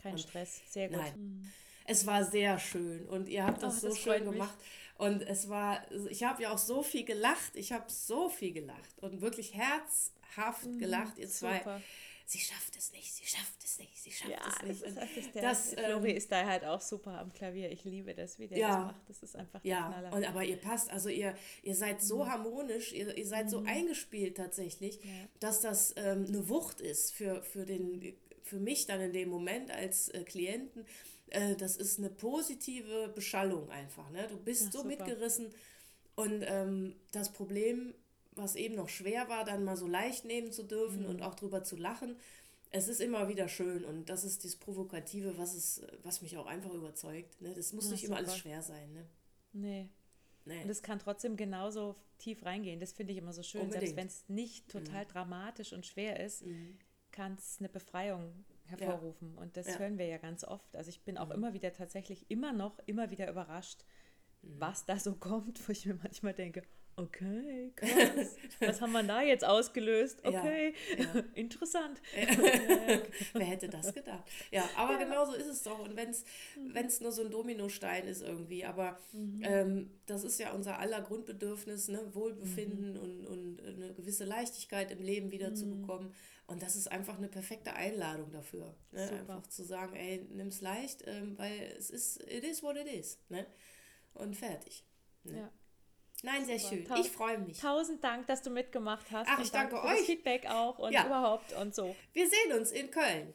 Kein 0.01 0.13
und 0.13 0.19
Stress, 0.19 0.61
sehr 0.69 0.89
gut. 0.89 0.97
Nein. 0.97 1.13
Mhm. 1.17 1.51
Es 1.85 2.05
war 2.05 2.23
sehr 2.23 2.59
schön 2.59 3.05
und 3.07 3.29
ihr 3.29 3.45
habt 3.45 3.63
das 3.63 3.77
oh, 3.77 3.79
so 3.79 3.87
das 3.89 3.97
schön 3.97 4.23
gemacht. 4.23 4.57
Und 4.99 5.21
es 5.21 5.47
war, 5.49 5.81
ich 6.09 6.23
habe 6.23 6.43
ja 6.43 6.51
auch 6.51 6.57
so 6.57 6.83
viel 6.83 7.05
gelacht. 7.05 7.55
Ich 7.55 7.71
habe 7.71 7.85
so 7.87 8.29
viel 8.29 8.51
gelacht 8.51 8.99
und 8.99 9.21
wirklich 9.21 9.53
herzhaft 9.55 10.65
mhm, 10.65 10.77
gelacht, 10.77 11.17
ihr 11.17 11.29
zwei. 11.29 11.59
Super. 11.59 11.81
Sie 12.25 12.37
schafft 12.37 12.77
es 12.77 12.91
nicht, 12.91 13.11
sie 13.11 13.25
schafft 13.25 13.63
es 13.63 13.79
nicht, 13.79 13.97
sie 13.97 14.11
schafft 14.11 14.29
ja, 14.29 14.37
es 14.45 14.83
nicht. 14.83 14.97
Das 14.97 15.17
ist, 15.17 15.33
der, 15.33 15.41
das, 15.41 15.73
Flori 15.73 16.11
ähm, 16.11 16.17
ist 16.17 16.31
da 16.31 16.45
halt 16.45 16.63
auch 16.63 16.79
super 16.79 17.17
am 17.17 17.33
Klavier. 17.33 17.71
Ich 17.71 17.85
liebe 17.85 18.13
das, 18.13 18.37
wie 18.37 18.47
der 18.47 18.57
ja, 18.59 18.67
das 18.67 18.85
macht. 18.85 19.09
Das 19.09 19.23
ist 19.23 19.35
einfach 19.35 19.61
der 19.61 19.71
ja, 19.71 19.87
Knaller. 19.87 20.13
Und, 20.13 20.25
aber 20.25 20.43
ihr 20.43 20.57
passt, 20.57 20.91
also 20.91 21.09
ihr, 21.09 21.33
ihr 21.63 21.75
seid 21.75 22.03
so 22.03 22.23
mhm. 22.25 22.29
harmonisch, 22.29 22.93
ihr, 22.93 23.17
ihr 23.17 23.25
seid 23.25 23.45
mhm. 23.45 23.49
so 23.49 23.63
eingespielt 23.65 24.37
tatsächlich, 24.37 24.97
ja. 25.03 25.11
dass 25.39 25.61
das 25.61 25.95
ähm, 25.97 26.25
eine 26.27 26.49
Wucht 26.49 26.81
ist 26.81 27.15
für, 27.15 27.41
für 27.41 27.65
den 27.65 28.15
für 28.49 28.59
mich 28.59 28.87
dann 28.87 28.99
in 28.99 29.13
dem 29.13 29.29
Moment 29.29 29.71
als 29.71 30.09
äh, 30.09 30.23
Klienten, 30.23 30.85
äh, 31.27 31.55
das 31.55 31.77
ist 31.77 31.99
eine 31.99 32.09
positive 32.09 33.09
Beschallung 33.13 33.69
einfach. 33.69 34.09
Ne? 34.09 34.27
Du 34.27 34.37
bist 34.37 34.65
Ach, 34.67 34.71
so 34.73 34.77
super. 34.79 34.89
mitgerissen 34.89 35.53
und 36.15 36.43
ähm, 36.45 36.95
das 37.11 37.31
Problem, 37.31 37.93
was 38.31 38.55
eben 38.55 38.75
noch 38.75 38.89
schwer 38.89 39.29
war, 39.29 39.45
dann 39.45 39.63
mal 39.63 39.77
so 39.77 39.87
leicht 39.87 40.25
nehmen 40.25 40.51
zu 40.51 40.63
dürfen 40.63 41.03
mhm. 41.03 41.09
und 41.09 41.21
auch 41.21 41.35
drüber 41.35 41.63
zu 41.63 41.75
lachen, 41.75 42.15
es 42.71 42.87
ist 42.87 43.01
immer 43.01 43.29
wieder 43.29 43.47
schön 43.47 43.83
und 43.85 44.09
das 44.09 44.23
ist 44.23 44.43
das 44.43 44.55
Provokative, 44.55 45.37
was, 45.37 45.55
es, 45.55 45.81
was 46.03 46.21
mich 46.21 46.37
auch 46.37 46.45
einfach 46.45 46.73
überzeugt. 46.73 47.41
Ne? 47.41 47.53
Das 47.53 47.73
muss 47.73 47.87
Ach, 47.87 47.91
nicht 47.91 48.01
super. 48.01 48.19
immer 48.19 48.27
alles 48.27 48.37
schwer 48.37 48.61
sein. 48.61 48.91
Ne? 48.93 49.05
Nee. 49.53 49.89
Nee. 50.45 50.63
Und 50.63 50.69
es 50.69 50.81
kann 50.81 50.99
trotzdem 50.99 51.35
genauso 51.35 51.95
tief 52.17 52.43
reingehen. 52.43 52.79
Das 52.79 52.93
finde 52.93 53.13
ich 53.13 53.19
immer 53.19 53.33
so 53.33 53.43
schön, 53.43 53.61
Unbedingt. 53.61 53.95
selbst 53.95 53.97
wenn 53.97 54.07
es 54.07 54.23
nicht 54.29 54.67
total 54.69 55.05
mhm. 55.05 55.09
dramatisch 55.09 55.73
und 55.73 55.85
schwer 55.85 56.19
ist. 56.19 56.45
Mhm 56.45 56.77
kann 57.11 57.35
es 57.35 57.57
eine 57.59 57.69
Befreiung 57.69 58.45
hervorrufen. 58.65 59.33
Ja. 59.35 59.41
Und 59.41 59.57
das 59.57 59.67
ja. 59.67 59.79
hören 59.79 59.97
wir 59.97 60.05
ja 60.05 60.17
ganz 60.17 60.43
oft. 60.43 60.75
Also 60.75 60.89
ich 60.89 61.03
bin 61.03 61.17
auch 61.17 61.27
mhm. 61.27 61.33
immer 61.33 61.53
wieder 61.53 61.73
tatsächlich 61.73 62.29
immer 62.29 62.53
noch, 62.53 62.79
immer 62.85 63.09
wieder 63.09 63.29
überrascht, 63.29 63.83
mhm. 64.41 64.59
was 64.59 64.85
da 64.85 64.97
so 64.97 65.15
kommt, 65.15 65.67
wo 65.67 65.71
ich 65.71 65.85
mir 65.85 65.95
manchmal 65.95 66.33
denke, 66.33 66.63
Okay, 66.99 67.71
krass. 67.77 68.35
Was 68.59 68.81
haben 68.81 68.91
wir 68.91 69.03
da 69.03 69.21
jetzt 69.21 69.45
ausgelöst? 69.45 70.19
Okay, 70.25 70.73
Ja, 70.97 71.23
interessant. 71.33 72.01
Wer 73.33 73.45
hätte 73.45 73.69
das 73.69 73.93
gedacht? 73.93 74.29
Ja, 74.51 74.69
aber 74.75 74.97
genau 74.97 75.25
so 75.25 75.33
ist 75.33 75.47
es 75.47 75.63
doch. 75.63 75.79
Und 75.79 75.95
wenn 75.95 76.09
es 76.85 76.99
nur 76.99 77.13
so 77.13 77.23
ein 77.23 77.31
Dominostein 77.31 78.05
ist 78.05 78.21
irgendwie, 78.21 78.65
aber 78.65 78.99
ähm, 79.41 79.91
das 80.07 80.25
ist 80.25 80.39
ja 80.39 80.51
unser 80.51 80.79
aller 80.79 81.01
Grundbedürfnis, 81.01 81.87
ne? 81.87 82.01
Wohlbefinden 82.13 82.97
und, 82.97 83.25
und 83.25 83.61
eine 83.61 83.93
gewisse 83.93 84.25
Leichtigkeit 84.25 84.91
im 84.91 85.01
Leben 85.01 85.31
wieder 85.31 85.55
zu 85.55 85.69
bekommen. 85.69 86.13
Und 86.49 86.63
das 86.63 86.75
ist 86.75 86.91
einfach 86.91 87.17
eine 87.17 87.27
perfekte 87.27 87.73
Einladung 87.73 88.31
dafür. 88.31 88.75
Ne? 88.91 89.07
Super. 89.07 89.19
Einfach 89.19 89.47
zu 89.47 89.63
sagen, 89.63 89.95
ey, 89.95 90.27
nimm's 90.31 90.61
leicht, 90.61 91.03
ähm, 91.05 91.37
weil 91.37 91.61
es 91.77 91.89
ist, 91.91 92.21
it 92.23 92.43
is 92.43 92.63
what 92.63 92.75
it 92.75 92.87
is. 92.87 93.19
Ne? 93.29 93.45
Und 94.15 94.35
fertig. 94.35 94.83
Ne? 95.23 95.37
Ja. 95.37 95.51
Nein, 96.23 96.45
sehr 96.45 96.59
Super. 96.59 96.95
schön. 96.97 97.05
Ich 97.05 97.11
freue 97.11 97.37
mich. 97.37 97.59
Tausend 97.59 98.03
Dank, 98.03 98.27
dass 98.27 98.41
du 98.41 98.49
mitgemacht 98.49 99.09
hast. 99.11 99.27
Ach, 99.29 99.37
und 99.37 99.43
ich 99.45 99.51
danke 99.51 99.75
für 99.77 99.87
Das 99.87 99.99
euch. 99.99 100.05
Feedback 100.05 100.47
auch 100.47 100.79
und 100.79 100.91
Ja. 100.91 101.05
überhaupt 101.05 101.53
und 101.53 101.73
so. 101.73 101.95
Wir 102.13 102.27
sehen 102.27 102.53
uns 102.59 102.71
in 102.71 102.89
Köln. 102.91 103.33